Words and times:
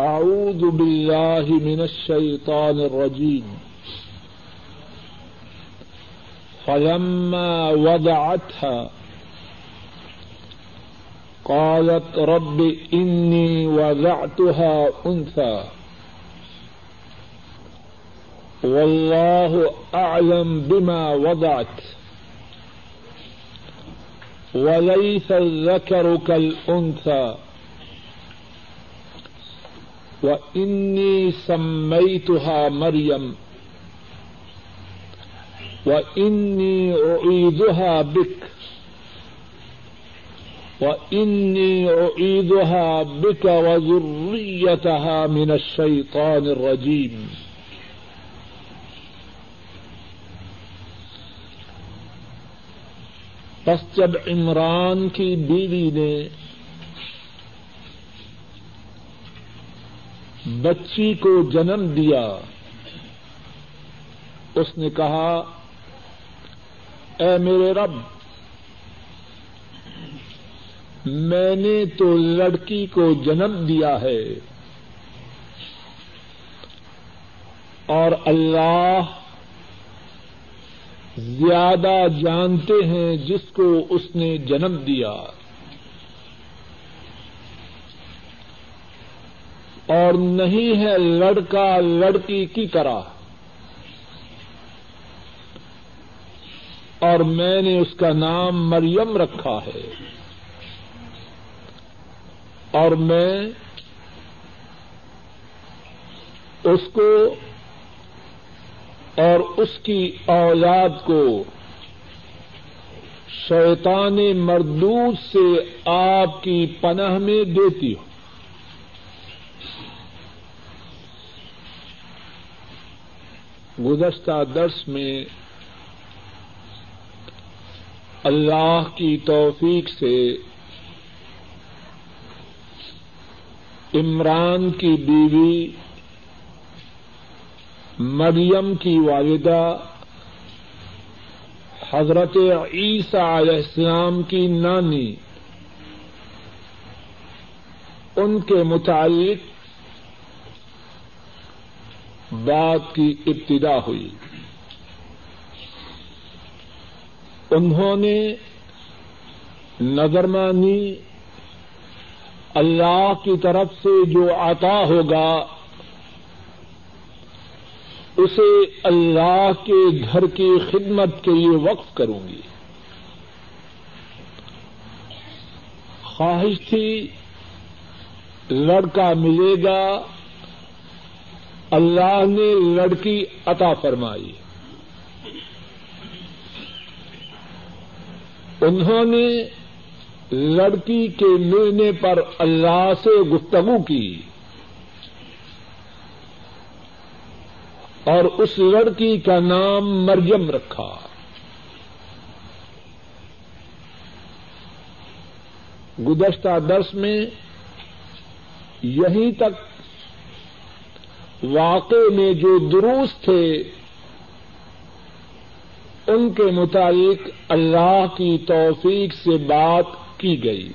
أعوذ 0.00 0.70
بالله 0.70 1.46
من 1.48 1.80
الشيطان 1.80 2.80
الرجيم. 2.80 3.44
فلما 6.66 7.70
وضعتها 7.70 8.90
قالت 11.44 12.18
رب 12.18 12.74
إني 12.92 13.66
وضعتها 13.66 14.88
أنثى. 15.06 15.64
والله 18.64 19.70
أعلم 19.94 20.60
بما 20.60 21.14
وضعت. 21.14 21.80
وليس 24.54 25.32
الذكر 25.32 26.16
كالأنثى. 26.16 27.34
وإني 30.22 31.32
سميتها 31.32 32.68
مريم 32.68 33.34
وإني 35.86 36.94
أعيذها 36.94 38.02
بك 38.02 38.36
وإني 40.80 41.90
أعيذها 41.90 43.02
بك 43.02 43.44
وذريتها 43.44 45.26
من 45.26 45.50
الشيطان 45.50 46.46
الرجيم 46.46 47.28
پس 53.64 53.80
جب 53.96 54.16
عمران 54.26 55.08
کی 55.08 55.36
بیوی 55.48 55.90
نے 55.94 56.28
بچی 60.50 61.14
کو 61.14 61.50
جنم 61.50 61.86
دیا۔ 61.86 62.38
اس 64.54 64.78
نے 64.78 64.90
کہا، 64.90 65.42
اے 67.18 67.38
میرے 67.38 67.72
رب، 67.72 67.90
میں 71.06 71.56
نے 71.56 71.84
تو 71.84 72.16
لڑکی 72.16 72.86
کو 72.86 73.12
جنم 73.14 73.66
دیا 73.68 74.00
ہے۔ 74.00 74.34
اور 77.86 78.12
اللہ 78.24 79.00
زیادہ 81.16 82.06
جانتے 82.22 82.86
ہیں 82.86 83.16
جس 83.16 83.50
کو 83.52 83.86
اس 83.90 84.02
نے 84.14 84.38
جنم 84.38 84.76
دیا۔ 84.76 85.14
اور 89.90 90.12
نہیں 90.12 90.84
ہے 90.84 90.98
لڑکا 90.98 91.80
لڑکی 91.80 92.46
کی 92.46 92.66
طرح۔ 92.66 93.00
اور 96.98 97.18
میں 97.18 97.62
نے 97.62 97.78
اس 97.78 97.94
کا 97.96 98.12
نام 98.12 98.70
مریم 98.70 99.16
رکھا 99.16 99.58
ہے۔ 99.66 99.92
اور 102.70 102.90
میں 102.90 103.40
اس 106.64 106.80
کو 106.92 107.34
اور 109.14 109.40
اس 109.56 109.78
کی 109.82 110.12
اولاد 110.26 110.88
کو 111.04 111.44
شیطان 113.48 114.36
مردود 114.36 115.14
سے 115.32 115.76
آپ 115.84 116.42
کی 116.42 116.66
پناہ 116.80 117.18
میں 117.18 117.44
دیتی 117.44 117.94
ہوں۔ 117.94 118.09
گزشتہ 123.84 124.42
درس 124.54 124.88
میں 124.88 125.24
اللہ 128.24 128.88
کی 128.94 129.16
توفیق 129.24 129.88
سے 129.88 130.16
عمران 133.94 134.70
کی 134.70 134.94
بیوی 135.06 135.66
مریم 137.98 138.74
کی 138.74 138.98
والدہ 138.98 139.76
حضرت 141.92 142.36
عیسیٰ 142.72 143.24
علیہ 143.38 143.56
السلام 143.56 144.22
کی 144.22 144.46
نانی 144.46 145.14
ان 148.16 148.40
کے 148.40 148.62
متعلق 148.62 149.59
بات 152.32 152.94
کی 152.94 153.14
ابتدا 153.26 153.78
ہوئی۔ 153.86 154.08
انہوں 157.50 157.96
نے 157.96 158.34
نظر 159.80 160.26
مانی، 160.26 160.94
اللہ 162.54 163.12
کی 163.24 163.36
طرف 163.42 163.66
سے 163.82 164.10
جو 164.10 164.34
عطا 164.34 164.84
ہوگا، 164.84 165.46
اسے 168.16 168.80
اللہ 168.82 169.50
کے 169.64 170.04
گھر 170.12 170.26
کی 170.26 170.50
خدمت 170.70 171.24
کے 171.24 171.30
لیے 171.30 171.48
وقف 171.48 171.94
کروں 171.94 172.28
گی۔ 172.28 172.40
خواہش 176.02 176.68
تھی، 176.68 177.06
لڑکا 178.50 179.12
ملے 179.16 179.64
گا 179.64 180.02
اللہ 181.70 182.24
نے 182.26 182.76
لڑکی 182.76 183.24
عطا 183.46 183.72
فرمائی۔ 183.72 184.32
انہوں 188.60 189.04
نے 189.04 189.44
لڑکی 190.32 191.06
کے 191.06 191.24
ملنے 191.24 191.92
پر 191.92 192.18
اللہ 192.38 192.92
سے 193.02 193.10
گفتگو 193.10 193.82
کی۔ 193.82 194.22
اور 198.04 198.24
اس 198.24 198.58
لڑکی 198.58 199.18
کا 199.18 199.40
نام 199.40 200.06
مریم 200.06 200.50
رکھا۔ 200.50 200.98
گزشتہ 206.08 206.58
درس 206.68 206.94
میں 206.94 207.26
یہیں 208.82 209.32
تک 209.32 209.69
واقع 211.42 212.14
میں 212.14 212.32
جو 212.32 212.58
دروس 212.58 213.14
تھے، 213.24 213.62
ان 216.06 216.32
کے 216.32 216.42
متعلق 216.42 217.28
اللہ 217.48 218.06
کی 218.16 218.38
توفیق 218.46 219.14
سے 219.14 219.36
بات 219.36 219.84
کی 220.16 220.44
گئی۔ 220.44 220.68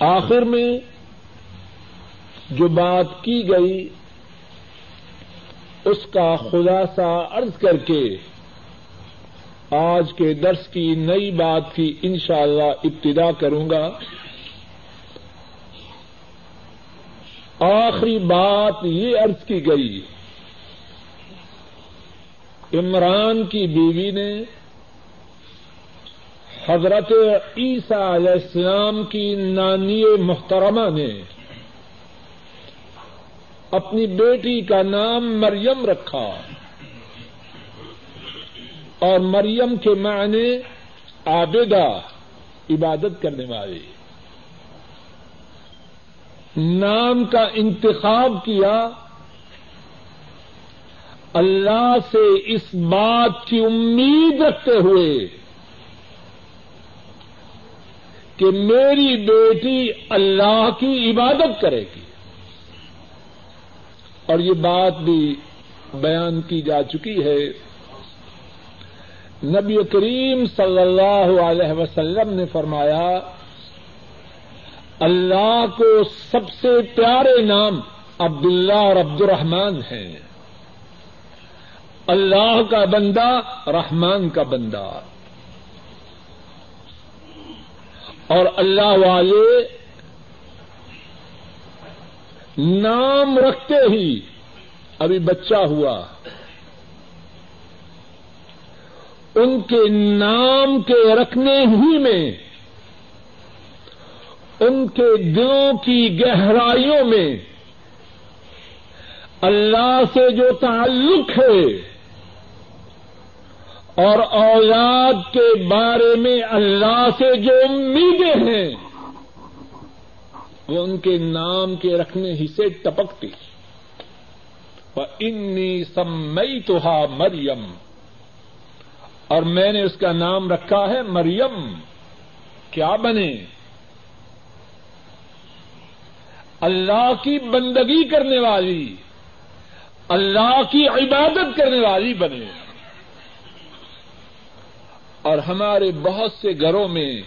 آخر 0.00 0.42
میں 0.42 0.78
جو 2.50 2.68
بات 2.68 3.24
کی 3.24 3.48
گئی، 3.48 3.88
اس 5.84 6.06
کا 6.10 6.36
خلاصہ 6.36 7.28
عرض 7.30 7.58
کر 7.58 7.76
کے 7.76 8.16
آج 9.70 10.12
کے 10.16 10.34
درس 10.34 10.66
کی 10.66 10.94
نئی 10.94 11.30
بات 11.30 11.74
کی 11.74 11.94
انشاءاللہ 12.02 12.62
اللہ 12.62 12.80
ابتدا 12.84 13.32
کروں 13.32 13.70
گا۔ 13.70 13.98
آخری 17.60 18.18
بات 18.18 18.84
یہ 18.84 19.18
عرض 19.18 19.44
کی 19.44 19.66
گئی، 19.66 20.00
عمران 22.74 23.44
کی 23.46 23.66
بیوی 23.66 24.10
نے 24.10 24.42
حضرت 26.68 27.12
عیسیٰ 27.56 28.14
علیہ 28.14 28.30
السلام 28.30 29.02
کی 29.04 29.34
نانی 29.34 30.04
محترمہ 30.18 30.88
نے 30.90 31.08
اپنی 33.70 34.06
بیٹی 34.06 34.60
کا 34.60 34.82
نام 34.82 35.40
مریم 35.40 35.84
رکھا 35.86 36.26
اور 38.98 39.18
مریم 39.18 39.76
کے 39.76 39.94
معنی 39.94 40.56
عابدہ 41.26 42.00
عبادت 42.70 43.22
کرنے 43.22 43.44
والی 43.44 43.78
نام 46.56 47.24
کا 47.24 47.48
انتخاب 47.54 48.44
کیا، 48.44 48.88
اللہ 51.32 51.96
سے 52.10 52.52
اس 52.54 52.74
بات 52.74 53.46
کی 53.46 53.64
امید 53.64 54.40
رکھتے 54.40 54.70
ہوئے 54.70 55.18
کہ 58.36 58.46
میری 58.46 59.16
بیٹی 59.16 59.88
اللہ 60.08 60.68
کی 60.80 61.10
عبادت 61.10 61.60
کرے 61.60 61.80
گی۔ 61.80 62.00
اور 64.26 64.38
یہ 64.38 64.52
بات 64.52 64.98
بھی 64.98 65.34
بیان 65.94 66.40
کی 66.40 66.62
جا 66.62 66.82
چکی 66.82 67.24
ہے۔ 67.24 67.68
نبی 69.44 69.76
کریم 69.92 70.46
صلی 70.46 70.78
اللہ 70.78 71.40
علیہ 71.40 71.72
وسلم 71.72 72.32
نے 72.32 72.46
فرمایا 72.46 73.20
اللہ 75.00 75.64
کو 75.76 76.04
سب 76.04 76.50
سے 76.60 76.82
پیارے 76.82 77.42
نام 77.42 77.80
عبداللہ 78.18 78.72
اور 78.72 78.96
عبد 78.96 79.20
الرحمان 79.20 79.76
ہیں۔ 79.76 80.16
اللہ 82.06 82.62
کا 82.70 82.84
بندہ، 82.84 83.40
رحمان 83.66 84.28
کا 84.28 84.42
بندہ۔ 84.42 85.00
اور 88.26 88.46
اللہ 88.56 89.06
والے 89.06 89.68
نام 92.58 93.38
رکھتے 93.38 93.74
ہی 93.74 94.20
ابھی 94.98 95.18
بچہ 95.18 95.54
ہوا۔ 95.54 96.06
ان 99.34 99.60
کے 99.60 99.88
نام 100.14 100.82
کے 100.82 101.14
رکھنے 101.14 101.58
ہی 101.60 101.98
میں 101.98 102.47
ان 104.60 104.88
کے 104.88 105.22
دلوں 105.22 105.72
کی 105.78 106.20
گہرائیوں 106.20 107.04
میں 107.04 107.36
اللہ 109.40 110.00
سے 110.14 110.30
جو 110.30 110.52
تعلق 110.52 111.38
ہے 111.38 111.64
اور 113.94 114.18
اولاد 114.18 115.32
کے 115.32 115.64
بارے 115.64 116.16
میں 116.16 116.42
اللہ 116.50 117.08
سے 117.18 117.36
جو 117.36 117.52
امیدیں 117.68 118.52
ہیں، 118.52 118.74
وہ 120.68 120.82
ان 120.82 120.98
کے 120.98 121.18
نام 121.18 121.76
کے 121.76 121.96
رکھنے 121.98 122.32
ہی 122.32 122.46
سے 122.56 122.68
ٹپکتی۔ 122.68 123.28
انی 125.20 125.84
سمئی 125.84 126.60
تو 126.60 126.78
مریم 127.10 127.74
اور 129.28 129.42
میں 129.42 129.72
نے 129.72 129.82
اس 129.82 129.96
کا 129.96 130.12
نام 130.12 130.52
رکھا 130.52 130.88
ہے 130.88 131.02
مریم۔ 131.02 131.74
کیا 132.70 132.96
بنے؟ 132.96 133.34
اللہ 136.60 137.12
کی 137.22 137.38
بندگی 137.38 138.08
کرنے 138.08 138.38
والی، 138.38 138.96
اللہ 140.08 140.60
کی 140.70 140.88
عبادت 140.88 141.56
کرنے 141.56 141.80
والی 141.80 142.14
بنے۔ 142.14 142.46
اور 145.22 145.38
ہمارے 145.38 145.90
بہت 146.02 146.32
سے 146.32 146.48
گھروں 146.60 146.88
میں 146.88 147.22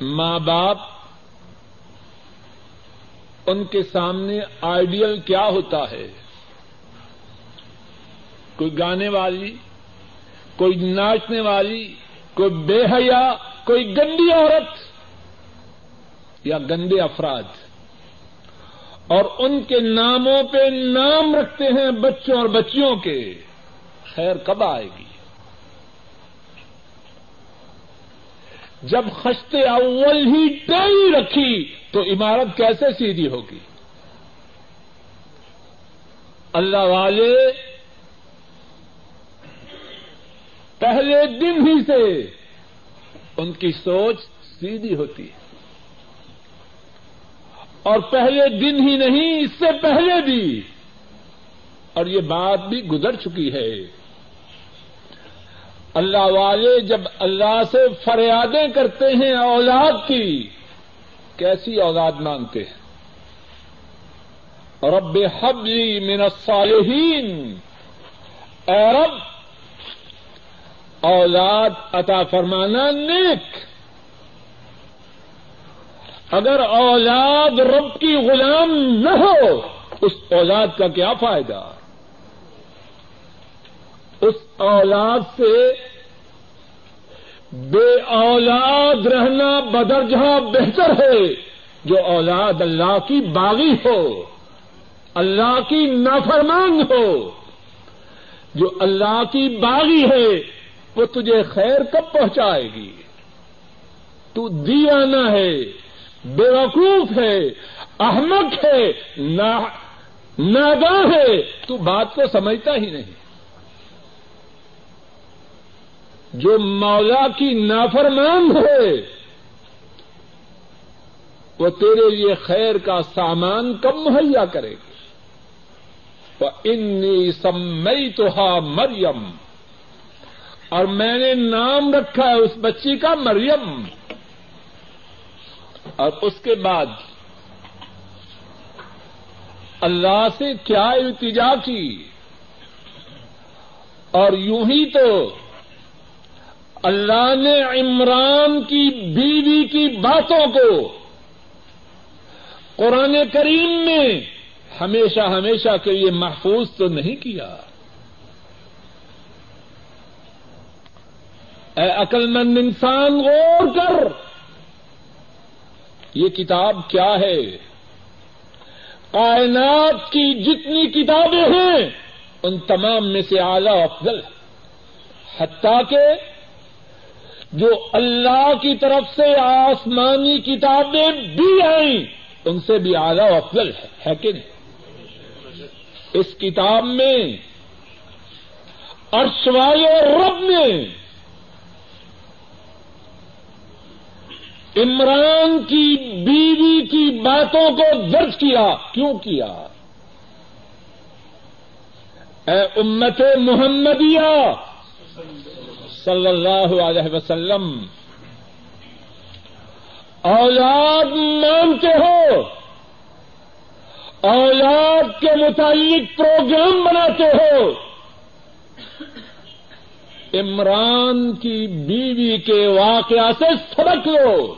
ماں 0.00 0.38
باپ، 0.38 0.78
ان 3.46 3.64
کے 3.64 3.82
سامنے 3.82 4.40
آئیڈیل 4.60 5.20
کیا 5.20 5.44
ہوتا 5.44 5.90
ہے؟ 5.90 6.12
کوئی 8.56 8.78
گانے 8.78 9.08
والی، 9.08 9.56
کوئی 10.56 10.74
ناچنے 10.76 11.40
والی، 11.40 11.94
کوئی 12.34 12.50
بے 12.50 12.82
حیا، 12.84 13.34
کوئی 13.64 13.96
گندی 13.96 14.32
عورت۔ 14.32 14.87
یا 16.44 16.58
گندے 16.70 17.00
افراد، 17.00 17.42
اور 19.06 19.24
ان 19.38 19.62
کے 19.62 19.80
ناموں 19.80 20.42
پہ 20.42 20.62
نام 20.70 21.34
رکھتے 21.34 21.64
ہیں 21.64 21.90
بچوں 22.00 22.36
اور 22.38 22.48
بچیوں 22.54 22.94
کے، 22.96 23.20
خیر 24.04 24.36
کب 24.36 24.62
آئے 24.62 24.88
گی؟ 24.98 25.04
جب 28.82 29.04
خشتے 29.22 29.62
اول 29.68 30.26
ہی 30.26 30.46
ٹائی 30.66 31.10
رکھی 31.12 31.64
تو 31.92 32.02
عمارت 32.02 32.56
کیسے 32.56 32.92
سیدھی 32.98 33.26
ہوگی؟ 33.28 33.58
اللہ 36.52 36.84
والے، 36.86 37.34
پہلے 40.78 41.24
دن 41.40 41.66
ہی 41.66 41.76
سے 41.86 42.04
ان 43.36 43.52
کی 43.52 43.72
سوچ 43.72 44.20
سیدھی 44.60 44.94
ہوتی 44.94 45.22
ہے۔ 45.22 45.46
اور 47.88 47.98
پہلے 47.98 48.48
دن 48.48 48.88
ہی 48.88 48.96
نہیں، 48.96 49.40
اس 49.40 49.50
سے 49.58 49.66
پہلے 49.82 50.20
بھی۔ 50.22 50.62
اور 51.92 52.06
یہ 52.06 52.20
بات 52.20 52.60
بھی 52.60 52.84
گزر 52.84 53.16
چکی 53.16 53.52
ہے۔ 53.52 53.98
اللہ 55.94 56.18
والے 56.18 56.80
جب 56.80 57.00
اللہ 57.18 57.62
سے 57.70 57.78
فریادیں 58.04 58.68
کرتے 58.74 59.04
ہیں 59.04 59.34
اولاد 59.34 60.08
کی، 60.08 60.48
کیسی 61.36 61.80
اولاد 61.80 62.12
مانگتے 62.12 62.64
ہیں؟ 62.64 62.78
رب 64.82 65.18
حبلی 65.42 66.00
من 66.00 66.20
الصالحین۔ 66.22 67.56
اے 68.64 68.92
رب، 68.92 69.14
اولاد 71.00 71.70
عطا 71.92 72.22
فرمانا 72.22 72.90
نیک۔ 72.90 73.56
اگر 76.30 76.60
اولاد 76.60 77.58
رب 77.58 78.00
کی 78.00 78.14
غلام 78.14 78.70
نہ 78.76 79.10
ہو، 79.10 79.60
اس 80.00 80.12
اولاد 80.30 80.66
کا 80.78 80.88
کیا 80.88 81.12
فائدہ؟ 81.12 81.70
اس 84.20 84.34
اولاد 84.56 85.20
سے 85.36 85.72
بے 87.52 88.00
اولاد 88.06 89.06
رہنا 89.06 89.60
بدرجہ 89.60 90.38
بہتر 90.40 90.90
ہے، 90.90 91.34
جو 91.84 92.04
اولاد 92.04 92.60
اللہ 92.60 92.98
کی 93.08 93.20
باغی 93.20 93.72
ہو، 93.84 94.22
اللہ 95.14 95.58
کی 95.68 95.86
نافرمان 95.86 96.82
ہو۔ 96.90 97.30
جو 98.54 98.70
اللہ 98.80 99.22
کی 99.32 99.56
باغی 99.56 100.04
ہے، 100.04 100.42
وہ 100.96 101.04
تجھے 101.04 101.42
خیر 101.42 101.82
کب 101.92 102.12
پہنچائے 102.12 102.68
گی؟ 102.74 102.92
تو 104.32 104.48
دیانہ 104.48 105.30
ہے 105.30 105.54
بے 106.24 106.48
وقوف 106.48 107.18
ہے 107.18 107.38
احمد 107.98 108.64
ہے 108.64 108.92
ناگاہ 110.38 111.06
ہے، 111.14 111.42
تو 111.42 111.76
بات 111.76 112.14
کو 112.14 112.22
سمجھتا 112.32 112.74
ہی 112.74 112.90
نہیں۔ 112.90 113.18
جو 116.32 116.58
مولا 116.58 117.28
کی 117.28 117.66
نافرمان 117.66 118.56
ہے، 118.56 118.90
وہ 121.58 121.68
تیرے 121.68 122.10
لیے 122.10 122.34
خیر 122.34 122.78
کا 122.78 123.02
سامان 123.02 123.76
کب 123.76 123.94
مہیا 123.94 124.44
کرے 124.44 124.70
گی۔ 124.70 124.88
وہ 126.40 126.50
انی 126.64 127.32
سمئی 127.32 128.10
تو 128.10 128.60
مریم 128.60 129.30
اور 130.68 130.84
میں 130.84 131.18
نے 131.18 131.34
نام 131.34 131.94
رکھا 131.94 132.28
ہے 132.28 132.34
اس 132.34 132.52
بچی 132.60 132.96
کا 132.96 133.14
مریم۔ 133.14 133.84
اور 135.96 136.10
اس 136.22 136.32
کے 136.42 136.54
بعد 136.54 136.86
اللہ 139.80 140.26
سے 140.38 140.52
کیا 140.64 140.88
التجا 140.88 141.54
کی؟ 141.64 142.04
اور 144.10 144.32
یوں 144.32 144.64
ہی 144.64 144.90
تو 144.90 145.36
اللہ 146.82 147.34
نے 147.36 147.80
عمران 147.80 148.62
کی 148.62 149.14
بیوی 149.14 149.66
کی 149.66 149.96
باتوں 149.96 150.46
کو 150.46 150.98
قرآن 152.76 153.16
کریم 153.32 153.86
میں 153.86 154.20
ہمیشہ 154.80 155.20
ہمیشہ 155.20 155.76
کے 155.84 155.92
لیے 155.92 156.10
محفوظ 156.10 156.70
تو 156.70 156.86
نہیں 156.86 157.16
کیا۔ 157.16 157.56
اے 161.74 161.90
عقل 161.90 162.26
مند 162.26 162.58
انسان، 162.58 163.20
غور 163.20 163.66
کر۔ 163.74 164.27
یہ 166.14 166.28
کتاب 166.28 166.76
کیا 166.88 167.14
ہے؟ 167.20 167.42
کائنات 169.10 170.12
کی 170.12 170.34
جتنی 170.34 170.86
کتابیں 170.86 171.44
ہیں، 171.44 171.90
ان 172.42 172.58
تمام 172.58 173.12
میں 173.12 173.22
سے 173.22 173.38
اعلی 173.38 173.82
افضل 173.82 174.18
ہے 174.18 174.36
حتیٰ 175.38 175.80
کہ 175.88 176.04
جو 177.52 177.68
اللہ 177.92 178.52
کی 178.62 178.76
طرف 178.76 179.16
سے 179.16 179.34
آسمانی 179.40 180.38
کتابیں 180.38 181.10
بھی 181.10 181.62
آئیں، 181.62 182.04
ان 182.44 182.60
سے 182.60 182.78
بھی 182.78 182.96
اعلی 182.96 183.34
افضل 183.36 183.68
ہے 183.68 183.86
ہے 184.06 184.14
کہ 184.14 184.32
نہیں؟ 184.32 185.66
اس 186.14 186.34
کتاب 186.38 186.84
میں 186.84 187.36
عرش 189.12 189.48
والے 189.48 190.00
رب 190.00 190.38
نے 190.38 190.84
عمران 194.76 195.64
کی 195.64 195.96
بیوی 195.96 196.86
کی 196.86 197.20
باتوں 197.20 197.70
کو 197.70 198.02
درج 198.12 198.36
کیا، 198.36 198.74
کیوں 198.92 199.18
کیا؟ 199.18 199.66
اے 202.46 202.60
امت 202.76 203.20
محمدیہ، 203.36 204.52
صلی 206.04 206.26
اللہ 206.26 206.82
علیہ 206.82 207.14
وسلم 207.14 207.86
اولاد 210.22 211.12
مانتے 211.14 211.86
ہو 211.86 212.42
اولاد 214.20 215.20
کے 215.20 215.26
متعلق 215.26 216.18
پروگرام 216.18 216.84
بناتے 216.84 217.24
ہو۔ 217.24 217.87
عمران 220.34 221.36
کی 221.36 221.66
بیوی 221.66 222.38
کے 222.38 222.66
واقعہ 222.66 223.30
سے 223.38 223.44
سبق 223.76 224.08
لو۔ 224.08 224.54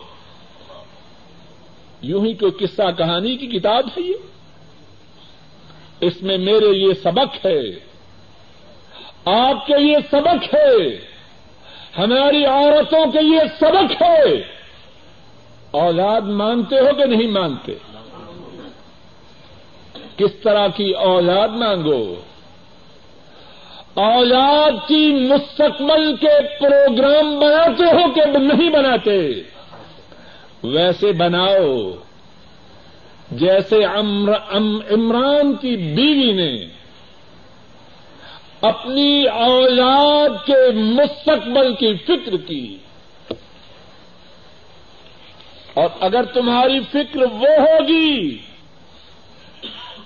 یوں 2.03 2.27
ہی 2.27 2.33
کوئی 2.33 2.53
قصہ 2.53 2.83
کہانی 2.99 3.37
کی 3.37 3.47
کتاب 3.47 3.87
ہے 3.87 4.03
یہ۔ 4.03 4.15
اس 6.01 6.23
میں 6.23 6.39
میرے 6.39 6.73
لیے 6.73 6.95
سبق 6.95 7.47
ہے۔ 7.47 7.61
آپ 9.25 9.67
کے 9.67 9.79
لیے 9.79 9.97
سبق 10.11 10.55
ہے۔ 10.55 10.99
ہماری 11.99 12.45
عورتوں 12.45 13.13
کے 13.13 13.21
لیے 13.23 13.41
سبق 13.61 14.03
ہے۔ 14.03 14.43
اولاد 15.71 16.21
مانتے 16.21 16.79
ہو 16.79 16.95
کہ 16.97 17.05
نہیں 17.05 17.29
مانتے؟ 17.29 17.75
کس 20.17 20.31
طرح 20.43 20.69
کی 20.69 20.91
اولاد 20.91 21.49
مانگو؟ 21.49 22.15
اولاد 23.95 24.89
کی 24.89 25.29
مستقبل 25.29 26.17
کے 26.17 26.59
پروگرام 26.61 27.39
بناتے 27.39 27.85
ہو 27.85 28.13
کہ 28.13 28.39
نہیں 28.39 28.71
بناتے؟ 28.71 29.33
ویسے 30.63 31.13
بناؤ، 31.13 31.91
جیسے 33.31 33.85
عمران 33.85 35.53
کی 35.53 35.77
بیوی 35.77 36.33
نے 36.33 36.67
اپنی 38.61 39.25
اولاد 39.25 40.47
کے 40.47 40.71
مستقبل 40.73 41.75
کی 41.75 41.97
فکر 41.97 42.37
کی۔ 42.37 42.77
اور 45.75 45.89
اگر 46.01 46.25
تمہاری 46.25 46.81
فکر 46.81 47.23
وہ 47.23 47.49
ہوگی 47.59 48.39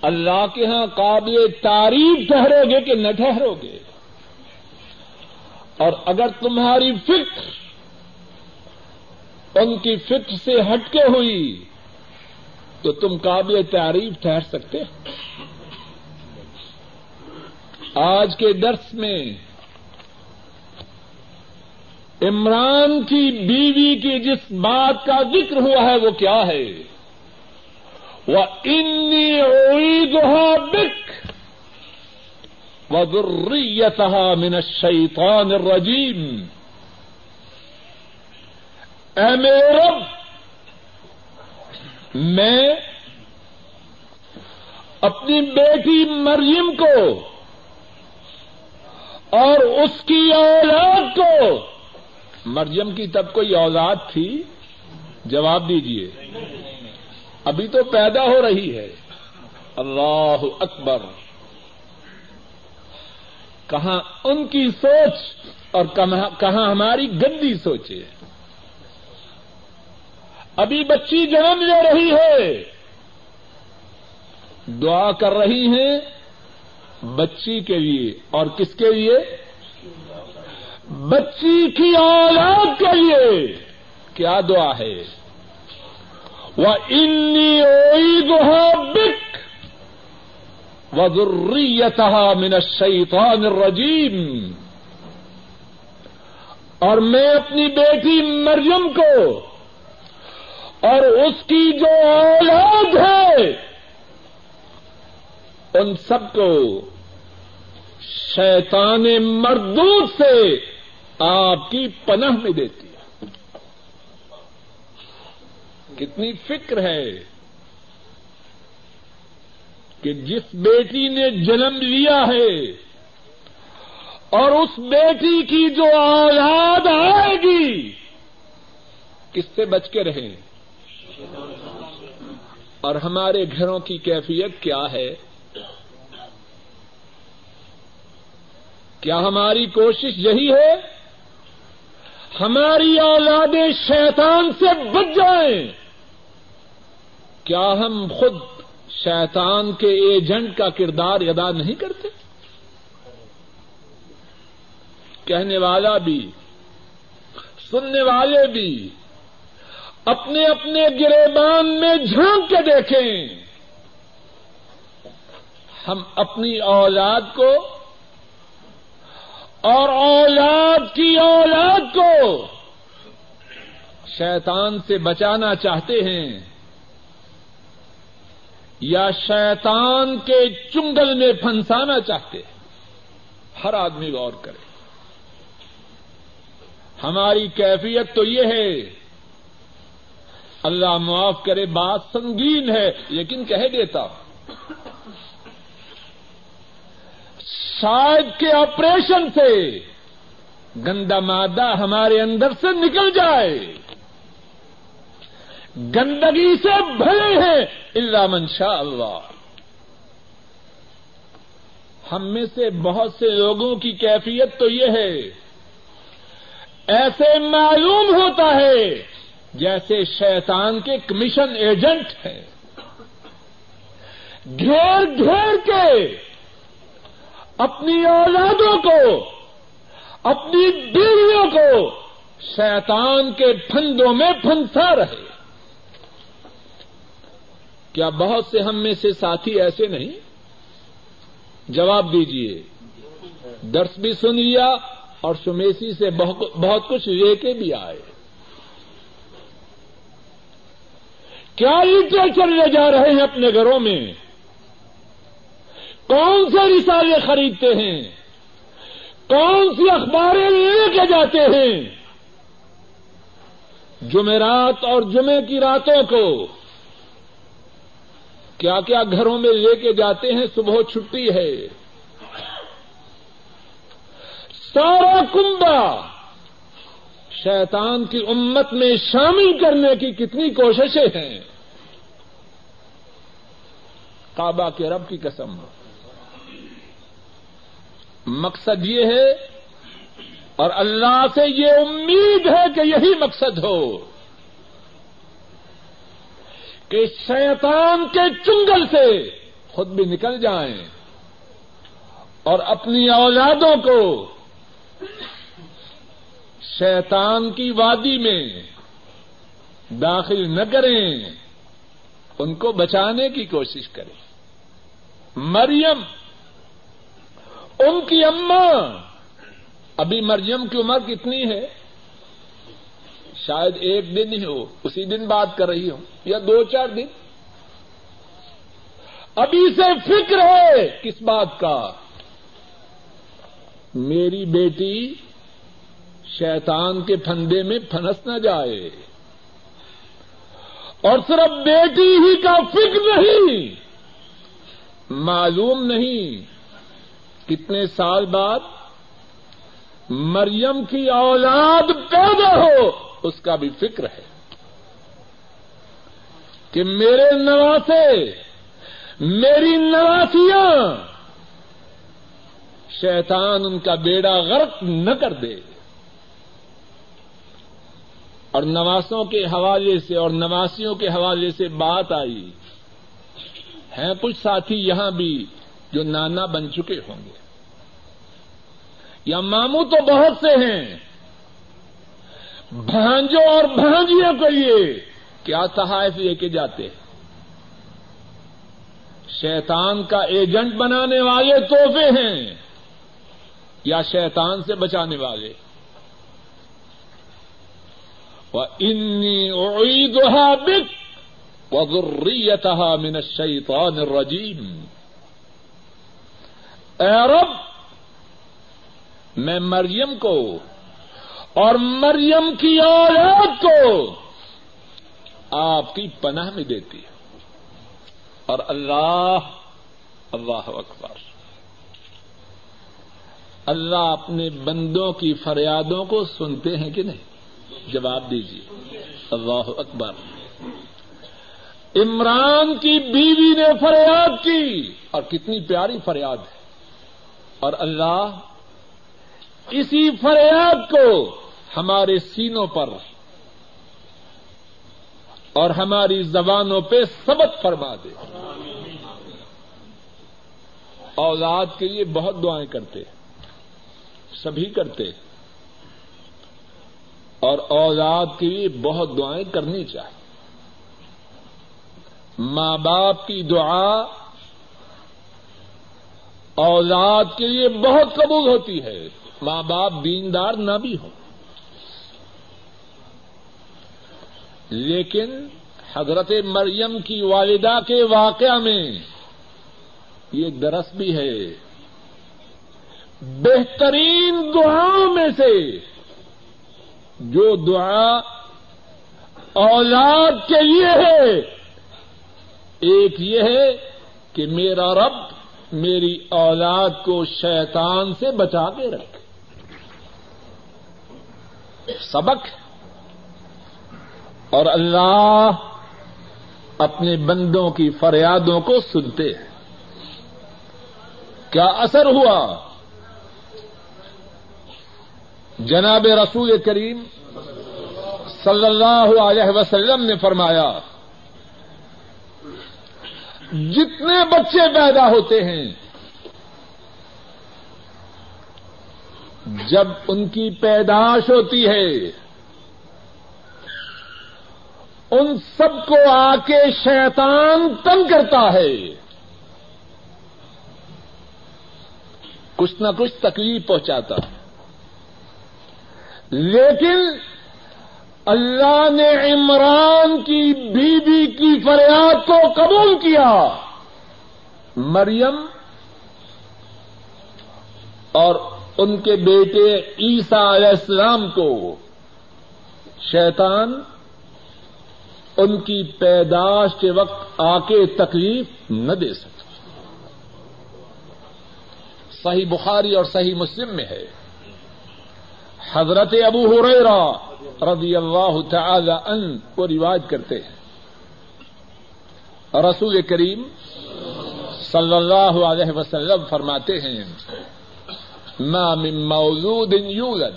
اللہ 0.02 0.44
کے 0.54 0.66
ہاں 0.66 0.86
قابل 0.86 1.46
تعریف 1.62 2.28
ٹھہرو 2.28 2.62
گے 2.70 2.80
کہ 2.80 2.94
نہ 2.94 3.12
ٹھہرو 3.12 3.54
گے؟ 3.62 3.78
اور 5.76 5.92
اگر 6.04 6.28
تمہاری 6.40 6.92
فکر 7.04 7.52
ان 9.60 9.76
کی 9.78 9.96
فکر 9.96 10.36
سے 10.44 10.60
ہٹ 10.60 10.92
کے 10.92 11.02
ہوئی، 11.08 11.64
تو 12.82 12.92
تم 12.92 13.16
قابل 13.16 13.62
تعریف 13.70 14.12
ٹھہر 14.20 14.40
سکتے 14.40 14.78
آج 17.94 18.36
کے 18.36 18.52
درس 18.52 18.94
میں 18.94 19.18
عمران 22.22 23.02
کی 23.02 23.30
بیوی 23.46 23.94
کی 23.96 24.18
جس 24.18 24.50
بات 24.52 25.04
کا 25.06 25.22
ذکر 25.22 25.56
ہوا 25.56 25.82
ہے، 25.82 25.96
وہ 25.96 26.10
کیا 26.10 26.46
ہے؟ 26.46 26.64
انی 28.28 29.40
اعیدها 29.40 30.56
بک 30.72 31.10
وذریتها 32.90 34.34
من 34.34 34.54
الشیطان 34.54 35.52
الرجیم 35.52 36.20
اے 39.16 39.36
میرے 39.36 39.68
رب، 39.74 40.00
میں 42.14 42.74
اپنی 45.00 45.40
بیٹی 45.54 46.04
مریم 46.04 46.74
کو 46.78 46.98
اور 49.38 49.58
اس 49.82 50.02
کی 50.06 50.22
اولاد 50.34 51.16
کو، 51.16 51.58
مریم 52.56 52.90
کی 52.94 53.06
تب 53.06 53.32
کوئی 53.32 53.54
اولاد 53.54 53.96
تھی؟ 54.12 54.28
جواب 55.26 55.68
دیجیے 55.68 56.06
ابھی 57.44 57.68
تو 57.68 57.84
پیدا 57.84 58.22
ہو 58.22 58.42
رہی 58.42 58.78
ہے۔ 58.78 58.94
اللہ 59.76 60.36
اکبر۔ 60.60 60.98
کہاں 63.66 64.00
ان 64.24 64.46
کی 64.46 64.68
سوچ 64.82 65.46
اور 65.70 65.84
کہاں 66.40 66.70
ہماری 66.70 67.10
گندی 67.22 67.54
سوچے۔ 67.54 68.02
ابھی 70.56 70.84
بچی 70.84 71.26
جنم 71.26 71.62
لے 71.62 71.82
رہی 71.82 72.14
ہے۔ 72.14 72.64
دعا 74.66 75.12
کر 75.12 75.32
رہی 75.32 75.66
ہیں 75.66 76.00
بچی 77.04 77.60
کے 77.60 77.78
لیے۔ 77.78 78.12
اور 78.30 78.46
کس 78.46 78.74
کے 78.74 78.92
لیے؟ 78.92 79.18
بچی 80.90 81.70
کی 81.70 81.96
اولاد 81.96 82.66
کے 82.78 82.94
لیے۔ 82.94 83.56
کیا 84.14 84.40
دعا 84.48 84.78
ہے؟ 84.78 85.23
انی 86.58 87.60
بک 88.94 89.36
وذریتها 90.96 92.34
من 92.34 92.54
الشیطان 92.54 93.46
الرجیم 93.46 94.52
اور 96.78 96.98
میں 96.98 97.28
اپنی 97.28 97.66
بیٹی 97.66 98.22
مریم 98.22 98.92
کو 98.92 99.40
اور 100.80 101.02
اس 101.02 101.46
کی 101.46 101.78
جو 101.78 101.86
اولاد 102.08 102.96
ہے، 102.96 103.50
ان 105.74 105.96
سب 105.96 106.32
کو 106.32 106.80
شیطان 108.34 109.22
مردود 109.22 110.08
سے 110.18 110.56
آپ 111.18 111.70
کی 111.70 111.88
پناہ 112.04 112.30
میں 112.30 112.50
دیتی۔ 112.50 112.83
کتنی 115.98 116.32
فکر 116.32 116.82
ہے 116.82 117.04
کہ 120.02 120.12
جس 120.12 120.42
بیٹی 120.54 121.08
نے 121.08 121.30
جنم 121.30 121.76
لیا 121.80 122.26
ہے 122.26 122.72
اور 124.30 124.50
اس 124.50 124.78
بیٹی 124.78 125.42
کی 125.42 125.74
جو 125.74 125.84
اولاد 126.00 126.86
آئے 126.86 127.36
گی، 127.36 127.92
کس 129.32 129.44
سے 129.54 129.64
بچ 129.64 129.90
کے 129.90 130.04
رہے 130.04 130.34
اور 132.80 132.94
ہمارے 132.94 133.44
گھروں 133.44 133.78
کی 133.78 133.98
کیفیت 133.98 134.62
کیا 134.62 134.92
ہے؟ 134.92 135.14
کیا 139.00 139.18
ہماری 139.18 139.66
کوشش 139.66 140.12
یہی 140.16 140.52
ہے؟ 140.52 140.74
ہماری 142.40 142.98
اولادیں 142.98 143.72
شیطان 143.72 144.52
سے 144.58 144.90
بچ 144.90 145.16
جائیں۔ 145.16 145.83
کیا 147.44 147.72
ہم 147.72 148.06
خود 148.18 148.32
شیطان 148.90 149.72
کے 149.72 149.86
ایجنٹ 149.86 150.56
کا 150.56 150.68
کردار 150.68 151.20
ادا 151.20 151.50
نہیں 151.50 151.74
کرتے؟ 151.74 152.08
کہنے 155.24 155.58
والا 155.58 155.98
بھی، 155.98 156.30
سننے 157.70 158.02
والے 158.02 158.46
بھی، 158.46 158.88
اپنے 160.04 160.44
اپنے 160.44 160.82
گریبان 160.82 161.80
میں 161.80 161.94
جھانک 161.96 162.48
کے 162.48 162.56
دیکھیں۔ 162.56 163.44
ہم 165.88 166.02
اپنی 166.14 166.58
اولاد 166.58 167.20
کو 167.34 167.50
اور 169.60 169.88
اولاد 169.88 170.94
کی 170.94 171.16
اولاد 171.16 171.94
کو 171.94 172.46
شیطان 174.18 174.78
سے 174.86 174.98
بچانا 174.98 175.54
چاہتے 175.54 175.94
ہیں۔ 175.94 176.53
یا 178.86 179.10
شیطان 179.10 180.18
کے 180.18 180.70
چنگل 180.72 181.14
میں 181.14 181.32
پھنسانا 181.32 182.00
چاہتے 182.00 182.38
ہر 183.64 183.74
آدمی 183.74 184.10
غور 184.10 184.32
کرے۔ 184.40 184.64
ہماری 187.02 187.48
کیفیت 187.48 188.14
تو 188.14 188.24
یہ 188.24 188.42
ہے، 188.42 188.80
اللہ 190.62 190.98
معاف 190.98 191.44
کرے، 191.44 191.66
بات 191.66 192.00
سنگین 192.12 192.70
ہے، 192.70 192.90
لیکن 193.08 193.44
کہہ 193.44 193.68
دیتا 193.72 194.06
شاید 197.80 198.40
کے 198.40 198.52
آپریشن 198.52 199.28
سے 199.34 199.78
گندا 200.76 201.20
مادہ 201.20 201.76
ہمارے 201.78 202.20
اندر 202.20 202.52
سے 202.60 202.66
نکل 202.72 203.10
جائے۔ 203.10 203.58
گندگی 205.76 206.56
سے 206.56 206.96
بھرے 206.96 207.34
ہیں۔ 207.34 207.83
اللہ 207.94 208.26
منشا 208.26 208.78
اللہ۔ 208.78 209.18
ہم 212.12 212.26
میں 212.26 212.44
سے 212.54 212.70
بہت 212.70 213.12
سے 213.18 213.28
لوگوں 213.28 213.76
کی 213.76 213.92
کیفیت 213.92 214.58
تو 214.58 214.70
یہ 214.70 214.86
ہے، 214.86 215.18
ایسے 216.86 217.38
معلوم 217.38 218.14
ہوتا 218.14 218.54
ہے 218.54 219.02
جیسے 219.54 220.04
شیطان 220.04 220.80
کے 220.80 220.98
کمیشن 221.06 221.56
ایجنٹ 221.56 222.26
ہیں۔ 222.26 222.42
گھیر 224.58 225.04
گھیر 225.18 225.56
کے 225.66 226.16
اپنی 227.58 228.04
اولادوں 228.04 228.82
کو، 228.82 229.30
اپنی 230.22 230.90
بیویوں 230.90 231.50
کو 231.50 231.90
شیطان 232.40 233.32
کے 233.32 233.52
پھندوں 233.52 234.14
میں 234.14 234.32
پھنسا 234.42 234.96
رہے۔ 234.96 235.23
کیا 237.94 238.08
بہت 238.08 238.44
سے 238.50 238.60
ہم 238.60 238.76
میں 238.76 238.94
سے 239.00 239.12
ساتھی 239.12 239.60
ایسے 239.60 239.86
نہیں؟ 239.86 240.10
جواب 241.68 242.12
دیجیے 242.12 242.62
درس 243.62 243.98
بھی 243.98 244.12
سن 244.12 244.34
لیا 244.34 244.66
اور 245.20 245.34
سمیسی 245.44 245.92
سے 245.92 246.10
بہت 246.56 246.88
کچھ 246.88 247.08
لے 247.08 247.36
کے 247.36 247.52
بھی 247.52 247.74
آئے۔ 247.74 248.00
کیا 251.56 251.84
لٹریچر 251.84 252.46
لے 252.46 252.72
جا 252.72 252.90
رہے 252.90 253.10
ہیں 253.10 253.20
اپنے 253.20 253.48
گھروں 253.54 253.80
میں؟ 253.80 254.12
کون 256.06 256.50
سے 256.50 256.78
رسالے 256.78 257.16
خریدتے 257.26 257.66
ہیں؟ 257.66 258.02
کون 259.28 259.74
سی 259.76 259.90
اخباریں 259.90 260.50
لے 260.50 260.88
کے 260.88 261.06
جاتے 261.06 261.38
ہیں؟ 261.38 261.80
جمعرات 264.02 264.84
اور 264.84 265.02
جمعے 265.02 265.42
کی 265.48 265.60
راتوں 265.60 266.02
کو 266.10 266.46
کیا 268.64 268.80
کیا 268.80 269.02
گھروں 269.02 269.38
میں 269.38 269.52
لے 269.52 269.76
کے 269.76 269.92
جاتے 269.92 270.32
ہیں، 270.32 270.46
صبح 270.54 270.74
چھٹی 270.92 271.28
ہے۔ 271.34 271.68
سارا 274.74 275.20
کنبا 275.32 276.06
شیطان 277.30 278.04
کی 278.04 278.18
امت 278.28 278.72
میں 278.72 278.96
شامل 278.96 279.58
کرنے 279.58 279.96
کی 279.96 280.12
کتنی 280.12 280.50
کوششیں 280.50 281.06
ہیں۔ 281.14 281.40
کعبہ 284.36 284.70
کے 284.76 284.90
رب 284.90 285.08
کی 285.08 285.16
قسم۔ 285.16 285.56
مقصد 288.26 288.86
یہ 288.86 289.04
ہے 289.04 289.30
اور 290.56 290.70
اللہ 290.74 291.24
سے 291.34 291.48
یہ 291.48 291.66
امید 291.66 292.46
ہے 292.46 292.64
کہ 292.74 292.80
یہی 292.80 293.14
مقصد 293.20 293.58
ہو۔ 293.58 294.13
کہ 296.88 297.06
شیطان 297.26 298.06
کے 298.12 298.34
چنگل 298.44 298.86
سے 298.86 299.30
خود 299.72 299.88
بھی 299.88 300.04
نکل 300.04 300.40
جائیں 300.40 300.84
اور 302.42 302.58
اپنی 302.58 303.08
اولادوں 303.08 303.76
کو 303.76 304.30
شیطان 306.62 307.52
کی 307.52 307.70
وادی 307.70 308.18
میں 308.18 308.62
داخل 309.90 310.54
نہ 310.54 310.62
کریں، 310.72 311.30
ان 312.38 312.54
کو 312.54 312.72
بچانے 312.72 313.28
کی 313.28 313.44
کوشش 313.44 313.88
کریں۔ 313.88 314.24
مریم، 315.36 316.02
ان 317.78 318.00
کی 318.08 318.24
اماں، 318.24 318.98
ابھی 319.96 320.20
مریم 320.20 320.66
کی 320.66 320.78
عمر 320.78 320.98
کتنی 320.98 321.50
ہے؟ 321.50 321.66
شاید 323.46 323.76
ایک 323.80 324.16
دن 324.16 324.32
ہی 324.32 324.44
ہو، 324.44 324.64
اسی 324.84 325.04
دن 325.04 325.26
بات 325.28 325.56
کر 325.56 325.68
رہی 325.68 325.90
ہوں، 325.90 325.98
یا 326.24 326.38
دو 326.38 326.64
چار 326.64 326.88
دن۔ 326.88 327.06
ابھی 329.36 329.74
سے 329.74 329.82
فکر 330.04 330.38
ہے 330.38 330.98
کس 331.02 331.22
بات 331.22 331.60
کا۔ 331.60 331.92
میری 333.94 334.44
بیٹی 334.44 335.14
شیطان 336.38 337.00
کے 337.00 337.16
پھندے 337.16 337.62
میں 337.62 337.78
پھنس 337.78 338.26
نہ 338.26 338.38
جائے۔ 338.38 338.90
اور 341.00 341.18
صرف 341.26 341.50
بیٹی 341.50 342.16
ہی 342.16 342.42
کا 342.42 342.56
فکر 342.72 343.22
نہیں، 343.22 343.74
معلوم 345.10 345.86
نہیں 345.86 346.44
کتنے 347.48 347.86
سال 347.86 348.26
بعد 348.26 348.60
مریم 350.10 350.84
کی 350.84 351.10
اولاد 351.10 352.10
پیدا 352.10 352.62
ہو۔ 352.62 353.13
اس 353.24 353.40
کا 353.40 353.56
بھی 353.56 353.70
فکر 353.78 354.04
ہے 354.04 354.22
کہ 356.70 356.84
میرے 356.84 357.32
نواسے، 357.32 358.24
میری 359.20 359.76
نواسیاں 359.76 360.96
شیطان 363.00 363.60
ان 363.64 363.78
کا 363.78 363.94
بیڑا 363.94 364.36
غرق 364.40 364.82
نہ 364.82 365.10
کر 365.10 365.32
دے۔ 365.32 365.56
اور 368.50 368.62
نواسوں 368.62 369.24
کے 369.24 369.44
حوالے 369.44 369.98
سے، 369.98 370.16
اور 370.16 370.30
نواسیوں 370.30 370.94
کے 370.94 371.08
حوالے 371.08 371.50
سے 371.50 371.68
بات 371.68 372.12
آئی۔ 372.12 372.50
ہیں 373.98 374.14
کچھ 374.20 374.36
ساتھی 374.42 374.76
یہاں 374.76 375.10
بھی 375.10 375.46
جو 375.92 376.02
نانا 376.02 376.46
بن 376.46 376.72
چکے 376.72 377.00
ہوں 377.08 377.24
گے۔ 377.24 377.38
یا 379.24 379.40
ماموں 379.40 379.84
تو 379.84 380.02
بہت 380.02 380.32
سے 380.40 380.66
ہیں۔ 380.66 381.13
بھانجوں 382.74 383.42
اور 383.48 383.64
بھانجیوں 383.64 384.32
کے 384.38 384.50
لیے 384.50 384.78
کیا 385.44 385.64
تحائف 385.74 386.16
لے 386.16 386.34
کے 386.34 386.48
جاتے 386.48 386.88
شیطان 389.30 390.02
کا 390.02 390.20
ایجنٹ 390.34 390.74
بنانے 390.74 391.20
والے 391.20 391.58
توحفے 391.70 392.08
ہیں 392.18 392.54
یا 393.84 394.00
شیطان 394.02 394.62
سے 394.62 394.74
بچانے 394.74 395.16
والے؟ 395.16 395.52
انی 398.54 399.50
عید 399.50 400.16
بک 400.66 400.92
وغریتها 401.72 402.96
من 402.96 403.16
الشیطان 403.16 403.98
الرجیم 403.98 404.60
اے 407.00 407.16
رب، 407.28 407.50
میں 409.36 409.58
مریم 409.60 410.14
کو 410.18 410.36
اور 411.54 411.74
مریم 411.74 412.54
کی 412.60 412.78
اولاد 412.80 413.62
کو 413.62 414.14
آپ 415.50 415.94
کی 415.94 416.08
پناہ 416.20 416.50
میں 416.54 416.64
دیتی 416.64 416.98
ہے۔ 416.98 417.38
اور 418.46 418.58
اللہ 418.68 419.38
اللہ 420.32 420.66
اکبر۔ 420.66 421.08
اللہ 423.66 423.96
اپنے 423.96 424.50
بندوں 424.50 425.12
کی 425.12 425.34
فریادوں 425.34 426.04
کو 426.04 426.24
سنتے 426.24 426.76
ہیں 426.76 426.90
کہ 426.90 427.02
نہیں؟ 427.02 427.34
جواب 427.90 428.30
دیجیے 428.30 428.60
اللہ 429.30 429.70
اکبر۔ 429.76 430.12
عمران 431.96 432.78
کی 432.78 432.98
بیوی 433.12 433.62
نے 433.62 433.78
فریاد 433.80 434.44
کی۔ 434.44 434.92
اور 435.10 435.22
کتنی 435.22 435.60
پیاری 435.60 435.98
فریاد 436.04 436.36
ہے۔ 436.36 436.60
اور 437.60 437.72
اللہ 437.78 438.28
اسی 439.70 440.16
فریاد 440.16 440.90
کو 440.90 441.36
ہمارے 441.76 442.18
سینوں 442.18 442.66
پر 442.66 442.90
اور 445.52 445.70
ہماری 445.70 446.22
زبانوں 446.22 446.80
پہ 446.80 446.96
سبق 447.24 447.62
فرما 447.62 447.94
دے۔ 448.04 448.08
اولاد 451.14 451.66
کے 451.78 451.88
لیے 451.88 452.04
بہت 452.04 452.42
دعائیں 452.42 452.66
کرتے، 452.66 453.02
سبھی 454.42 454.64
کرتے، 454.64 455.04
اور 457.40 457.58
اولاد 457.68 458.26
کے 458.38 458.46
لیے 458.46 458.68
بہت 458.68 459.18
دعائیں 459.18 459.44
کرنی 459.44 459.84
چاہیے۔ 459.84 460.24
ماں 462.38 462.78
باپ 462.78 463.26
کی 463.26 463.42
دعا 463.42 464.04
اولاد 466.54 467.24
کے 467.36 467.46
لیے 467.46 467.68
بہت 467.68 468.14
قبول 468.14 468.48
ہوتی 468.48 468.82
ہے۔ 468.82 469.08
ماں 469.44 469.62
باپ 469.62 469.92
دیندار 470.04 470.54
نہ 470.54 470.72
بھی 470.72 470.96
ہوں۔ 471.02 471.10
لیکن 474.70 475.48
حضرت 475.96 476.32
مریم 476.44 476.98
کی 476.98 477.22
والدہ 477.22 477.78
کے 477.86 478.02
واقعہ 478.02 478.58
میں 478.58 478.98
یہ 480.32 480.50
درس 480.50 480.92
بھی 480.94 481.16
ہے۔ 481.16 481.54
بہترین 483.22 484.50
دعاؤں 484.54 485.14
میں 485.14 485.28
سے 485.36 485.78
جو 487.20 487.56
دعا 487.56 488.16
اولاد 489.52 490.32
کے 490.48 490.62
لیے 490.62 490.86
ہے، 490.86 491.40
ایک 492.80 493.14
یہ 493.18 493.42
ہے 493.42 493.90
کہ 494.32 494.46
میرا 494.46 494.94
رب 494.94 495.12
میری 495.72 496.18
اولاد 496.28 496.90
کو 497.04 497.24
شیطان 497.24 498.12
سے 498.18 498.30
بچا 498.30 498.70
کے 498.70 498.90
رکھے۔ 498.90 499.23
سبق 502.00 502.46
اور 504.50 504.66
اللہ 504.66 505.50
اپنے 506.78 507.16
بندوں 507.16 507.70
کی 507.70 507.90
فریادوں 507.90 508.60
کو 508.60 508.80
سنتے 508.80 509.22
ہیں۔ 509.22 509.48
کیا 511.50 511.64
اثر 511.64 512.06
ہوا؟ 512.06 512.68
جناب 515.58 516.06
رسول 516.06 516.58
کریم 516.58 517.04
صلی 518.44 518.66
اللہ 518.66 519.22
علیہ 519.22 519.50
وسلم 519.54 520.04
نے 520.04 520.16
فرمایا، 520.16 520.78
جتنے 523.52 524.24
بچے 524.24 524.74
پیدا 524.74 525.08
ہوتے 525.08 525.44
ہیں 525.44 525.83
جب 529.66 529.88
ان 530.08 530.28
کی 530.28 530.50
پیداش 530.50 531.30
ہوتی 531.30 531.68
ہے، 531.68 532.10
ان 535.10 535.36
سب 535.56 535.86
کو 535.86 536.10
آ 536.10 536.36
کے 536.36 536.70
شیطان 536.84 537.74
تنگ 537.84 538.08
کرتا 538.08 538.52
ہے۔ 538.52 538.76
کچھ 542.56 542.82
نہ 542.82 542.88
کچھ 542.98 543.12
تکلیف 543.12 543.66
پہنچاتا 543.66 544.14
ہے۔ 544.14 544.34
لیکن 546.30 546.98
اللہ 548.26 548.88
نے 548.90 549.32
عمران 549.32 550.22
کی 550.22 550.54
بیوی 550.54 551.26
کی 551.26 551.60
فریاد 551.60 552.26
کو 552.26 552.52
قبول 552.56 552.98
کیا۔ 552.98 553.48
مریم 554.76 555.46
اور 558.12 558.53
ان 558.78 558.96
کے 558.96 559.16
بیٹے 559.16 559.76
عیسیٰ 559.78 560.54
علیہ 560.54 560.68
السلام 560.68 561.30
کو 561.30 561.76
شیطان 563.00 563.80
ان 565.36 565.60
کی 565.60 565.82
پیداش 565.84 566.70
کے 566.80 566.90
وقت 566.90 567.40
آ 567.40 567.58
کے 567.58 567.86
تکلیف 567.86 568.46
نہ 568.70 568.92
دے 568.92 569.14
سکتا۔ 569.14 569.44
صحیح 572.22 572.44
بخاری 572.48 572.94
اور 572.94 573.04
صحیح 573.04 573.34
مسلم 573.34 573.76
میں 573.76 573.84
ہے۔ 573.84 574.06
حضرت 575.72 576.14
ابو 576.26 576.46
ہریرا 576.46 577.12
رضی 577.72 577.96
اللہ 577.96 578.48
تعالی 578.50 578.92
ان 579.06 579.38
کو 579.54 579.68
رواج 579.68 580.02
کرتے 580.08 580.34
ہیں۔ 580.34 580.54
رسول 582.54 583.02
کریم 583.02 583.42
صلی 584.60 584.94
اللہ 584.94 585.44
علیہ 585.46 585.72
وسلم 585.72 586.24
فرماتے 586.30 586.80
ہیں۔ 586.80 587.04
ما 588.40 588.74
من 588.74 589.08
مولود 589.08 589.72
یولد 589.72 590.36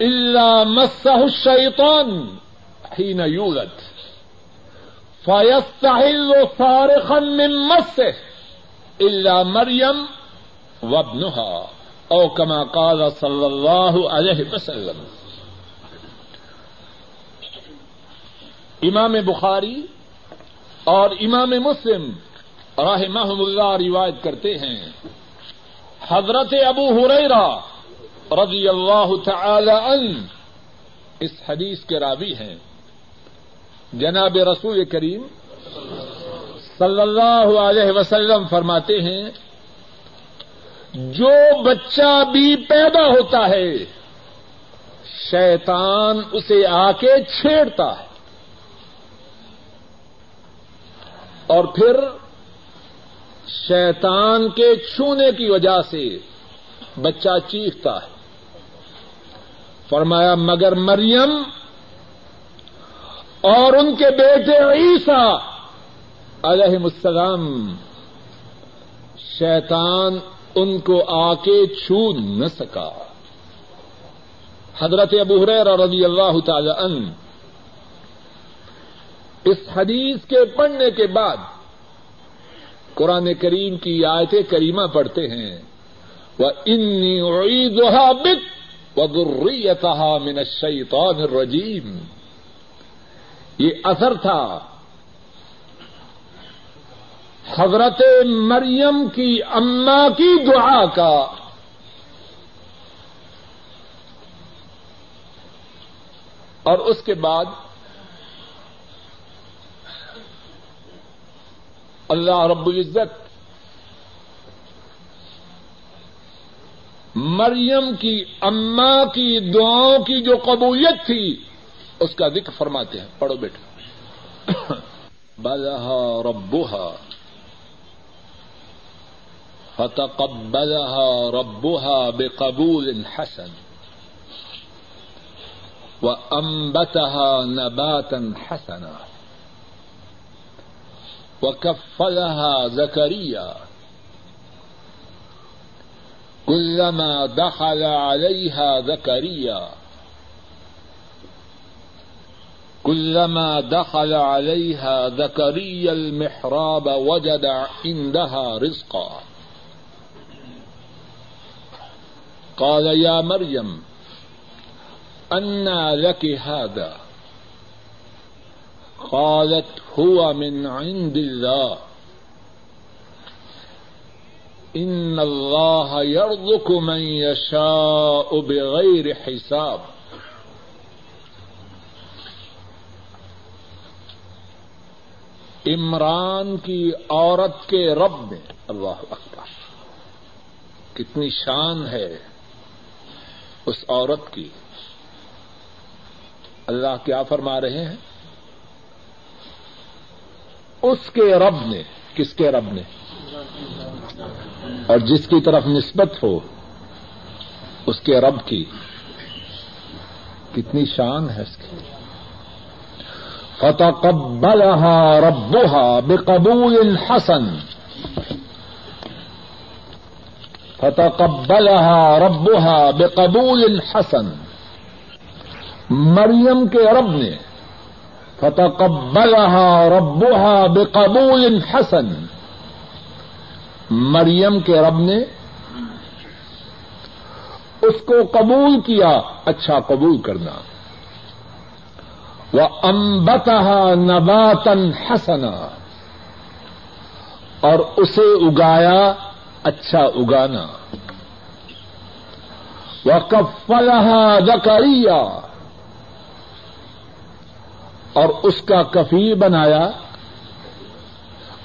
الا 0.00 0.64
مسه 0.64 1.14
الشیطان 1.14 2.26
حين 2.96 3.20
يولد. 3.20 3.70
فيستحل 5.24 6.32
صارخا 6.58 7.18
من 7.18 7.50
مسه 7.68 8.14
الا 9.00 9.42
مریم 9.42 10.04
وابنها 10.82 11.66
او 12.08 12.28
كما 12.28 12.64
قال 12.64 13.10
صلی 13.10 13.44
اللہ 13.44 14.08
علیہ 14.08 14.44
وسلم. 14.52 15.04
امام 18.82 19.12
بخاری 19.12 19.86
اور 20.84 21.10
امام 21.10 21.50
مسلم 21.50 22.10
رحمہم 22.78 23.40
اللہ 23.40 23.76
روایت 23.88 24.22
کرتے 24.22 24.58
ہیں 24.58 24.90
حضرت 26.08 26.54
ابو 26.66 27.06
ہریرا 27.06 27.58
رضی 28.44 28.68
اللہ 28.68 29.06
تعالی 29.24 29.70
عنہ 29.70 30.18
اس 31.20 31.30
حدیث 31.48 31.84
کے 31.84 31.98
راوی 32.00 32.34
ہیں۔ 32.34 32.56
جناب 33.92 34.36
رسول 34.36 34.84
کریم 34.84 35.22
صلی 36.78 37.00
اللہ 37.00 37.60
علیہ 37.60 37.92
وسلم 37.92 38.46
فرماتے 38.46 39.00
ہیں، 39.00 39.30
جو 40.94 41.62
بچہ 41.62 42.24
بھی 42.32 42.56
پیدا 42.56 43.06
ہوتا 43.06 43.48
ہے، 43.48 43.84
شیطان 45.30 46.20
اسے 46.32 46.66
آ 46.66 46.92
کے 46.92 47.22
چھیڑتا 47.24 48.00
ہے۔ 48.00 48.06
اور 51.46 51.64
پھر 51.64 51.96
شیطان 53.52 54.48
کے 54.48 54.76
چھونے 54.76 55.32
کی 55.36 55.50
وجہ 55.50 55.80
سے 55.90 56.18
بچہ 57.02 57.28
چیختا 57.46 58.02
ہے۔ 58.02 58.08
فرمایا، 59.88 60.34
مگر 60.34 60.74
مریم 60.74 61.42
اور 63.40 63.72
ان 63.72 63.96
کے 63.96 64.10
بیٹے 64.10 64.58
عیسیٰ 64.58 65.38
علیہ 66.42 66.76
السلام، 66.84 67.74
شیطان 69.18 70.18
ان 70.54 70.80
کو 70.80 71.02
آ 71.08 71.34
کے 71.34 71.66
چھو 71.66 72.12
نہ 72.18 72.46
سکا۔ 72.46 72.90
حضرت 74.78 75.14
ابو 75.20 75.42
حریر 75.42 75.66
رضی 75.66 76.04
اللہ 76.04 76.40
تعالی 76.46 76.70
ان 76.78 77.12
اس 79.44 79.58
حدیث 79.76 80.16
کے 80.28 80.44
پڑھنے 80.44 80.90
کے 80.90 81.06
بعد 81.06 81.36
قرآن 82.94 83.34
کریم 83.34 83.76
کی 83.76 84.04
آیت 84.04 84.34
کریمہ 84.50 84.86
پڑھتے 84.86 85.28
ہیں۔ 85.28 85.58
وہ 86.38 86.50
انی 86.66 87.20
عیدها 87.20 88.12
بک 88.12 88.62
وذریتها 88.98 90.18
من 90.18 90.38
الشیطان 90.38 91.22
الرجیم 91.22 91.98
یہ 93.58 93.70
اثر 93.84 94.14
تھا۔ 94.14 94.58
حضرت 97.58 98.02
مریم 98.26 99.08
کی 99.14 99.42
اما 99.42 100.08
کی 100.08 100.44
دعا 100.44 100.86
کا۔ 100.86 101.26
اور 106.62 106.78
اس 106.78 106.96
کے 107.02 107.14
بعد 107.14 107.44
اللہ 112.12 112.46
رب 112.46 112.66
العزت 112.66 113.22
مریم 117.14 117.96
کی 117.96 118.24
اما 118.40 119.04
کی 119.04 119.52
دعاؤں 119.52 119.98
کی 119.98 120.22
جو 120.22 120.36
قبولیت 120.44 121.06
تھی، 121.06 121.44
اس 122.00 122.14
کا 122.14 122.28
ذکر 122.28 122.52
فرماتے 122.58 123.00
ہیں۔ 123.00 123.06
پڑھو 123.18 123.34
بیٹا۔ 123.34 123.82
بلحا 125.38 126.22
ربوہا 126.22 126.96
فتقبلها 129.76 131.30
ربها 131.30 132.10
بقبول 132.10 133.02
حسن۔ 133.18 133.48
وأنبتها 136.02 137.44
نباتا 137.44 138.16
حسنا۔ 138.50 139.06
وكفلها 141.42 142.68
زكريا. 142.68 143.54
كلما 146.46 147.26
دخل 147.26 147.82
عليها 147.82 148.80
زكريا. 148.80 149.68
كلما 152.82 153.60
دخل 153.60 154.14
عليها 154.14 155.08
زكريا 155.08 155.92
المحراب 155.92 156.86
وجد 156.86 157.44
عندها 157.84 158.58
رزقا. 158.58 159.20
قال 162.56 162.86
يا 162.86 163.20
مريم، 163.20 163.82
أنى 165.32 165.96
لك 165.96 166.24
هذا؟ 166.24 167.01
قالت 169.10 169.98
هو 169.98 170.32
من 170.32 170.66
عند 170.66 171.16
الله 171.16 171.74
إن 174.76 175.18
الله 175.18 176.02
يرزق 176.02 176.70
من 176.70 177.00
يشاء 177.00 178.40
بغير 178.40 179.06
حساب۔ 179.26 179.80
عمران 185.66 186.56
کی 186.56 186.92
عورت 187.08 187.68
کے 187.68 187.94
رب 187.94 188.30
میں، 188.30 188.52
اللہ 188.68 189.02
اکبر، 189.10 189.46
کتنی 190.94 191.30
شان 191.30 191.86
ہے 191.86 192.18
اس 193.66 193.84
عورت 193.88 194.32
کی۔ 194.32 194.48
اللہ 196.66 197.04
کیا 197.04 197.22
فرما 197.22 197.60
رہے 197.60 197.84
ہیں؟ 197.84 197.96
اس 200.82 201.10
کے 201.12 201.34
رب 201.34 201.54
نے، 201.66 201.82
کس 202.14 202.34
کے 202.34 202.50
رب 202.50 202.72
نے؟ 202.72 202.82
اور 204.86 204.98
جس 204.98 205.26
کی 205.26 205.40
طرف 205.40 205.66
نسبت 205.66 206.22
ہو، 206.22 206.38
اس 207.86 208.00
کے 208.00 208.20
رب 208.20 208.46
کی۔ 208.46 208.64
کتنی 210.54 210.84
شان 210.84 211.30
ہے 211.30 211.42
اس 211.42 211.56
کی۔ 211.56 211.76
فتح 213.58 214.06
ربها 215.20 216.00
بقبول 216.00 216.96
حسن۔ 216.96 217.58
فتح 220.76 221.02
فتقبلها 221.08 222.18
ربها 222.18 222.90
بقبول 222.90 223.80
حسن۔ 223.80 224.30
مریم 225.90 226.68
کے 226.68 227.00
رب 227.00 227.10
نے 227.10 227.51
فتقبلها 228.40 229.88
ربها 229.88 230.66
بقبول 230.66 231.62
حسن۔ 231.62 232.26
مریم 233.90 234.60
کے 234.60 234.80
رب 234.80 234.98
نے 234.98 235.18
اس 237.82 237.94
کو 238.06 238.14
قبول 238.32 238.80
کیا 238.80 239.20
اچھا 239.44 239.80
قبول 239.80 240.18
کرنا۔ 240.18 240.50
وہ 242.52 242.68
امبتہ 242.82 243.94
نباتن 243.94 244.90
حسنا۔ 244.92 245.68
اور 247.60 247.78
اسے 247.96 248.46
اگایا 248.46 249.12
اچھا 249.62 249.98
اگانا۔ 249.98 250.66
وہ 253.04 253.18
کفلہ 253.28 254.38
زکریہ 254.46 255.38
اور 258.12 258.28
اس 258.42 258.62
کا 258.62 258.82
کفی 258.82 259.34
بنایا، 259.34 259.90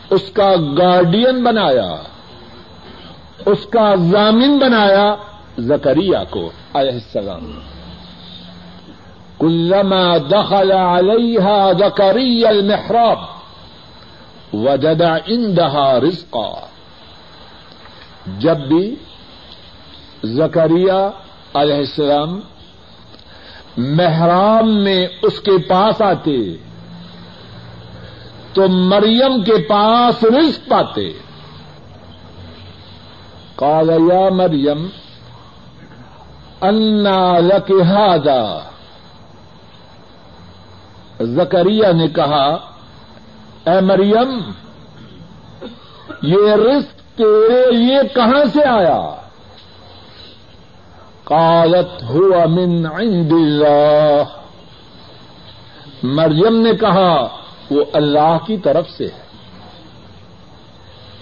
اس 0.09 0.31
کا 0.33 0.55
گارڈین 0.77 1.43
بنایا، 1.43 1.95
اس 3.45 3.65
کا 3.65 3.95
ضامن 3.95 4.57
بنایا 4.57 5.15
زکریہ 5.57 6.17
کو 6.29 6.49
علیہ 6.73 6.91
السلام۔ 6.91 7.59
کلما 9.39 10.17
دخل 10.17 10.71
علیہ 10.71 11.71
زکری 11.79 12.45
المحراب، 12.45 13.19
وجد 14.53 15.01
عندها 15.01 15.99
رزقا۔ 15.99 16.67
جب 18.39 18.57
بھی 18.57 18.95
زکریہ 20.23 20.91
علیہ 21.53 21.75
السلام 21.75 22.39
محرام 23.77 24.83
میں 24.83 25.07
اس 25.21 25.39
کے 25.39 25.57
پاس 25.57 26.01
آتے، 26.01 26.57
تو 28.53 28.67
مریم 28.67 29.43
کے 29.43 29.57
پاس 29.57 30.23
رزق 30.23 30.69
پاتے۔ 30.69 31.13
قال، 33.55 33.89
یا 33.89 34.29
مریم، 34.29 34.87
انا 36.61 37.39
لک 37.39 37.71
زکریہ 41.21 41.87
نے 41.93 42.07
کہا، 42.07 42.57
اے 43.65 43.81
مریم، 43.81 44.51
یہ 46.21 46.51
رزق 46.51 47.17
تیرے 47.17 47.71
لیے 47.71 47.99
کہاں 48.15 48.45
سے 48.53 48.67
آیا؟ 48.67 49.26
قالت 51.27 52.03
ہوا 52.03 52.45
من 52.45 52.85
عند 52.85 53.31
اللہ۔ 53.31 54.23
مریم 56.03 56.61
نے 56.61 56.71
کہا، 56.79 57.27
وہ 57.71 57.83
اللہ 57.93 58.37
کی 58.45 58.57
طرف 58.57 58.89
سے 58.89 59.05
ہے۔ 59.05 59.27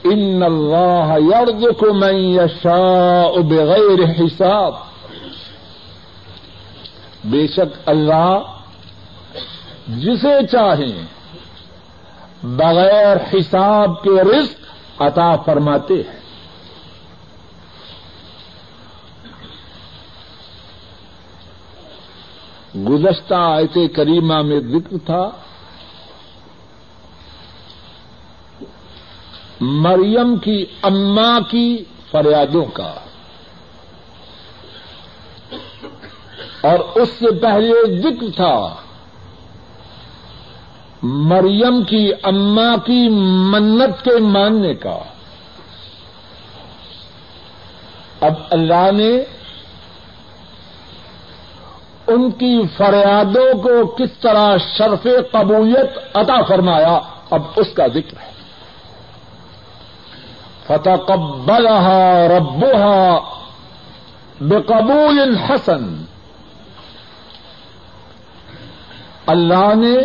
ان 0.03 0.43
اللہ 0.43 1.13
یرزق 1.17 1.83
من 1.83 2.15
یشاء 2.15 3.41
بغیر 3.41 3.99
حساب۔ 4.19 4.73
بے 7.23 7.47
شک 7.47 7.77
اللہ 7.85 8.39
جسے 9.87 10.47
چاہیں 10.51 11.05
بغیر 12.43 13.17
حساب 13.33 14.03
کے 14.03 14.23
رزق 14.23 14.61
عطا 15.01 15.35
فرماتے 15.35 15.93
ہیں۔ 15.93 16.24
گزشتہ 22.75 23.33
آیت 23.33 23.77
کریمہ 23.95 24.41
میں 24.41 24.59
ذکر 24.59 24.97
تھا، 25.05 25.29
مریم 29.61 30.37
کی 30.37 30.65
اما 30.81 31.39
کی 31.49 31.83
فریادوں 32.11 32.65
کا۔ 32.65 32.93
اور 36.61 36.79
اس 36.79 37.09
سے 37.09 37.39
پہلے 37.39 38.01
ذکر 38.01 38.25
تھا، 38.35 38.75
مریم 41.03 41.83
کی 41.83 42.11
اما 42.23 42.75
کی 42.85 43.09
منت 43.49 44.03
کے 44.03 44.19
ماننے 44.19 44.73
کا۔ 44.73 44.99
اب 48.21 48.33
اللہ 48.49 48.91
نے 48.91 49.23
ان 52.07 52.31
کی 52.31 52.61
فریادوں 52.77 53.57
کو 53.57 53.87
کس 53.87 54.09
طرح 54.21 54.57
شرف 54.77 55.07
قبولیت 55.31 56.17
عطا 56.17 56.41
فرمایا؟ 56.41 56.99
اب 57.29 57.41
اس 57.55 57.67
کا 57.73 57.87
ذکر 57.87 58.17
ہے۔ 58.17 58.35
فتح 60.67 60.89
قبلها 61.07 62.27
ربها 62.27 63.19
بقبول 64.41 65.37
حسن۔ 65.37 66.03
اللہ 69.27 69.75
نے 69.75 69.95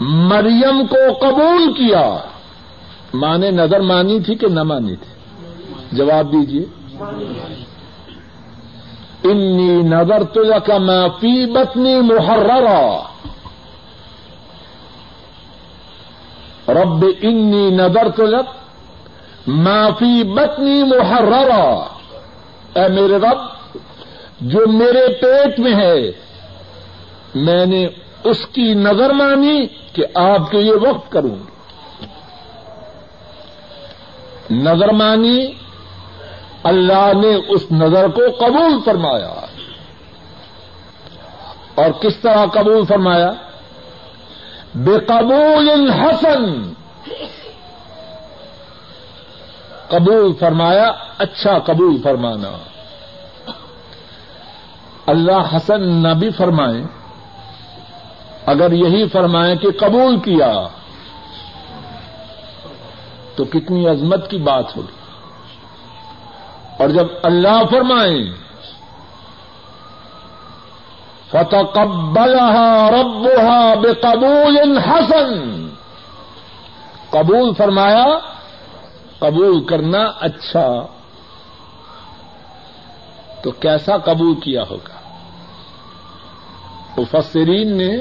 مریم 0.00 0.86
کو 0.86 1.12
قبول 1.20 1.72
کیا۔ 1.72 2.16
ماں 3.14 3.38
نے 3.38 3.50
نظر 3.50 3.80
مانی 3.80 4.20
تھی 4.20 4.34
کہ 4.34 4.46
نہ 4.48 4.62
مانی 4.62 4.96
تھی؟ 4.96 5.12
جواب 5.96 6.32
دیجیے 6.32 6.64
انی 9.24 9.82
نظر 9.82 10.22
تو 10.22 10.42
کا 10.66 11.08
فی 11.20 11.46
بتنی 11.46 11.96
محررا. 11.96 13.02
رب 16.68 17.06
انی 17.22 17.70
نظر 17.70 18.10
تو 18.10 18.22
معافی 19.46 20.22
بتنی 20.22 20.82
محررا. 20.82 21.86
اے 22.74 22.88
میرے 22.88 23.16
رب، 23.16 23.38
جو 24.40 24.58
میرے 24.66 25.12
پیٹ 25.20 25.58
میں 25.58 25.74
ہے، 25.74 26.12
میں 27.34 27.66
نے 27.66 27.86
اس 28.24 28.46
کی 28.46 28.74
نظر 28.74 29.10
مانی 29.10 29.66
کہ 29.92 30.06
آپ 30.14 30.50
کے 30.50 30.58
یہ 30.58 30.72
وقت 30.72 31.12
کروں۔ 31.12 31.36
گی 31.36 31.52
نظر 34.50 34.88
مانی 34.88 35.52
اللہ 36.64 37.12
نے 37.14 37.34
اس 37.54 37.70
نظر 37.72 38.08
کو 38.08 38.30
قبول 38.38 38.78
فرمایا 38.84 39.32
اور 41.74 41.90
کس 42.00 42.16
طرح 42.22 42.44
قبول 42.52 42.84
فرمایا 42.86 43.30
بے 44.74 44.98
قبول 45.06 45.90
حسن 45.90 46.44
قبول 49.88 50.32
فرمایا 50.40 50.90
اچھا 51.18 51.58
قبول 51.58 52.00
فرمانا 52.02 52.52
اللہ 55.06 55.54
حسن 55.54 55.82
نہ 56.02 56.14
بھی 56.14 56.30
فرمائے 56.30 56.82
اگر 58.46 58.72
یہی 58.72 59.06
فرمائے 59.08 59.56
کہ 59.56 59.70
قبول 59.80 60.18
کیا 60.20 60.52
تو 63.36 63.44
کتنی 63.44 63.86
عظمت 63.88 64.30
کی 64.30 64.38
بات 64.38 64.76
ہوگی 64.76 65.01
اور 66.82 66.90
جب 66.90 67.06
اللہ 67.22 67.64
فرمائیں 67.70 68.32
فتقبلها 71.30 72.90
ربها 72.90 73.74
بقبول 73.74 74.78
حسن۔ 74.78 75.68
قبول 77.10 77.54
فرمایا، 77.54 78.06
قبول 79.18 79.64
کرنا 79.64 80.12
اچھا۔ 80.20 80.86
تو 83.42 83.50
کیسا 83.50 83.96
قبول 83.96 84.40
کیا 84.40 84.62
ہوگا؟ 84.70 85.18
مفسرین 86.96 87.76
نے 87.76 87.98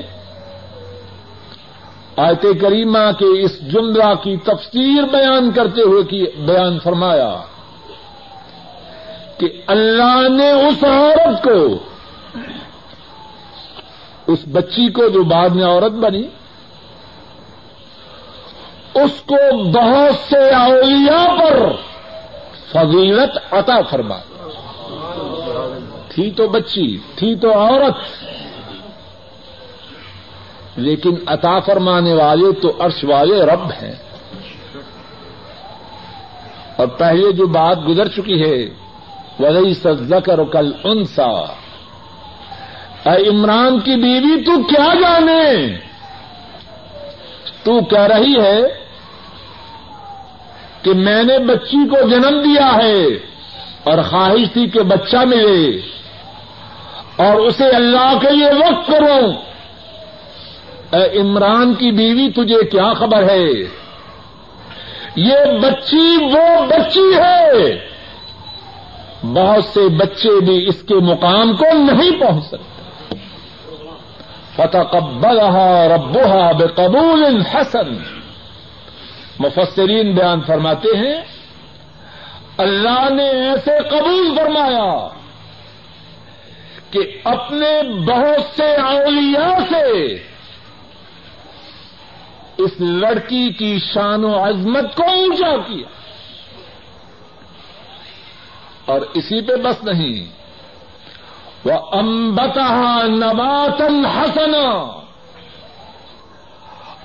آیت 2.17 2.45
کریمہ 2.61 3.11
کے 3.19 3.43
اس 3.43 3.71
جملہ 3.71 4.13
کی 4.23 4.37
تفسیر 4.37 5.03
بیان 5.03 5.51
کرتے 5.51 5.81
ہوئے 5.81 6.03
کی 6.03 6.25
بیان 6.45 6.79
فرمایا۔ 6.79 7.35
کہ 9.41 9.61
اللہ 9.67 10.29
نے 10.29 10.51
اس 10.51 10.83
عورت 10.83 11.43
کو، 11.43 11.77
اس 14.27 14.39
بچی 14.51 14.91
کو 14.91 15.07
جو 15.07 15.23
بعد 15.23 15.49
میں 15.49 15.65
عورت 15.65 15.91
بنی، 15.91 16.23
اس 18.93 19.21
کو 19.21 19.63
بہت 19.63 20.15
سے 20.29 20.49
اولیاء 20.49 21.39
پر 21.39 21.71
فضیلت 22.71 23.53
عطا 23.53 23.81
فرما۔ 23.81 24.17
تھی 26.09 26.31
تو 26.31 26.47
بچی، 26.47 26.97
تھی 27.15 27.35
تو 27.35 27.53
عورت۔ 27.53 28.25
لیکن 30.75 31.15
عطا 31.27 31.59
فرمانے 31.59 32.13
والے 32.13 32.51
تو 32.51 32.73
عرش 32.79 33.03
والے 33.03 33.41
رب 33.41 33.71
ہیں۔ 33.81 33.95
اور 36.75 36.87
پہلے 36.87 37.31
جو 37.31 37.47
بات 37.47 37.77
گزر 37.89 38.07
چکی 38.07 38.41
ہے 38.41 38.90
وہی 39.39 39.73
سزکر 39.73 40.43
کل 40.43 40.71
انسا 40.83 41.53
اے 43.05 43.29
عمران 43.29 43.79
کی 43.79 43.95
بیوی، 43.95 44.43
تو 44.43 44.63
کیا 44.63 44.93
جانے؟ 44.93 45.77
تو 47.63 47.83
کہہ 47.83 48.01
رہی 48.01 48.41
ہے 48.41 48.61
کہ 50.81 50.93
میں 50.93 51.23
نے 51.23 51.39
بچی 51.39 51.87
کو 51.87 52.09
جنم 52.09 52.41
دیا 52.41 52.73
ہے 52.83 53.03
اور 53.83 53.97
خواہش 54.09 54.53
تھی 54.53 54.67
کہ 54.67 54.81
بچہ 54.81 55.17
ملے 55.17 55.79
اور 57.15 57.35
اسے 57.35 57.69
اللہ 57.69 58.13
کے 58.21 58.29
لیے 58.31 58.47
وقت 58.47 58.87
کروں۔ 58.87 59.33
اے 60.95 61.19
عمران 61.19 61.73
کی 61.73 61.91
بیوی، 61.91 62.29
تجھے 62.29 62.63
کیا 62.63 62.93
خبر 62.93 63.29
ہے؟ 63.29 63.47
یہ 65.15 65.35
بچی 65.61 66.17
وہ 66.17 66.65
بچی 66.65 67.15
ہے 67.15 67.90
بہت 69.23 69.63
سے 69.63 69.89
بچے 69.89 70.39
بھی 70.45 70.67
اس 70.67 70.81
کے 70.81 70.95
مقام 70.95 71.55
کو 71.55 71.65
نہیں 71.73 72.19
پہنچ 72.19 72.45
سکتے۔ 72.45 72.71
فتقبلها 74.55 75.87
ربها 75.95 76.51
بقبول 76.51 77.41
حسن۔ 77.41 77.93
مفسرین 79.39 80.15
بیان 80.15 80.41
فرماتے 80.41 80.97
ہیں، 80.97 81.21
اللہ 82.57 83.13
نے 83.13 83.29
ایسے 83.29 83.71
قبول 83.89 84.35
فرمایا 84.35 85.07
کہ 86.91 86.99
اپنے 87.23 87.81
بہت 88.05 88.57
سے 88.57 88.75
اولیاء 88.75 89.57
سے 89.69 90.15
اس 92.57 92.71
لڑکی 92.79 93.49
کی 93.49 93.77
شان 93.93 94.25
و 94.25 94.43
عظمت 94.43 94.95
کو 94.95 95.03
اونچا 95.03 95.57
کیا۔ 95.57 96.00
اور 98.91 99.01
اسی 99.01 99.41
پہ 99.41 99.55
بس 99.55 99.83
نہیں۔ 99.83 100.41
وہ 101.65 101.73
امبتا 101.91 103.01
نباتن 103.07 104.05
ہسنا 104.05 105.01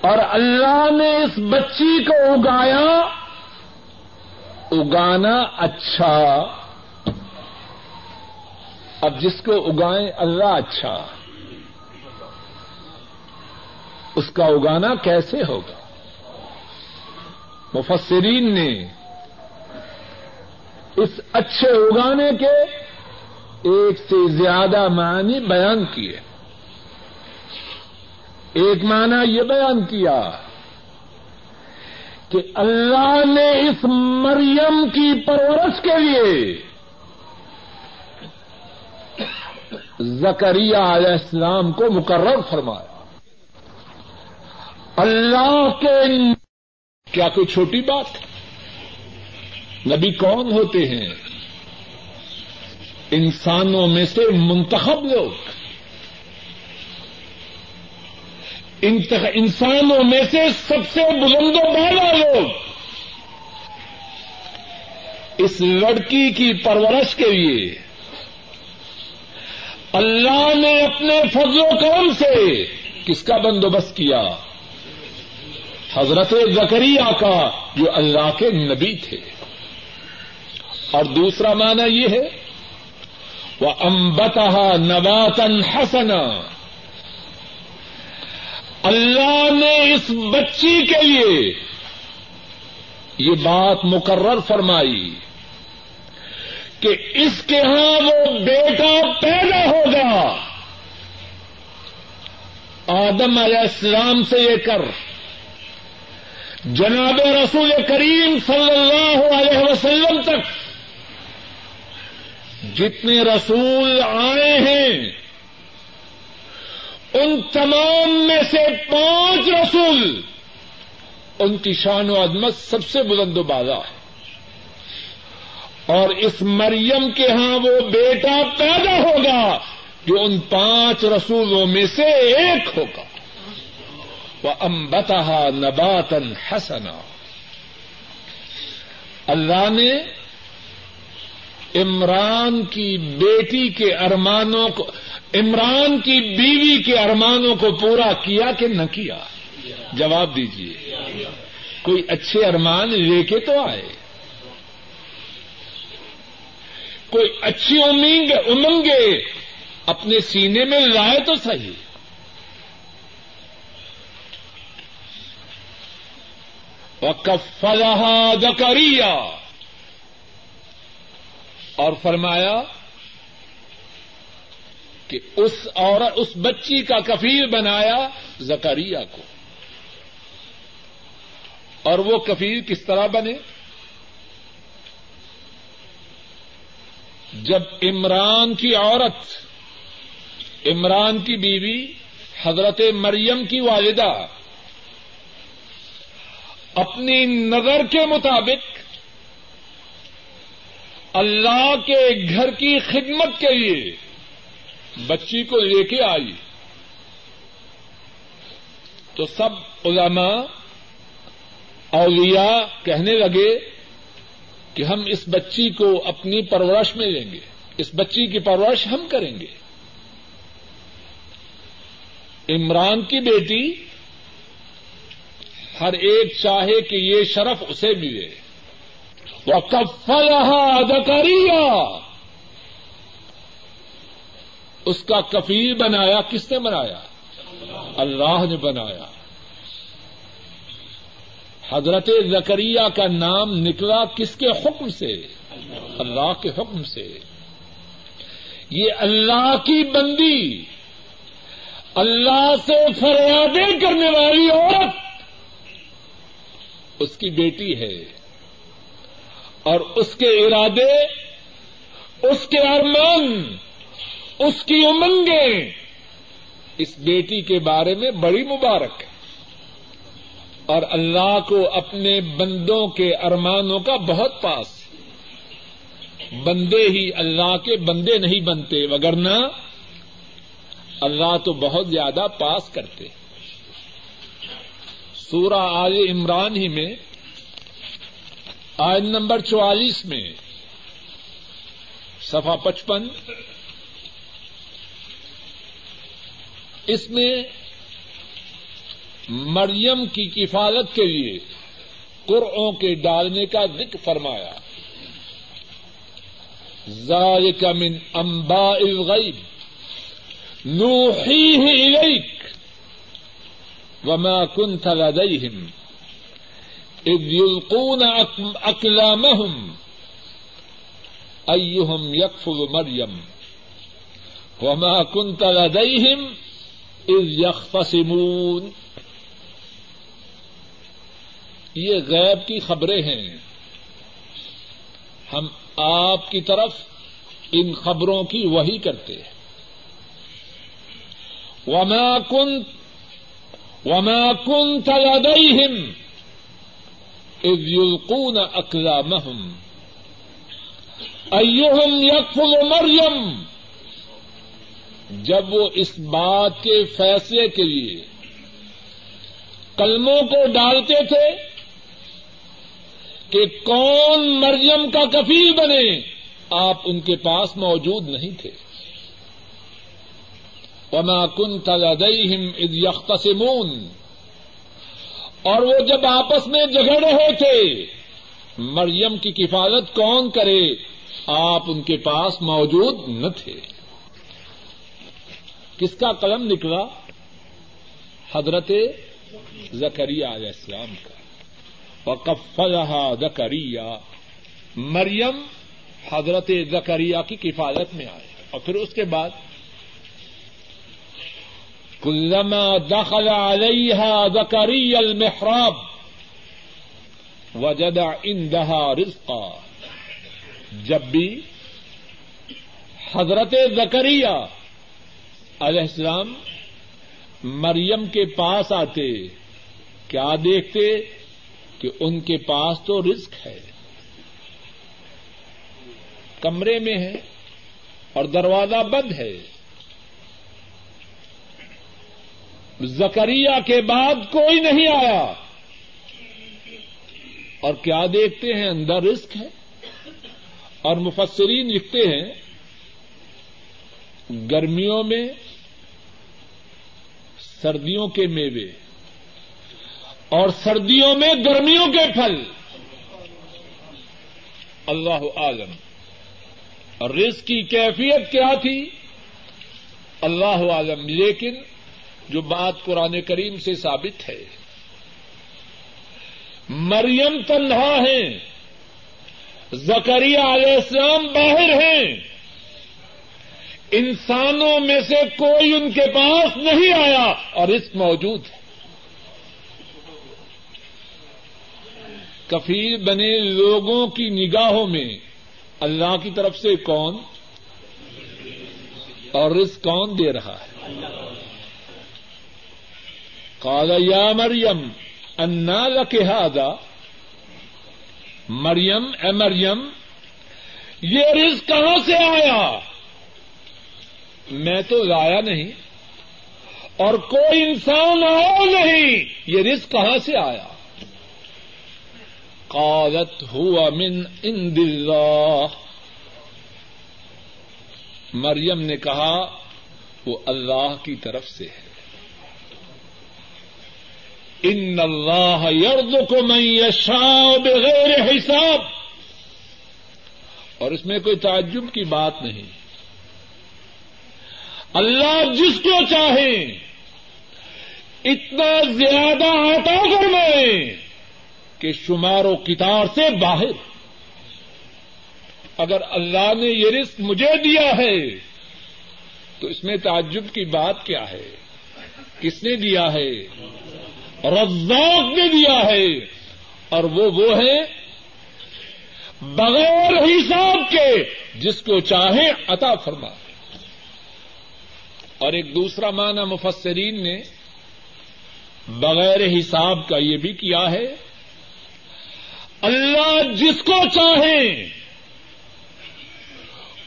اور 0.01 0.19
اللہ 0.31 0.91
نے 0.91 1.17
اس 1.17 1.31
بچی 1.37 2.05
کو 2.05 2.33
اگایا۔ 2.33 3.09
اگانا 4.71 5.43
اچھا۔ 5.57 6.47
اب 9.01 9.21
جس 9.21 9.43
کو 9.45 9.53
اگائیں 9.53 10.09
اللہ 10.17 10.45
اچھا۔ 10.45 11.05
اس 14.15 14.31
کا 14.31 14.45
اگانا 14.45 14.95
کیسے 14.95 15.43
ہوگا؟ 15.49 15.73
مفسرین 17.75 18.55
نے 18.55 18.87
اس 20.97 21.21
اچھے 21.33 21.69
اگانے 21.69 22.31
کے 22.39 22.55
ایک 23.69 23.99
سے 23.99 24.29
زیادہ 24.29 24.89
معنی 24.89 25.41
بیان 25.41 25.85
کیے۔ 25.85 26.21
ایک 28.53 28.85
معنی 28.85 29.37
یہ 29.37 29.43
بیان 29.43 29.85
کیا 29.85 30.31
کہ 32.29 32.39
اللہ 32.55 33.25
نے 33.27 33.51
اس 33.51 33.85
مریم 34.25 34.89
کی 34.89 35.21
پرورش 35.21 35.83
کے 35.83 35.99
لیے 35.99 36.63
زکریہ 40.01 40.77
علیہ 40.77 41.11
السلام 41.11 41.73
کو 41.73 41.91
مقرر 41.91 42.41
فرمایا۔ 42.51 43.05
اللہ 44.97 45.69
کے 45.81 46.07
کیا 47.13 47.29
کوئی 47.29 47.47
چھوٹی 47.47 47.81
بات 47.81 48.26
نبی 49.87 50.11
کون 50.11 50.53
ہوتے 50.53 50.79
ہیں؟ 50.79 51.15
انسانوں 53.11 53.87
میں 53.87 54.05
سے 54.05 54.21
منتخب 54.33 55.05
لوگ۔ 55.05 55.31
انسانوں 58.83 60.05
میں 60.05 60.21
سے 60.31 60.39
سب 60.67 60.93
سے 60.93 61.01
بلند 61.01 61.57
و 61.57 61.73
بالا 61.75 62.13
لوگ۔ 62.13 62.49
اس 65.39 65.61
لڑکی 65.61 66.31
کی 66.31 66.53
پرورش 66.53 67.15
کے 67.15 67.25
لیے 67.25 67.75
اللہ 69.93 70.55
نے 70.55 70.81
اپنے 70.81 71.21
فضل 71.33 71.61
و 71.61 71.81
کرم 71.81 72.13
سے 72.19 72.65
کس 73.05 73.23
کا 73.23 73.37
بندوبست 73.37 73.97
کیا؟ 73.97 74.23
حضرت 75.95 76.35
زکریہ 76.55 77.13
کا، 77.21 77.51
جو 77.77 77.85
اللہ 77.95 78.31
کے 78.39 78.51
نبی 78.51 78.97
تھے۔ 78.97 79.36
اور 80.91 81.05
دوسرا 81.05 81.55
معنی 81.55 82.03
یہ 82.03 82.09
ہے 82.09 82.29
وہ 83.61 83.73
امبتا 83.81 84.77
نباتن 84.77 85.65
حسنا۔ 85.65 86.41
اللہ 88.83 89.49
نے 89.53 89.93
اس 89.93 90.11
بچی 90.11 90.87
کے 90.87 91.03
لیے 91.03 91.55
یہ 93.19 93.33
بات 93.43 93.85
مقرر 93.85 94.39
فرمائی 94.47 95.15
کہ 96.81 96.89
اس 97.15 97.43
کے 97.47 97.61
ہاں 97.61 98.01
وہ 98.01 98.39
بیٹا 98.39 99.11
پیدا 99.21 99.65
ہوگا 99.71 100.37
آدم 102.87 103.39
علیہ 103.39 103.59
السلام 103.59 104.23
سے 104.23 104.39
لے 104.39 104.57
کر۔ 104.57 104.83
جناب 106.65 107.21
رسول 107.21 107.73
کریم 107.89 108.39
صلی 108.47 108.71
اللہ 108.71 109.35
علیہ 109.35 109.59
وسلم 109.71 110.23
تک 110.23 110.66
جتنے 112.75 113.23
رسول 113.23 114.03
آئے 114.03 114.59
ہیں، 114.59 115.11
ان 117.15 117.41
تمام 117.53 118.27
میں 118.27 118.43
سے 118.51 118.67
پانچ 118.91 119.49
رسول 119.49 120.21
ان 121.39 121.57
کی 121.57 121.73
شان 121.73 122.11
و 122.11 122.23
عظمت 122.25 122.55
سب 122.55 122.89
سے 122.89 123.03
بلند 123.03 123.37
و 123.37 123.43
بالا 123.43 123.77
ہے۔ 123.77 123.97
اور 125.87 126.09
اس 126.09 126.43
مریم 126.43 127.11
کے 127.11 127.29
ہاں 127.29 127.59
وہ 127.59 127.91
بیٹا 127.91 128.43
پیدا 128.59 128.99
ہوگا 128.99 129.59
جو 130.07 130.21
ان 130.21 130.41
پانچ 130.41 131.05
رسولوں 131.05 131.67
میں 131.67 131.87
سے 131.87 132.05
ایک 132.05 132.79
ہوگا۔ 132.79 133.03
وہ 134.43 134.53
امبتا 134.61 135.49
نباتن 135.49 136.33
حسنا۔ 136.53 137.01
اللہ 139.27 139.71
نے 139.71 140.16
عمران 141.75 142.65
کی 142.65 142.99
بیٹی 142.99 143.69
کے 143.69 143.95
ارمانوں 143.95 144.69
کو 144.69 144.91
عمران 145.35 146.01
کی 146.01 146.21
بیوی 146.21 146.83
کے 146.83 146.99
ارمانوں 146.99 147.57
کو 147.57 147.73
پورا 147.73 148.13
کیا 148.13 148.53
کہ 148.53 148.69
نہ 148.69 148.83
کیا؟ 148.93 149.19
جواب 149.93 150.37
دیجیے 150.37 150.75
کوئی 151.83 152.03
اچھے 152.09 152.45
ارمان 152.45 152.89
لے 152.89 153.23
کے 153.23 153.39
تو 153.39 153.69
آئے۔ 153.69 153.89
کوئی 157.11 157.29
اچھی 157.41 157.83
امنگ 157.83 158.31
امنگے 158.47 159.21
اپنے 159.87 160.21
سینے 160.21 160.65
میں 160.65 160.81
لائے 160.81 161.21
تو 161.21 161.35
صحیح۔ 161.35 161.71
وکفلہ 167.03 168.33
دکریا 168.43 169.37
اور 171.77 171.93
فرمایا 172.03 172.63
کہ 175.09 175.19
اس 175.37 175.53
اور 175.75 176.01
اس 176.01 176.29
بچی 176.37 176.83
کا 176.83 177.01
کفیل 177.01 177.47
بنایا 177.47 178.09
زکریہ 178.41 178.99
کو۔ 179.11 179.23
اور 181.83 181.99
وہ 181.99 182.19
کفیل 182.19 182.61
کس 182.61 182.85
طرح 182.85 183.07
بنے؟ 183.07 183.33
جب 187.33 187.63
عمران 187.83 188.55
کی 188.55 188.75
عورت، 188.75 189.47
عمران 190.67 191.19
کی 191.19 191.37
بیوی 191.37 191.93
حضرت 192.43 192.81
مریم 192.95 193.47
کی 193.47 193.61
والدہ، 193.61 194.27
اپنی 196.75 197.25
نظر 197.25 197.81
کے 197.91 198.07
مطابق 198.07 198.76
اللہ 201.17 201.75
کے 201.87 202.29
گھر 202.29 202.51
کی 202.51 202.79
خدمت 202.79 203.41
کے 203.41 203.55
لیے 203.59 203.97
بچی 205.07 205.43
کو 205.43 205.59
لے 205.59 205.85
کے 205.85 206.03
آئی۔ 206.03 206.33
تو 209.15 209.27
سب 209.27 209.49
علماء، 209.85 210.43
اولیاء 211.91 212.85
کہنے 212.85 213.13
لگے 213.13 213.59
کہ 214.75 214.83
ہم 214.83 215.03
اس 215.07 215.25
بچی 215.29 215.71
کو 215.71 216.03
اپنی 216.05 216.43
پرورش 216.43 216.97
میں 216.97 217.07
لیں 217.07 217.33
گے۔ 217.33 217.39
اس 217.79 217.91
بچی 217.95 218.27
کی 218.27 218.39
پرورش 218.39 218.87
ہم 218.87 219.07
کریں 219.11 219.41
گے۔ 219.41 219.47
عمران 222.49 223.01
کی 223.01 223.21
بیٹی، 223.21 223.85
ہر 225.81 225.93
ایک 225.93 226.37
چاہے 226.43 226.81
کہ 226.81 226.97
یہ 226.97 227.25
شرف 227.25 227.65
اسے 227.69 227.89
ملے۔ 227.89 228.46
وہ 229.47 229.61
کفل 229.61 230.29
اس 234.85 235.05
کا 235.05 235.21
کفیل 235.21 235.75
بنایا، 235.75 236.21
کس 236.21 236.53
نے 236.53 236.59
بنایا؟ 236.59 237.01
اللہ 237.97 238.47
نے 238.51 238.57
بنایا۔ 238.57 239.07
حضرت 241.73 242.11
زکریہ 242.31 242.81
کا 242.95 243.07
نام 243.07 243.59
نکلا 243.59 244.05
کس 244.05 244.37
کے 244.37 244.47
حکم 244.47 244.89
سے؟ 244.89 245.27
اللہ 245.99 246.33
کے 246.43 246.49
حکم 246.49 246.85
سے۔ 246.85 247.19
یہ 248.71 248.91
اللہ 248.99 249.57
کی 249.65 249.91
بندی، 249.91 250.65
اللہ 251.95 252.55
سے 252.67 252.93
فریادیں 253.01 253.81
کرنے 253.81 254.11
والی 254.11 254.51
عورت، 254.51 255.23
اس 256.99 257.17
کی 257.17 257.31
بیٹی 257.31 257.81
ہے۔ 257.81 258.16
اور 259.67 259.81
اس 259.81 260.15
کے 260.15 260.27
ارادے، 260.27 261.05
اس 262.23 262.49
کے 262.49 262.59
ارمان، 262.59 263.57
اس 264.39 264.65
کی 264.65 264.87
امنگیں 264.87 265.71
اس 266.79 266.99
بیٹی 266.99 267.41
کے 267.41 267.59
بارے 267.59 267.95
میں 267.95 268.11
بڑی 268.11 268.43
مبارک 268.43 269.03
ہے۔ 269.03 269.07
اور 270.67 270.83
اللہ 270.91 271.39
کو 271.49 271.69
اپنے 271.73 272.21
بندوں 272.21 272.87
کے 272.87 273.15
ارمانوں 273.15 273.79
کا 273.79 273.97
بہت 273.97 274.43
پاس 274.43 274.67
بندے 276.45 276.89
ہی 276.89 277.11
اللہ 277.17 277.57
کے 277.57 277.77
بندے 277.77 278.19
نہیں 278.19 278.41
بنتے، 278.41 278.87
وگرنہ 278.87 279.49
اللہ 281.01 281.37
تو 281.45 281.53
بہت 281.53 281.89
زیادہ 281.89 282.27
پاس 282.39 282.69
کرتے۔ 282.69 283.05
سورہ 285.15 285.61
آل 285.61 285.97
عمران 286.11 286.57
ہی 286.57 286.69
میں 286.69 286.95
آئن 288.79 289.07
نمبر 289.07 289.41
چوالیس 289.41 290.05
میں 290.05 290.33
سفا 292.21 292.57
پچپن، 292.57 293.09
اس 296.87 297.11
میں 297.11 297.43
مریم 299.29 300.07
کی 300.07 300.25
کفالت 300.25 300.95
کے 300.95 301.05
لیے 301.05 301.39
قرآوں 302.27 302.73
کے 302.73 302.95
ڈالنے 302.95 303.47
کا 303.47 303.67
ذکر 303.67 303.97
فرمایا۔ 304.05 304.53
ذالک 306.89 307.65
من 307.65 307.99
انباء 308.15 308.77
الغیب، 308.77 309.35
نوحیہ 310.65 311.85
الیک، 311.85 312.45
وما 314.05 314.45
كنت 314.45 314.87
لديهم 314.87 315.86
اذ 317.07 317.33
يلقون 317.33 318.03
اقلامهم 318.63 319.75
ايهم 321.51 322.15
يكفر 322.15 322.69
مريم. 322.71 323.21
وما 324.63 325.03
كنت 325.03 325.43
لديهم 325.43 326.35
اذ 327.09 327.25
يختصمون. 327.29 328.71
یہ 331.75 331.95
غیب 332.09 332.47
کی 332.47 332.61
خبریں 332.61 333.03
ہیں. 333.03 333.37
ہم 335.33 335.47
آپ 335.77 336.31
کی 336.31 336.41
طرف 336.41 336.73
ان 337.53 337.75
خبروں 337.75 338.25
کی 338.25 338.47
وہی 338.47 338.79
کرتے 338.79 339.15
ہیں. 339.15 339.37
وما 341.67 342.19
كنت 342.19 342.67
وما 343.87 344.33
كنت 344.47 344.89
لديهم 344.89 346.06
اذ 347.45 347.69
يلقون 347.69 348.39
اقلامهم 348.39 349.53
ايهم 351.31 352.05
يكفل 352.05 352.69
مريم؟ 352.69 353.43
جب 355.11 355.55
وہ 355.55 355.69
اس 355.75 355.99
بات 355.99 356.63
کے 356.63 356.85
فیصلے 356.85 357.49
کے 357.49 357.63
لیے 357.63 358.05
کلموں 359.77 360.23
کو 360.23 360.47
ڈالتے 360.47 361.05
تھے 361.05 361.43
کہ 363.31 363.47
کون 363.65 364.41
مریم 364.41 364.91
کا 364.91 365.05
کفیل 365.05 365.53
بنے، 365.53 366.01
آپ 366.51 366.81
ان 366.85 367.01
کے 367.01 367.17
پاس 367.17 367.57
موجود 367.57 368.09
نہیں 368.09 368.31
تھے۔ 368.43 368.51
وما 370.93 371.27
كنت 371.27 371.69
لديهم 371.69 372.51
اذ 372.59 372.75
يختصمون۔ 372.75 373.89
اور 375.47 375.63
وہ 375.63 375.79
جب 375.89 376.07
آپس 376.07 376.47
میں 376.47 376.67
جگڑ 376.67 377.05
رہے 377.05 377.33
تھے 377.33 377.87
مریم 378.59 379.17
کی 379.17 379.33
کفالت 379.33 379.95
کون 379.95 380.31
کرے؟ 380.31 380.75
آپ 381.27 381.63
ان 381.67 381.83
کے 381.83 381.97
پاس 381.97 382.43
موجود 382.43 383.09
نہ 383.09 383.27
تھے۔ 383.37 383.53
کس 385.79 385.95
کا 385.95 386.13
قلم 386.13 386.53
نکلا؟ 386.53 386.85
حضرت 388.35 388.73
زکریہ 389.73 390.27
علیہ 390.27 390.49
السلام 390.49 390.95
کا۔ 391.03 391.17
وقفلها 392.11 393.15
زکریہ 393.21 393.81
مریم 394.77 395.47
حضرت 396.13 396.51
زکریہ 396.71 397.17
کی 397.27 397.37
کفالت 397.37 397.95
میں 397.95 398.07
آئے۔ 398.07 398.27
اور 398.51 398.61
پھر 398.61 398.75
اس 398.75 398.95
کے 398.95 399.05
بعد 399.05 399.31
كلما 402.07 402.77
دخل 402.79 403.29
عليها 403.29 404.29
زكريا 404.29 404.99
المحراب 404.99 405.75
وجد 407.55 407.99
عندها 407.99 408.95
رزقا. 408.95 409.61
جب 410.85 411.03
بھی 411.03 411.41
حضرت 413.15 413.55
زکریہ 413.77 414.47
علیہ 415.61 415.81
السلام 415.81 416.35
مریم 417.45 418.07
کے 418.07 418.25
پاس 418.25 418.73
آتے، 418.73 419.27
کیا 420.09 420.35
دیکھتے 420.45 421.01
کہ 421.79 421.91
ان 422.01 422.21
کے 422.21 422.37
پاس 422.37 422.79
تو 422.81 423.03
رزق 423.03 423.47
ہے؟ 423.47 423.61
کمرے 426.41 426.79
میں 426.79 426.99
ہے 426.99 427.15
اور 428.13 428.25
دروازہ 428.25 428.83
بند 428.83 429.13
ہے۔ 429.13 429.56
زکریہ 432.81 433.61
کے 433.67 433.83
بعد 433.83 434.15
کوئی 434.33 434.61
نہیں 434.61 434.87
آیا۔ 434.87 435.33
اور 437.61 437.75
کیا 437.75 438.07
دیکھتے 438.13 438.55
ہیں؟ 438.55 438.69
اندر 438.69 439.03
رسک 439.03 439.37
ہے۔ 439.37 439.47
اور 440.83 440.97
مفسرین 440.97 441.67
لکھتے 441.67 441.99
ہیں، 441.99 442.33
گرمیوں 444.51 445.03
میں 445.03 445.29
سردیوں 447.63 448.09
کے 448.09 448.27
میوے 448.27 448.71
اور 450.29 450.49
سردیوں 450.49 451.15
میں 451.15 451.35
گرمیوں 451.45 451.87
کے 451.87 452.13
پھل۔ 452.13 452.43
اللہ 454.87 455.39
عالم۔ 455.39 455.71
اور 456.99 457.11
رزق 457.11 457.47
کی 457.47 457.63
کیفیت 457.63 458.33
کیا 458.33 458.55
تھی؟ 458.55 458.91
اللہ 460.21 460.71
عالم۔ 460.73 461.09
لیکن 461.09 461.55
جو 462.29 462.41
بات 462.41 462.75
قرآن 462.85 463.21
کریم 463.21 463.57
سے 463.57 463.75
ثابت 463.75 464.29
ہے۔ 464.29 464.45
مریم 466.69 467.43
تنہا 467.47 467.97
ہیں 467.97 468.39
زکریہ 469.73 470.39
علیہ 470.39 470.75
السلام 470.75 471.27
باہر 471.27 471.83
ہیں۔ 471.83 472.17
انسانوں 473.91 474.81
میں 474.81 475.01
سے 475.09 475.15
کوئی 475.37 475.73
ان 475.73 475.93
کے 475.93 476.13
پاس 476.15 476.57
نہیں 476.57 476.93
آیا 476.93 477.35
اور 477.53 477.69
اس 477.69 477.83
موجود 477.95 478.41
ہے۔ 478.51 478.57
کفیل 482.47 482.97
بنے 482.97 483.39
لوگوں 483.39 484.07
کی 484.07 484.29
نگاہوں 484.29 484.87
میں 484.87 485.19
اللہ 485.81 486.17
کی 486.23 486.31
طرف 486.37 486.59
سے 486.59 486.77
کون 486.77 487.17
اور 489.33 489.51
رزق 489.51 489.83
کون 489.83 490.19
دے 490.19 490.33
رہا 490.33 490.59
ہے؟ 490.61 490.93
قال 493.59 493.91
یا 493.99 494.33
مریم 494.33 494.89
انا 495.39 495.89
لك 495.89 496.15
هذا؟ 496.15 496.69
مریم 498.49 499.05
اے 499.23 499.33
مریم 499.33 499.89
یہ 501.03 501.25
رزق 501.27 501.69
کہاں 501.69 501.97
سے 502.07 502.15
آیا؟ 502.15 502.79
میں 504.51 504.83
تو 504.83 505.03
لایا 505.05 505.41
نہیں، 505.41 505.73
اور 506.97 507.15
کوئی 507.15 507.63
انسان 507.63 508.25
آیا 508.25 508.65
نہیں، 508.65 509.25
یہ 509.47 509.73
رزق 509.73 509.91
کہاں 509.91 510.19
سے 510.19 510.39
آیا؟ 510.39 510.69
قالت 512.69 513.45
ہوا 513.53 513.91
من 513.91 514.23
عند 514.45 514.79
اللہ۔ 514.79 515.67
مریم 518.33 518.81
نے 518.81 518.97
کہا، 518.97 519.59
وہ 520.27 520.39
اللہ 520.47 520.95
کی 521.03 521.15
طرف 521.15 521.49
سے 521.49 521.65
ہے۔ 521.65 521.96
ان 524.69 525.01
اللہ 525.01 525.73
یرد 525.73 526.29
کو 526.29 526.43
میں 526.43 526.61
یشا 526.61 527.57
بغیر 527.57 528.37
حساب۔ 528.37 528.81
اور 530.79 530.91
اس 530.91 531.07
میں 531.07 531.19
کوئی 531.19 531.37
تعجب 531.37 531.85
کی 531.93 532.05
بات 532.05 532.43
نہیں۔ 532.43 532.63
اللہ 534.93 535.45
جس 535.55 535.81
کو 535.81 536.05
چاہے، 536.11 536.79
اتنا 538.25 538.93
زیادہ 538.93 539.77
عطا 539.79 540.17
فرمائے 540.17 540.97
کہ 541.79 541.93
شمار 541.93 542.45
و 542.45 542.57
کتار 542.57 543.05
سے 543.15 543.31
باہر۔ 543.31 543.97
اگر 545.79 546.01
اللہ 546.11 546.55
نے 546.55 546.67
یہ 546.67 546.91
رزق 547.01 547.15
مجھے 547.19 547.57
دیا 547.65 547.91
ہے، 547.99 548.31
تو 549.61 549.67
اس 549.67 549.85
میں 549.85 549.97
تعجب 549.97 550.45
کی 550.53 550.65
بات 550.65 551.07
کیا 551.07 551.31
ہے؟ 551.31 551.57
کس 552.41 552.63
نے 552.63 552.77
دیا 552.77 553.13
ہے؟ 553.13 553.31
رزاق 554.51 555.39
نے 555.39 555.49
دیا 555.49 555.79
ہے۔ 555.87 556.37
اور 556.89 557.05
وہ 557.05 557.31
وہ 557.33 557.57
ہے 557.57 558.07
بغیر 559.43 560.13
حساب 560.25 560.91
کے 560.91 561.25
جس 561.55 561.83
کو 561.83 562.01
چاہے 562.01 562.51
عطا 562.69 562.95
فرما۔ 562.95 563.29
اور 565.39 565.53
ایک 565.53 565.75
دوسرا 565.75 566.11
معنی 566.11 566.45
مفسرین 566.45 567.23
نے 567.23 567.43
بغیر 568.89 569.41
حساب 569.59 570.09
کا 570.09 570.17
یہ 570.19 570.37
بھی 570.37 570.53
کیا 570.53 570.91
ہے، 570.91 571.17
اللہ 572.81 573.53
جس 573.53 573.83
کو 573.83 574.09
چاہیں، 574.15 574.85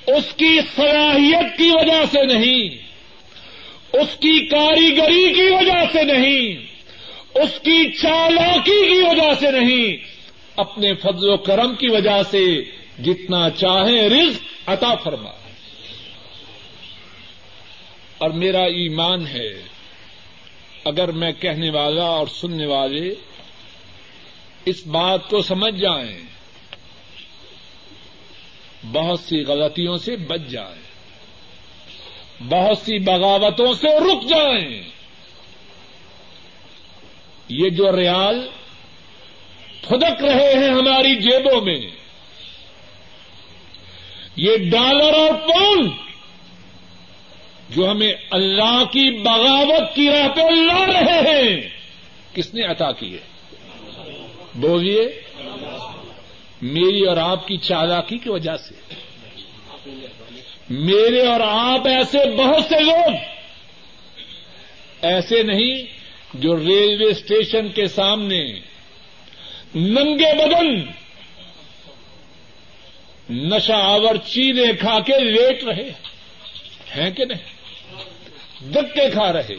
اس 0.07 0.33
کی 0.33 0.59
صلاحیت 0.75 1.57
کی 1.57 1.69
وجہ 1.73 2.05
سے 2.11 2.25
نہیں، 2.25 2.69
اس 3.93 4.15
کی 4.19 4.47
کاریگری 4.47 5.33
کی 5.33 5.51
وجہ 5.51 5.83
سے 5.91 6.03
نہیں۔ 6.03 6.78
اس 7.35 7.59
کی 7.59 7.91
چالاکی 7.91 8.89
کی 8.89 9.01
وجہ 9.01 9.33
سے 9.39 9.51
نہیں، 9.51 9.97
اپنے 10.55 10.93
فضل 10.93 11.29
و 11.29 11.37
کرم 11.37 11.75
کی 11.75 11.89
وجہ 11.89 12.23
سے 12.31 12.61
جتنا 13.03 13.49
چاہیں 13.49 14.09
رزق 14.09 14.69
عطا 14.69 14.95
فرما۔ 14.95 15.31
اور 18.17 18.29
میرا 18.29 18.61
ایمان 18.61 19.27
ہے، 19.27 19.63
اگر 20.85 21.11
میں 21.11 21.31
کہنے 21.31 21.69
والا 21.69 22.03
اور 22.03 22.27
سننے 22.27 22.65
والے 22.65 23.13
اس 24.65 24.87
بات 24.87 25.29
کو 25.29 25.41
سمجھ 25.41 25.75
جائیں، 25.75 26.19
بہت 28.91 29.19
سی 29.19 29.43
غلطیوں 29.43 29.97
سے 29.97 30.15
بچ 30.15 30.41
جائیں، 30.49 30.89
بہت 32.49 32.77
سی 32.77 32.99
بغاوتوں 32.99 33.73
سے 33.73 33.87
رک 33.87 34.29
جائیں۔ 34.29 34.98
یہ 37.49 37.69
جو 37.69 37.91
ریال 37.91 38.47
پھدک 39.81 40.23
رہے 40.23 40.53
ہیں 40.53 40.69
ہماری 40.69 41.15
جیبوں 41.15 41.61
میں، 41.61 41.79
یہ 44.35 44.57
ڈالر 44.71 45.13
اور 45.13 45.33
پاؤنڈ 45.47 45.91
جو 47.69 47.89
ہمیں 47.91 48.13
اللہ 48.31 48.83
کی 48.91 49.09
بغاوت 49.21 49.95
کی 49.95 50.09
راہ 50.09 50.27
پہ 50.27 50.41
لا 50.41 50.85
رہے 50.85 51.19
ہیں، 51.27 51.69
کس 52.33 52.53
نے 52.53 52.63
عطا 52.63 52.91
کیے 52.91 53.17
بولیے، 54.55 55.07
میری 56.61 57.01
اور 57.01 57.17
آپ 57.17 57.47
کی 57.47 57.57
چالاکی 57.57 58.17
کی 58.17 58.29
وجہ 58.29 58.57
سے۔ 58.57 58.75
میرے 60.69 61.25
اور 61.27 61.39
آپ 61.41 61.87
ایسے 61.87 62.17
بہت 62.37 62.63
سے 62.63 62.79
لوگ، 62.79 63.13
ایسے 65.01 65.43
نہیں 65.43 65.98
جو 66.33 66.57
ریلوے 66.57 67.11
اسٹیشن 67.11 67.69
کے 67.69 67.87
سامنے 67.87 68.45
ننگے 69.75 70.33
بدن 70.35 70.91
نشا 73.29 73.77
آور 73.77 74.15
چیلے 74.15 74.73
کھا 74.79 74.99
کے 74.99 75.19
لیٹ 75.19 75.63
رہے 75.63 75.91
ہیں 76.95 77.11
کہ 77.11 77.25
نہیں؟ 77.25 77.59
دکے 78.71 79.09
کھا 79.11 79.33
رہے 79.33 79.55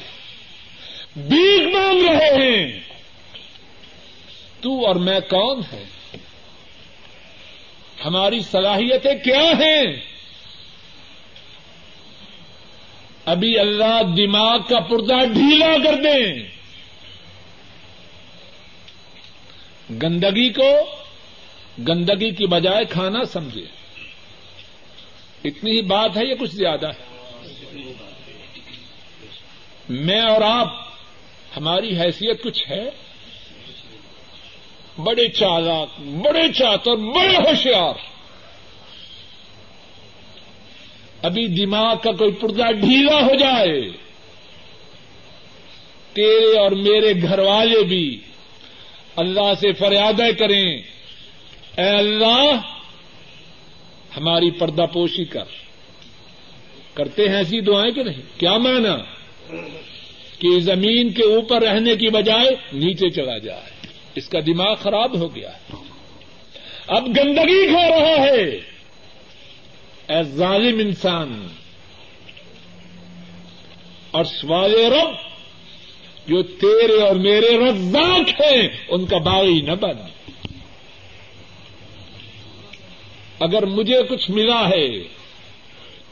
بیگ 1.16 1.68
مانگ 1.72 2.04
رہے 2.06 2.30
ہیں 2.30 2.80
تو 4.60 4.86
اور 4.86 4.96
میں 4.96 5.20
کون 5.20 5.60
ہے 5.72 5.84
ہماری 8.04 8.40
صلاحیتیں 8.40 9.14
کیا 9.24 9.42
ہیں؟ 9.42 9.96
ابھی 13.24 13.58
اللہ 13.58 14.00
دماغ 14.16 14.58
کا 14.58 14.80
پردہ 14.80 15.24
ڈھیلا 15.32 15.76
کر 15.84 15.94
دیں۔ 15.94 16.59
گندگی 19.90 20.52
کو 20.52 20.70
گندگی 21.88 22.30
کی 22.30 22.46
بجائے 22.46 22.84
کھانا 22.84 23.24
سمجھے۔ 23.24 23.64
اتنی 25.44 25.70
ہی 25.70 25.80
بات 25.80 26.16
ہے 26.16 26.24
یا 26.24 26.34
کچھ 26.40 26.54
زیادہ 26.54 26.88
ہے؟ 26.88 27.10
میں 29.88 30.20
اور 30.20 30.40
آپ، 30.42 30.74
ہماری 31.56 32.00
حیثیت 32.00 32.42
کچھ 32.42 32.70
ہے؟ 32.70 32.90
بڑے 34.98 35.28
چالاک، 35.28 36.00
بڑے 36.00 36.52
چاتر 36.52 36.96
بڑے 36.96 37.36
ہوشیار۔ 37.36 37.94
ابھی 41.22 41.46
دماغ 41.46 41.96
کا 41.96 42.12
کوئی 42.12 42.32
پردہ 42.32 42.72
ڈھیلا 42.72 43.14
ہو 43.14 43.34
جائے، 43.34 43.90
تیرے 46.12 46.58
اور 46.58 46.70
میرے 46.70 47.22
گھر 47.22 47.38
والے 47.38 47.82
بھی 47.82 48.20
اللہ 49.16 49.54
سے 49.60 49.72
فریادیں 49.72 50.32
کریں۔ 50.32 50.82
اے 51.76 51.90
اللہ، 51.96 52.52
ہماری 54.16 54.50
پردہ 54.50 54.86
پوشی 54.92 55.24
کر۔ 55.24 55.44
کرتے 56.94 57.28
ہیں 57.28 57.36
ایسی 57.36 57.60
دعائیں 57.60 57.92
کہ 57.92 58.02
نہیں؟ 58.02 58.40
کیا 58.40 58.58
مانا 58.58 58.96
کہ 60.38 60.60
زمین 60.60 61.12
کے 61.12 61.22
اوپر 61.22 61.62
رہنے 61.62 61.96
کی 61.96 62.08
بجائے 62.08 62.50
نیچے 62.72 63.10
چلا 63.10 63.38
جائے۔ 63.38 63.86
اس 64.14 64.28
کا 64.28 64.40
دماغ 64.40 64.74
خراب 64.74 65.18
ہو 65.18 65.34
گیا 65.34 65.50
ہے۔ 65.50 65.76
اب 66.86 67.06
گندگی 67.06 67.68
کھا 67.68 67.88
رہا 67.88 68.22
ہے۔ 68.22 68.60
اے 70.06 70.22
ظالم 70.22 70.78
انسان، 70.78 71.46
اور 74.10 74.24
سوال 74.24 74.74
رب 74.74 75.29
جو 76.26 76.42
تیرے 76.42 77.02
اور 77.02 77.16
میرے 77.16 77.58
رزاق 77.58 78.40
ہیں، 78.40 78.68
ان 78.88 79.06
کا 79.06 79.18
باغی 79.18 79.60
نہ 79.60 79.72
بن۔ 79.72 79.96
اگر 83.40 83.66
مجھے 83.66 84.02
کچھ 84.02 84.30
ملا 84.30 84.68
ہے، 84.68 85.00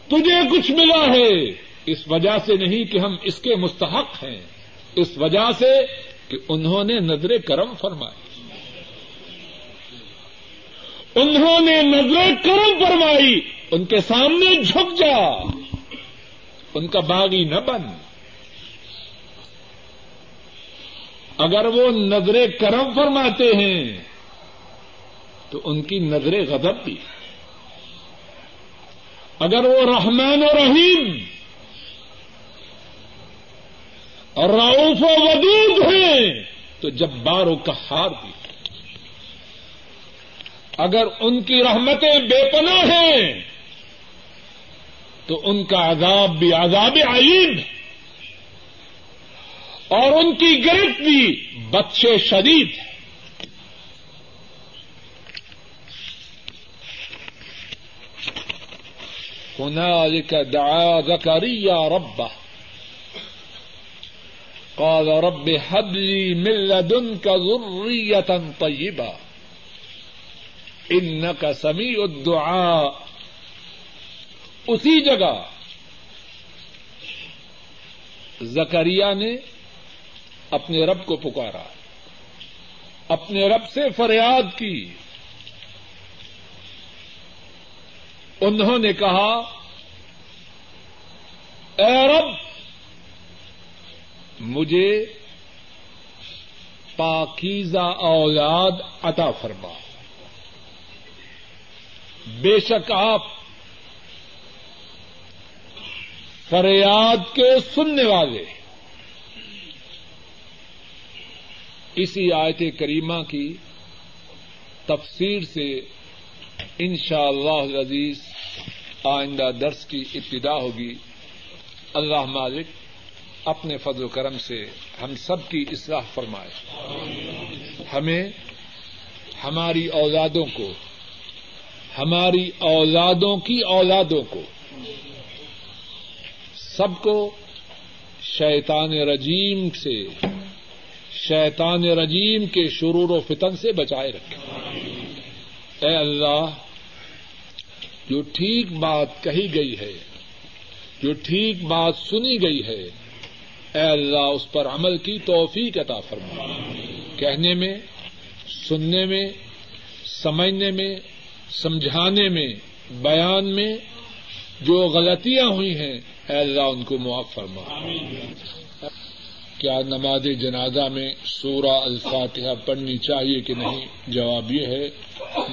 تجھے 0.08 0.48
کچھ 0.50 0.70
ملا 0.70 1.14
ہے، 1.14 1.52
اس 1.86 1.98
وجہ 2.06 2.38
سے 2.46 2.56
نہیں 2.56 2.84
کہ 2.84 2.98
ہم 2.98 3.16
اس 3.22 3.38
کے 3.38 3.54
مستحق 3.54 4.24
ہیں، 4.24 4.40
اس 4.96 5.18
وجہ 5.18 5.50
سے 5.58 5.72
کہ 6.28 6.38
انہوں 6.48 6.84
نے 6.84 6.94
نظر 6.94 7.38
کرم 7.38 7.74
فرمائی۔ 7.80 8.40
انہوں 11.14 11.60
نے 11.60 11.82
نظر 11.82 12.30
کرم 12.44 12.84
فرمائی، 12.84 13.40
ان 13.70 13.84
کے 13.84 14.00
سامنے 14.00 14.62
جھک 14.62 14.98
جا، 14.98 15.16
ان 16.74 16.86
کا 16.86 17.00
باغی 17.00 17.44
نہ 17.44 17.60
بن۔ 17.66 18.07
اگر 21.38 21.66
وہ 21.66 21.90
نظر 21.90 22.36
کرم 22.60 22.92
فرماتے 22.94 23.44
ہیں، 23.44 23.98
تو 25.50 25.60
ان 25.64 25.82
کی 25.82 25.98
نظر 25.98 26.34
غضب 26.48 26.84
بھی 26.84 26.96
اگر 29.38 29.64
وہ 29.64 29.80
رحمان 29.86 30.42
و 30.42 30.46
رحیم، 30.54 31.18
اور 34.34 34.48
راؤف 34.48 35.02
و 35.02 35.12
ودود 35.20 35.94
ہیں، 35.94 36.42
تو 36.80 36.88
جب 36.88 37.10
بارو 37.22 37.56
کا 37.56 37.72
ہار 37.90 38.10
بھی 38.10 38.32
اگر 40.78 41.06
ان 41.20 41.42
کی 41.42 41.62
رحمتیں 41.62 42.18
بے 42.18 42.42
پناہ 42.52 42.84
ہیں، 42.84 43.42
تو 45.26 45.40
ان 45.44 45.64
کا 45.64 45.90
عذاب 45.90 46.38
بھی 46.38 46.52
عذاب 46.52 46.98
علیم 47.06 47.58
ہے۔ 47.58 47.77
اور 49.88 50.12
ان 50.12 50.34
کی 50.34 50.64
گرفت 50.64 51.00
بھی 51.00 51.50
بچے 51.70 52.18
شدید 52.18 52.78
ہے۔ 52.78 52.88
هنالك 59.58 60.34
دعا 60.52 61.00
زكريا 61.00 61.88
ربه 61.88 62.28
قال 64.74 65.08
رب 65.08 65.48
هب 65.48 65.96
لي 65.96 66.34
من 66.34 66.52
لدنك 66.52 67.26
ذرية 67.26 68.36
طيبة 68.58 69.10
إنك 70.90 71.44
سميع 71.60 72.02
الدعاء۔ 72.02 72.88
اسی 74.66 75.00
جگہ 75.00 75.42
زکریا 78.40 79.14
نے 79.14 79.36
اپنے 80.50 80.86
رب 80.86 81.06
کو 81.06 81.16
پکارا، 81.16 81.62
اپنے 83.08 83.48
رب 83.48 83.70
سے 83.74 83.80
فریاد 83.96 84.58
کی۔ 84.58 84.94
انہوں 88.40 88.78
نے 88.78 88.92
کہا، 88.92 89.40
اے 91.76 92.08
رب، 92.08 92.34
مجھے 94.40 95.06
پاکیزہ 96.96 97.94
اولاد 97.98 98.70
عطا 99.02 99.30
فرما۔ 99.30 99.72
بے 102.26 102.60
شک 102.60 102.92
آپ 102.92 103.22
فریاد 106.50 107.16
کے 107.34 107.50
سننے 107.74 108.04
والے۔ 108.04 108.57
اسی 111.98 112.32
آیت 112.32 112.62
کریمہ 112.78 113.22
کی 113.28 113.54
تفسیر 114.86 115.42
سے 115.42 115.80
ان 116.78 116.96
شاء 116.96 117.28
اللہ 117.28 117.78
عزیز 117.80 118.20
آئندہ 119.04 119.50
درس 119.60 119.86
کی 119.86 120.04
ابتدا 120.14 120.54
ہوگی۔ 120.54 120.94
اللہ 121.94 122.24
مالک 122.24 122.66
اپنے 123.44 123.76
فضل 123.76 124.04
و 124.04 124.08
کرم 124.08 124.38
سے 124.38 124.66
ہم 125.02 125.16
سب 125.16 125.48
کی 125.48 125.64
اصلاح 125.72 126.00
فرمائے۔ 126.14 126.50
ہمیں 127.92 128.24
ہماری 129.44 129.86
اولادوں 129.86 130.46
کو، 130.54 130.72
ہماری 131.98 132.50
اولادوں 132.58 133.36
کی 133.36 133.60
اولادوں 133.60 134.22
کو، 134.22 134.42
سب 136.54 137.02
کو 137.02 137.30
شیطان 138.22 138.92
رجیم 138.92 139.70
سے 139.70 140.06
شیطان 141.28 141.84
رجیم 141.84 142.46
کے 142.46 142.68
شرور 142.68 143.10
و 143.10 143.20
فتن 143.20 143.56
سے 143.56 143.72
بچائے 143.72 144.12
رکھے۔ 144.12 144.36
اے 145.86 145.96
اللہ، 145.96 146.44
جو 148.10 148.22
ٹھیک 148.22 148.72
بات 148.72 149.22
کہی 149.22 149.54
گئی 149.54 149.78
ہے، 149.80 149.92
جو 151.02 151.12
ٹھیک 151.12 151.64
بات 151.64 151.96
سنی 151.96 152.42
گئی 152.42 152.62
ہے، 152.66 152.84
اے 153.74 153.80
اللہ، 153.80 154.18
اس 154.18 154.52
پر 154.52 154.66
عمل 154.66 154.96
کی 154.96 155.18
توفیق 155.24 155.78
عطا 155.78 156.00
فرما۔ 156.00 156.44
کہنے 157.16 157.54
میں، 157.54 157.78
سننے 158.68 159.04
میں، 159.04 159.26
سمجھنے 160.04 160.70
میں، 160.70 160.96
سمجھانے 161.50 162.28
میں، 162.28 162.48
بیان 162.90 163.54
میں 163.54 163.76
جو 164.60 164.86
غلطیاں 164.86 165.46
ہوئی 165.46 165.76
ہیں، 165.78 166.00
اے 166.28 166.36
اللہ، 166.36 166.62
ان 166.62 166.84
کو 166.84 166.98
معاف 166.98 167.34
فرما۔ 167.34 167.86
کیا 169.58 169.80
نماز 169.80 170.24
جنازہ 170.24 170.88
میں 170.92 171.14
سورہ 171.24 171.80
الفاتحہ 171.82 172.66
پڑھنی 172.66 172.98
چاہیے 172.98 173.40
کہ 173.40 173.54
نہیں؟ 173.54 173.86
جواب 174.06 174.52
یہ 174.52 174.66
ہے، 174.66 174.90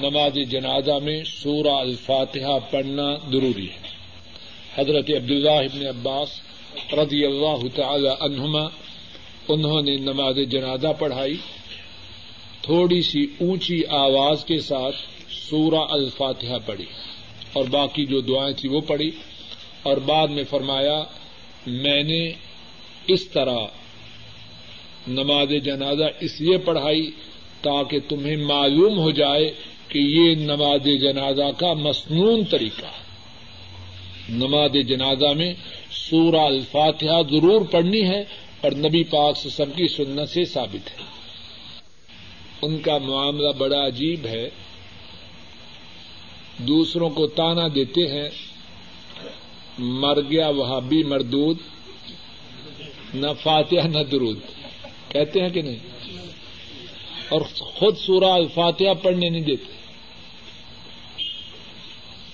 نماز 0.01 0.33
جنازہ 0.49 0.91
میں 1.03 1.23
سورہ 1.23 1.67
الفاتحہ 1.67 2.59
پڑھنا 2.71 3.15
ضروری 3.31 3.67
ہے۔ 3.69 3.87
حضرت 4.75 5.09
عبداللہ 5.09 5.49
ابن 5.49 5.87
عباس 5.87 6.29
رضی 6.93 7.25
اللہ 7.25 7.67
تعالی 7.75 8.09
عنہما، 8.19 8.61
انہوں 9.47 9.81
نے 9.81 9.97
نماز 9.97 10.37
جنازہ 10.49 10.87
پڑھائی۔ 10.99 11.37
تھوڑی 12.61 13.01
سی 13.01 13.27
اونچی 13.41 13.81
آواز 13.89 14.45
کے 14.45 14.59
ساتھ 14.59 14.95
سورہ 15.49 15.81
الفاتحہ 15.89 16.57
پڑھی۔ 16.65 16.85
اور 17.53 17.65
باقی 17.65 18.05
جو 18.05 18.21
دعائیں 18.21 18.53
تھیں 18.53 18.71
وہ 18.71 18.81
پڑھی۔ 18.81 19.11
اور 19.83 19.97
بعد 19.97 20.27
میں 20.27 20.43
فرمایا، 20.49 21.03
میں 21.67 22.03
نے 22.03 22.31
اس 23.07 23.27
طرح 23.27 23.57
نماز 25.07 25.49
جنازہ 25.63 26.03
اس 26.19 26.41
لیے 26.41 26.57
پڑھائی 26.57 27.11
تاکہ 27.61 27.99
تمہیں 28.09 28.35
معلوم 28.35 28.99
ہو 28.99 29.11
جائے 29.11 29.53
کہ 29.87 29.99
یہ 29.99 30.35
نماز 30.35 30.83
جنازہ 30.83 31.51
کا 31.57 31.73
مصنون 31.73 32.45
طریقہ 32.45 32.85
نماز 34.29 34.71
جنازہ 34.87 35.33
میں 35.33 35.53
سورہ 35.91 36.39
الفاتحہ 36.39 37.21
ضرور 37.31 37.61
پڑھنی 37.71 38.03
ہے 38.03 38.21
اور 38.61 38.71
نبی 38.71 39.03
پاک 39.03 39.37
سے 39.37 39.49
سب 39.49 39.75
کی 39.75 39.87
سنت 39.87 40.29
سے 40.29 40.45
ثابت 40.45 40.91
ہے۔ 40.91 41.05
ان 42.61 42.79
کا 42.79 42.97
معاملہ 42.97 43.49
بڑا 43.57 43.87
عجیب 43.87 44.25
ہے۔ 44.25 44.49
دوسروں 46.57 47.09
کو 47.09 47.27
تانا 47.27 47.67
دیتے 47.75 48.01
ہیں۔ 48.01 48.29
مر 49.79 50.21
گیا 50.21 50.47
وہابی 50.47 51.03
مردود، 51.03 51.57
نہ 53.13 53.27
فاتحہ، 53.43 53.87
نہ 53.87 54.03
درود۔ 54.03 54.39
کہتے 55.15 55.39
ہیں 55.39 55.49
کہ 55.49 55.61
نہیں؟ 55.61 55.79
اور 57.29 57.41
خود 57.57 57.97
سورہ 57.97 58.31
الفاتحہ 58.31 58.93
پڑھنے 59.03 59.29
نہیں 59.29 59.41
دیتے۔ 59.41 59.73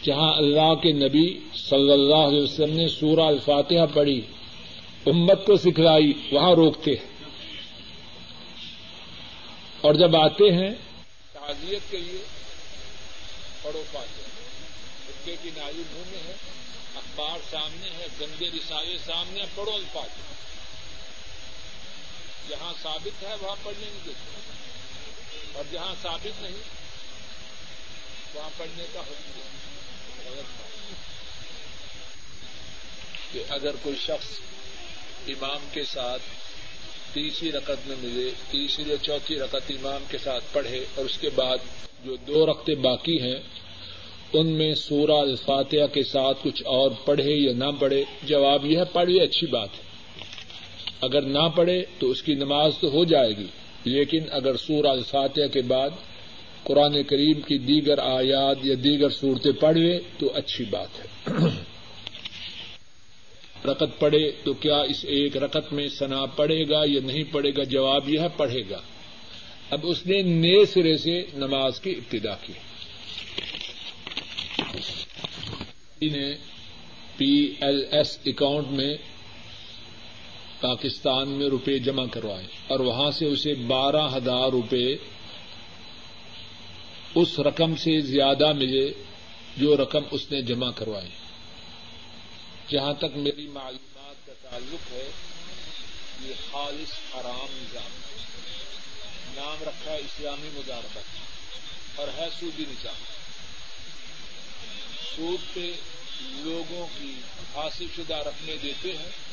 جہاں 0.03 0.33
اللہ 0.33 0.75
کے 0.75 0.91
نبی 0.91 1.39
صلی 1.55 1.91
اللہ 1.91 2.15
علیہ 2.15 2.41
وسلم 2.41 2.75
نے 2.75 2.87
سورہ 2.87 3.19
الفاتحہ 3.19 3.85
پڑھی، 3.93 4.21
امت 5.05 5.45
کو 5.45 5.57
سکھلائی، 5.57 6.13
وہاں 6.31 6.51
روکتے 6.51 6.91
ہیں۔ 6.91 7.25
اور 9.81 9.93
جب 9.93 10.15
آتے 10.15 10.51
ہیں، 10.51 10.69
تعزیت 11.33 11.91
کے 11.91 11.97
لیے 11.97 12.23
پڑھو 13.61 13.83
پاتے 13.91 14.21
ہیں 14.21 14.31
کی 15.43 15.49
نالی 15.57 15.83
منہ 15.93 16.11
میں 16.11 16.19
ہے 16.27 16.33
اخبار 16.95 17.39
سامنے 17.51 17.89
ہے 17.97 18.07
گندے 18.21 18.45
رسالے 18.45 18.97
سامنے 19.05 19.41
پڑھو 19.55 19.71
الفاتحہ۔ 19.71 20.50
جہاں 22.51 22.73
ثابت 22.83 23.23
ہے 23.23 23.35
وہاں 23.41 23.55
پڑھنے 23.63 23.85
نہیں 23.89 23.99
دیتے۔ 24.05 24.39
اور 25.53 25.63
جہاں 25.71 25.95
ثابت 26.01 26.41
نہیں، 26.41 26.57
وہاں 28.33 28.49
پڑھنے 28.57 28.83
کا 28.93 28.99
حکم 28.99 29.39
غلط 30.25 30.61
کہ 33.33 33.43
اگر 33.49 33.71
کوئی 33.81 33.95
شخص 33.95 34.39
امام 35.27 35.67
کے 35.71 35.83
ساتھ 35.83 36.21
تیسری 37.13 37.51
رقط 37.51 37.87
میں 37.87 37.95
ملے، 37.99 38.31
تیسری 38.49 38.89
یا 38.89 38.97
چوتھی 39.01 39.39
رقط 39.39 39.69
امام 39.69 40.03
کے 40.09 40.17
ساتھ 40.17 40.43
پڑھے 40.51 40.85
اور 40.95 41.05
اس 41.05 41.17
کے 41.17 41.29
بعد 41.29 41.57
جو 42.05 42.15
دو 42.15 42.45
رقطیں 42.45 42.75
باقی 42.75 43.21
ہیں، 43.21 43.39
ان 44.33 44.47
میں 44.47 44.75
سورہ 44.75 45.21
الفاتحہ 45.21 45.87
کے 45.87 46.03
ساتھ 46.03 46.37
کچھ 46.43 46.63
اور 46.65 46.91
پڑھے 47.05 47.33
یا 47.35 47.53
نہ 47.53 47.71
پڑھے، 47.79 48.03
جواب 48.23 48.65
یہ 48.65 48.77
ہے 48.77 48.85
پڑھے 48.85 49.23
اچھی 49.23 49.47
بات 49.47 49.69
ہے۔ 49.77 49.90
اگر 51.01 51.21
نہ 51.21 51.49
پڑھے 51.55 51.85
تو 51.99 52.09
اس 52.09 52.23
کی 52.23 52.33
نماز 52.35 52.71
تو 52.81 52.91
ہو 52.91 53.05
جائے 53.05 53.37
گی، 53.37 53.47
لیکن 53.83 54.19
اگر 54.31 54.57
سورہ 54.57 54.87
الفاتحہ 54.87 55.47
کے 55.47 55.61
بعد 55.61 55.89
قرآن 56.63 57.03
کریم 57.03 57.41
کی 57.41 57.57
دیگر 57.57 57.99
آیات 57.99 58.57
یا 58.63 58.75
دیگر 58.83 59.09
صورتیں 59.09 59.51
پڑھ 59.51 59.77
لے 59.77 59.99
تو 60.17 60.31
اچھی 60.33 60.65
بات 60.65 60.99
ہے۔ 60.99 61.31
رقط 63.65 63.99
پڑھے 63.99 64.31
تو 64.43 64.53
کیا 64.53 64.77
اس 64.77 65.05
ایک 65.07 65.37
رقط 65.37 65.73
میں 65.73 65.89
سنا 65.89 66.25
پڑے 66.25 66.69
گا 66.69 66.81
یا 66.85 66.99
نہیں 67.03 67.23
پڑے 67.31 67.51
گا؟ 67.57 67.63
جواب 67.63 68.09
یہ 68.09 68.19
ہے 68.19 68.27
پڑھے 68.37 68.63
گا۔ 68.69 68.81
اب 69.69 69.79
اس 69.83 70.05
نے 70.05 70.21
نئے 70.21 70.65
سرے 70.65 70.97
سے 70.97 71.25
نماز 71.33 71.79
کی 71.79 71.91
ابتدا 71.91 72.35
کی۔ 72.35 72.53
پی 77.17 77.53
ایل 77.61 77.85
ایس 77.91 78.19
اکاؤنٹ 78.25 78.67
میں 78.67 78.97
پاکستان 80.61 81.29
میں 81.29 81.49
روپے 81.49 81.79
جمع 81.79 82.05
کروائے 82.05 82.47
اور 82.67 82.79
وہاں 82.79 83.11
سے 83.11 83.25
اسے 83.25 83.53
بارہ 83.53 84.15
ہزار 84.15 84.49
روپے 84.49 84.95
اس 87.15 87.39
رقم 87.39 87.75
سے 87.75 88.01
زیادہ 88.01 88.53
ملے 88.53 88.93
جو 89.57 89.77
رقم 89.77 89.99
اس 90.11 90.31
نے 90.31 90.41
جمع 90.41 90.71
کروائی 90.71 91.09
جہاں 92.69 92.93
تک 92.93 93.17
میری 93.17 93.47
معلومات 93.47 94.27
کا 94.27 94.49
تعلق 94.49 94.91
ہے، 94.91 95.09
یہ 96.23 96.33
خالص 96.51 97.15
حرام 97.15 97.47
نظام 97.51 97.91
نام 99.35 99.63
رکھا 99.63 99.91
ہے 99.91 99.97
اسلامی 99.97 100.49
مداربت 100.53 101.03
اور 101.99 102.07
ہے 102.17 102.27
سودی 102.39 102.65
نظام۔ 102.69 103.03
سود 105.15 105.55
پہ 105.55 105.73
لوگوں 106.21 106.87
کی 106.99 107.13
حاصل 107.55 107.85
شدہ 107.95 108.15
رقمیں 108.15 108.57
دیتے 108.63 108.91
ہیں۔ 108.91 109.30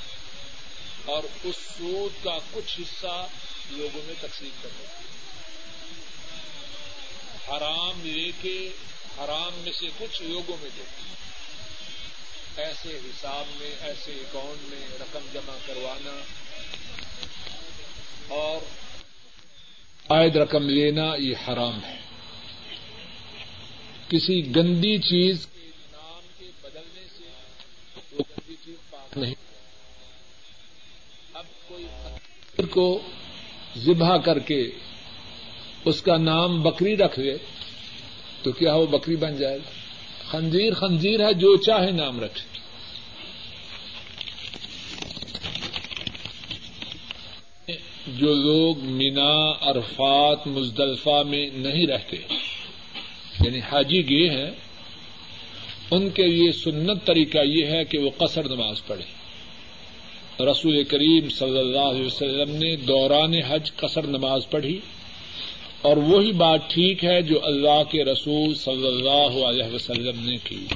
اور 1.09 1.23
اس 1.45 1.57
سود 1.79 2.25
کا 2.25 2.39
کچھ 2.53 2.81
حصہ 2.81 3.27
لوگوں 3.71 4.03
میں 4.07 4.15
تقسیم 4.21 4.55
کرتے 4.63 4.85
ہیں 4.87 5.07
حرام 7.49 8.07
لے 8.07 8.31
کے 8.41 8.69
حرام 9.19 9.59
میں 9.59 9.73
سے 9.73 9.87
کچھ 9.99 10.23
لوگوں 10.23 10.57
میں 10.61 10.71
دیتے 10.77 12.63
ایسے 12.63 12.99
حساب 13.05 13.45
میں، 13.61 13.71
ایسے 13.81 14.13
اکاؤنٹ 14.13 14.69
میں 14.71 14.87
رقم 15.01 15.27
جمع 15.33 15.57
کروانا 15.67 16.19
اور 18.29 18.61
عائد 20.09 20.37
رقم 20.37 20.69
لینا، 20.69 21.15
یہ 21.19 21.35
حرام 21.49 21.85
ہے۔ 21.85 21.97
کسی 24.09 24.37
گندی 24.57 24.97
چیز 24.99 25.47
کے 25.53 25.67
نام 25.93 26.27
کے 26.39 26.51
بدلنے 26.63 27.05
سے 27.19 27.25
وہ 28.13 28.25
کسی 28.37 28.55
چیز 28.65 28.77
پاک 28.91 29.19
نہیں 29.19 29.35
اب 31.35 31.45
کوئی 31.69 31.87
کو 32.67 33.01
ذبح 33.77 34.17
کر 34.17 34.39
کے 34.39 34.71
اس 35.85 36.03
کا 36.03 36.17
نام 36.17 36.63
بکری 36.63 36.97
رکھ 36.97 37.19
لے 37.19 37.37
تو 38.43 38.53
کیا 38.53 38.75
وہ 38.75 38.87
بکری 38.87 39.17
بن 39.17 39.37
جائے 39.37 39.59
گا؟ 39.59 39.71
خنزیر 40.31 40.75
خنزیر 40.75 41.27
ہے، 41.27 41.35
جو 41.35 41.57
چاہے 41.57 41.91
نام 41.91 42.21
رکھے۔ 42.21 42.59
جو 48.07 48.35
لوگ 48.35 48.79
مینا، 48.79 49.53
عرفات، 49.61 50.47
مزدلفہ 50.47 51.23
میں 51.27 51.51
نہیں 51.53 51.87
رہتے 51.87 52.17
یعنی 53.41 53.59
حاجی 53.59 54.11
گئے 54.11 54.31
ہیں، 54.31 54.51
ان 55.91 56.11
کے 56.11 56.27
لیے 56.27 56.53
سنت 56.53 57.07
طریقہ 57.07 57.39
یہ 57.45 57.67
ہے 57.67 57.85
کہ 57.85 57.99
وہ 57.99 58.11
قصر 58.19 58.49
نماز 58.49 58.87
پڑھے 58.87 59.18
رسول 60.41 60.85
کریم 60.85 61.29
صلی 61.29 61.59
اللہ 61.59 61.79
علیہ 61.79 62.07
وسلم 62.07 62.57
نے 62.57 62.77
دوران 62.77 63.35
حج 63.35 63.73
قصر 63.77 64.07
نماز 64.07 64.41
پڑھی 64.51 64.81
اور 65.83 65.97
وہی 65.97 66.33
بات 66.33 66.61
ٹھیک 66.71 67.05
ہے 67.05 67.23
جو 67.23 67.45
اللہ 67.45 67.83
کے 67.91 68.05
رسول 68.05 68.55
صلی 68.55 68.87
اللہ 68.87 69.45
علیہ 69.47 69.75
وسلم 69.75 70.29
نے 70.29 70.37
کی۔ 70.45 70.67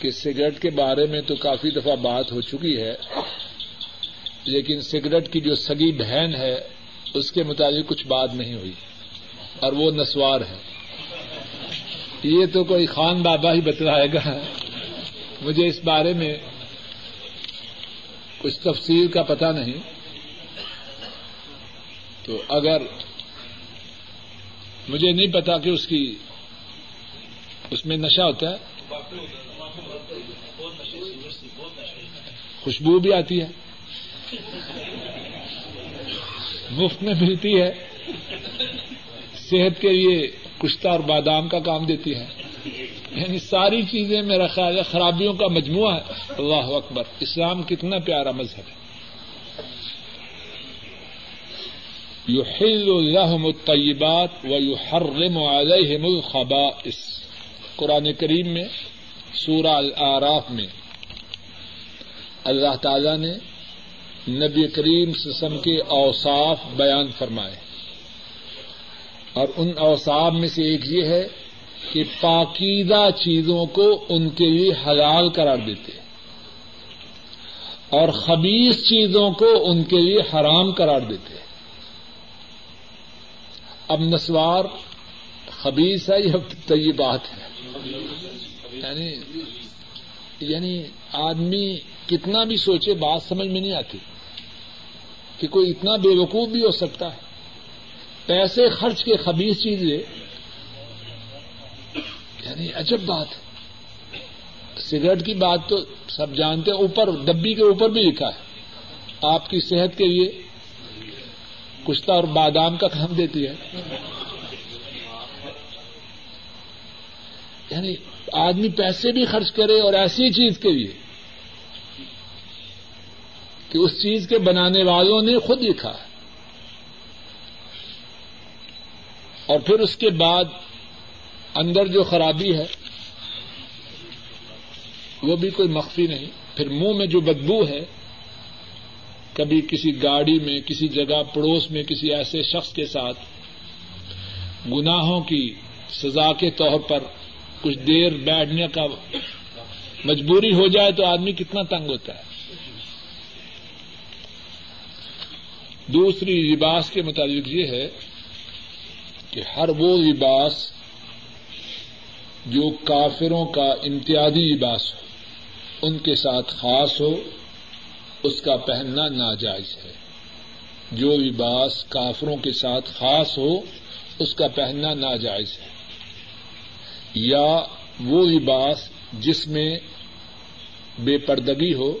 کہ 0.00 0.10
سگریٹ 0.10 0.62
کے 0.62 0.70
بارے 0.70 1.06
میں 1.06 1.20
تو 1.20 1.34
کافی 1.34 1.70
دفعہ 1.70 1.96
بات 1.96 2.32
ہو 2.32 2.40
چکی 2.40 2.76
ہے، 2.76 2.94
لیکن 4.44 4.80
سگریٹ 4.80 5.32
کی 5.32 5.40
جو 5.40 5.54
سگی 5.54 5.92
بہن 5.92 6.34
ہے، 6.38 6.56
اس 7.14 7.32
کے 7.32 7.42
مطابق 7.42 7.88
کچھ 7.88 8.06
بات 8.06 8.34
نہیں 8.34 8.54
ہوئی 8.54 8.72
اور 9.60 9.72
وہ 9.72 9.90
نسوار 9.90 10.40
ہے۔ 10.40 10.56
یہ 12.22 12.46
تو 12.52 12.64
کوئی 12.64 12.86
خان 12.86 13.22
بابا 13.22 13.52
ہی 13.52 13.60
بتلائے 13.60 14.08
گا۔ 14.14 14.40
مجھے 15.42 15.66
اس 15.66 15.78
بارے 15.84 16.12
میں 16.12 16.36
کچھ 18.38 18.58
تفصیل 18.60 19.08
کا 19.08 19.22
پتہ 19.22 19.44
نہیں۔ 19.44 19.78
تو 22.22 22.42
اگر 22.48 22.82
مجھے 24.88 25.12
نہیں 25.12 25.32
پتا 25.32 25.58
کہ 25.58 25.68
اس 25.68 25.86
کی 25.86 26.14
اس 27.70 27.86
میں 27.86 27.96
نشہ 27.96 28.22
ہوتا 28.22 28.50
ہے، 28.50 28.56
خوشبو 32.62 32.98
بھی 32.98 33.12
آتی 33.12 33.40
ہے، 33.40 33.48
مفت 36.70 37.02
میں 37.02 37.14
ملتی 37.20 37.60
ہے، 37.60 37.70
صحت 39.34 39.80
کے 39.80 39.92
لیے 39.92 40.36
کشتہ 40.58 40.88
اور 40.88 41.00
بادام 41.00 41.48
کا 41.48 41.58
کام 41.58 41.86
دیتی 41.86 42.14
ہے۔ 42.14 42.26
یعنی 43.10 43.38
ساری 43.38 43.82
چیزیں 43.82 44.22
میرا 44.22 44.46
خیال 44.46 44.76
ہے 44.78 44.82
خرابیوں 44.82 45.34
کا 45.34 45.46
مجموعہ 45.46 45.94
ہے۔ 45.94 46.32
اللہ 46.38 46.76
اکبر۔ 46.76 47.02
اسلام 47.20 47.62
کتنا 47.62 47.98
پیارا 47.98 48.30
مذہب 48.30 48.58
ہے۔ 48.58 48.78
یو 52.28 52.42
ہل 52.42 52.90
الحم 52.90 53.46
الطیبات 53.46 54.28
و 54.44 54.48
یو 54.48 54.74
حرم 54.74 55.38
علیہم 55.38 56.04
الخبائث۔ 56.04 56.96
قرآن 57.76 58.12
کریم 58.12 58.48
میں، 58.48 58.64
سورہ 59.34 59.66
العراف 59.66 60.50
میں 60.50 60.66
اللہ 62.44 62.76
تعالی 62.82 63.16
نے 63.16 63.32
نبی 64.46 64.68
کریم 64.68 65.12
سسم 65.12 65.58
کے 65.58 65.80
اوصاف 65.80 66.60
بیان 66.76 67.06
فرمائے۔ 67.18 67.56
اور 69.32 69.48
ان 69.56 69.72
اوصاف 69.78 70.32
میں 70.32 70.48
سے 70.48 70.62
ایک 70.62 70.80
یہ 70.84 71.02
ہے 71.04 71.28
کہ 71.92 72.04
پاکیزہ 72.20 73.10
چیزوں 73.10 73.66
کو 73.66 74.04
ان 74.08 74.28
کے 74.30 74.46
لیے 74.46 74.72
حلال 74.86 75.28
قرار 75.28 75.56
دیتے 75.56 75.92
اور 77.88 78.08
خبیص 78.08 78.76
چیزوں 78.76 79.30
کو 79.30 79.70
ان 79.70 79.84
کے 79.84 79.98
لیے 79.98 80.18
حرام 80.18 80.72
قرار 80.72 81.00
دیتے 81.00 81.34
اب 83.88 84.00
نسوار 84.00 84.64
خبیص 85.62 86.10
ہے 86.10 86.20
یہ 86.20 86.32
طیبات 86.66 87.20
بات 87.20 87.20
ہے 87.32 87.48
یعنی 88.72 89.16
یعنی 90.40 90.82
آدمی 91.12 91.76
کتنا 92.06 92.44
بھی 92.44 92.56
سوچے 92.56 92.94
بات 92.94 93.22
سمجھ 93.22 93.48
میں 93.48 93.60
نہیں 93.60 93.72
آتی 93.72 93.98
کہ 95.38 95.48
کوئی 95.48 95.70
اتنا 95.70 95.96
بے 95.96 96.08
وقوف 96.08 96.48
بھی 96.48 96.62
ہو 96.62 96.70
سکتا 96.70 97.12
ہے۔ 97.12 97.28
پیسے 98.26 98.68
خرچ 98.68 99.04
کے 99.04 99.16
خبیص 99.16 99.56
چیزیں 99.62 99.98
یعنی 102.48 102.72
عجب 102.74 103.00
بات 103.00 103.26
ہے۔ 103.30 103.48
سگریٹ 104.76 105.26
کی 105.26 105.34
بات 105.34 105.60
تو 105.68 105.76
سب 106.08 106.34
جانتے 106.34 106.70
ہیں، 106.70 106.78
اوپر 106.78 107.10
ڈبی 107.24 107.54
کے 107.54 107.62
اوپر 107.62 107.88
بھی 107.88 108.02
لکھا 108.02 108.28
ہے۔ 108.28 108.38
آپ 109.22 109.50
کی 109.50 109.60
صحت 109.60 109.98
کے 109.98 110.06
لیے 110.06 110.42
کشتہ 111.84 112.12
اور 112.12 112.24
بادام 112.24 112.76
کا 112.76 112.88
کام 112.88 113.14
دیتی 113.14 113.46
ہے۔ 113.46 113.54
یعنی 117.70 117.94
آدمی 118.32 118.68
پیسے 118.68 119.12
بھی 119.12 119.24
خرچ 119.24 119.52
کرے 119.52 119.80
اور 119.80 119.92
ایسی 119.92 120.30
چیز 120.30 120.58
کے 120.58 120.72
لیے 120.72 120.92
کہ 123.72 123.78
اس 123.78 123.92
چیز 124.02 124.28
کے 124.28 124.38
بنانے 124.38 124.82
والوں 124.82 125.22
نے 125.22 125.38
خود 125.38 125.62
لکھا 125.62 125.90
ہے۔ 125.90 126.08
اور 129.46 129.60
پھر 129.60 129.80
اس 129.80 129.96
کے 129.96 130.10
بعد 130.10 130.44
اندر 131.58 131.86
جو 131.86 132.02
خرابی 132.02 132.54
ہے، 132.54 132.64
وہ 135.22 135.36
بھی 135.36 135.50
کوئی 135.50 135.68
مخفی 135.68 136.06
نہیں۔ 136.06 136.26
پھر 136.56 136.68
منہ 136.68 136.92
میں 136.92 137.06
جو 137.06 137.20
بدبو 137.20 137.68
ہے، 137.68 137.80
کبھی 139.32 139.60
کسی 139.60 140.02
گاڑی 140.02 140.38
میں، 140.38 140.60
کسی 140.60 140.88
جگہ 140.88 141.22
پڑوس 141.34 141.70
میں، 141.70 141.82
کسی 141.82 142.14
ایسے 142.14 142.42
شخص 142.42 142.72
کے 142.72 142.86
ساتھ 142.86 143.18
گناہوں 144.68 145.20
کی 145.20 145.54
سزا 145.90 146.32
کے 146.32 146.50
طور 146.50 146.80
پر 146.80 146.98
کچھ 147.60 147.78
دیر 147.78 148.12
بیٹھنے 148.12 148.66
کا 148.72 148.86
مجبوری 150.04 150.54
ہو 150.54 150.66
جائے 150.68 150.92
تو 150.92 151.06
آدمی 151.06 151.32
کتنا 151.32 151.62
تنگ 151.62 151.86
ہوتا 151.90 152.18
ہے۔ 152.18 152.22
دوسری 155.86 156.40
لباس 156.40 156.90
کے 156.90 157.02
مطابق 157.02 157.48
یہ 157.48 157.66
ہے 157.66 157.88
کہ 159.30 159.42
ہر 159.56 159.68
وہ 159.68 159.96
لباس 159.96 160.72
جو 162.46 162.70
کافروں 162.84 163.46
کا 163.46 163.74
امتیازی 163.82 164.40
لباس 164.40 164.94
ہو، 164.94 164.98
ان 165.82 165.98
کے 165.98 166.14
ساتھ 166.14 166.54
خاص 166.54 167.00
ہو، 167.00 167.20
اس 168.22 168.42
کا 168.42 168.56
پہننا 168.56 169.08
ناجائز 169.08 169.76
ہے۔ 169.84 169.92
جو 170.92 171.16
لباس 171.16 171.84
کافروں 171.84 172.36
کے 172.36 172.52
ساتھ 172.52 172.90
خاص 172.90 173.38
ہو، 173.38 173.60
اس 174.18 174.34
کا 174.34 174.48
پہننا 174.48 174.94
ناجائز 174.94 175.58
ہے۔ 175.58 175.68
یا 177.14 177.60
وہ 178.00 178.26
لباس 178.26 178.88
جس 179.12 179.48
میں 179.48 179.78
بے 180.98 181.18
پردگی 181.18 181.74
ہو، 181.74 181.98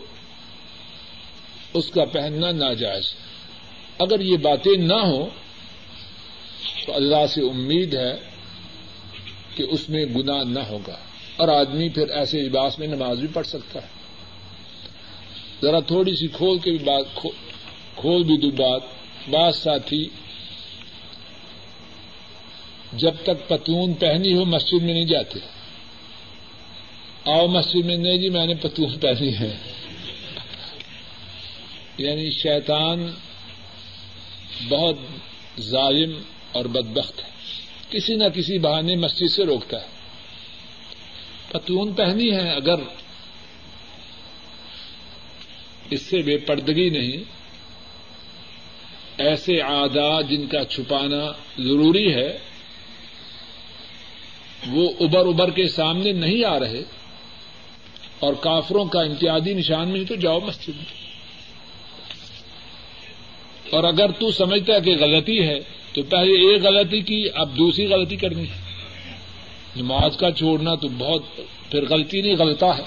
اس 1.74 1.90
کا 1.90 2.04
پہننا 2.04 2.50
ناجائز 2.50 3.04
ہے۔ 3.04 3.20
اگر 3.98 4.20
یہ 4.20 4.36
باتیں 4.36 4.76
نہ 4.76 4.94
ہوں، 4.94 5.26
تو 6.86 6.94
اللہ 6.94 7.26
سے 7.26 7.40
امید 7.40 7.94
ہے 7.94 8.37
کہ 9.58 9.64
اس 9.70 9.88
میں 9.88 10.04
گنا 10.04 10.42
نہ 10.42 10.58
ہوگا۔ 10.58 10.98
اور 11.36 11.48
آدمی 11.48 11.88
پھر 11.88 12.08
ایسے 12.08 12.42
لباس 12.42 12.78
میں 12.78 12.86
نماز 12.86 13.18
بھی 13.18 13.28
پڑھ 13.32 13.46
سکتا 13.46 13.82
ہے۔ 13.82 13.86
ذرا 15.62 15.80
تھوڑی 15.80 16.16
سی 16.16 16.28
کھول 16.28 16.58
کے 16.58 16.70
بھی 16.70 16.78
بات 16.78 17.04
کھول 17.96 18.22
بھی 18.22 18.36
دوں 18.36 18.50
بات۔ 18.50 18.80
بعض 19.30 19.56
ساتھی، 19.56 20.08
جب 22.92 23.14
تک 23.22 23.48
پتون 23.48 23.94
پہنی 23.94 24.34
ہو 24.34 24.44
مسجد 24.44 24.82
میں 24.82 24.94
نہیں 24.94 25.04
جاتے۔ 25.04 25.38
آؤ 27.24 27.46
مسجد 27.46 27.84
میں، 27.84 27.96
نہیں 27.96 28.18
جی 28.18 28.28
میں 28.28 28.46
نے 28.46 28.54
پتون 28.54 28.98
پہنی 28.98 29.34
ہے۔ 29.34 29.56
یعنی 31.98 32.30
شیطان 32.30 33.12
بہت 34.68 34.96
ظالم 35.60 36.18
اور 36.52 36.64
بدبخت 36.64 37.18
ہے۔ 37.24 37.37
کسی 37.90 38.14
نہ 38.14 38.24
کسی 38.24 38.58
بہانے 38.58 38.96
مسجد 38.96 39.26
سے 39.26 39.44
روکتا 39.44 39.82
ہے۔ 39.82 39.86
پتون 41.48 41.92
پہنی 41.92 42.30
ہے 42.30 42.50
اگر 42.50 42.74
اس 45.90 46.02
سے 46.02 46.22
بے 46.22 46.36
پردگی 46.36 46.90
نہیں، 46.90 47.24
ایسے 49.18 49.60
عادات 49.60 50.28
جن 50.28 50.46
کا 50.46 50.64
چھپانا 50.64 51.32
ضروری 51.58 52.14
ہے، 52.14 52.38
وہ 54.66 54.90
ابر 55.00 55.26
ابر 55.26 55.50
کے 55.50 55.68
سامنے 55.68 56.12
نہیں 56.12 56.44
آ 56.44 56.58
رہے 56.58 56.82
اور 58.18 58.34
کافروں 58.34 58.84
کا 58.84 59.00
امتیازی 59.00 59.54
نشان 59.54 59.92
نہیں 59.92 60.04
تو 60.04 60.14
جاؤ 60.14 60.40
مسجد 60.40 60.76
میں۔ 60.76 61.08
اور 63.70 63.84
اگر 63.84 64.10
تو 64.10 64.32
سمجھتا 64.32 64.72
ہے 64.74 64.80
کہ 64.80 64.96
غلطی 64.96 65.48
ہے 65.48 65.60
تو 65.98 66.04
پہلے 66.04 66.32
ایک 66.32 66.62
غلطی 66.62 67.00
کی، 67.00 67.28
اب 67.34 67.58
دوسری 67.58 67.86
غلطی 67.86 68.16
کرنی 68.16 68.48
ہے۔ 68.48 68.74
نماز 69.76 70.16
کا 70.16 70.30
چھوڑنا 70.30 70.74
تو 70.74 70.88
بہت، 70.88 71.22
پھر 71.70 71.88
غلطی 71.88 72.22
نہیں 72.22 72.36
غلطا 72.36 72.78
ہے۔ 72.78 72.82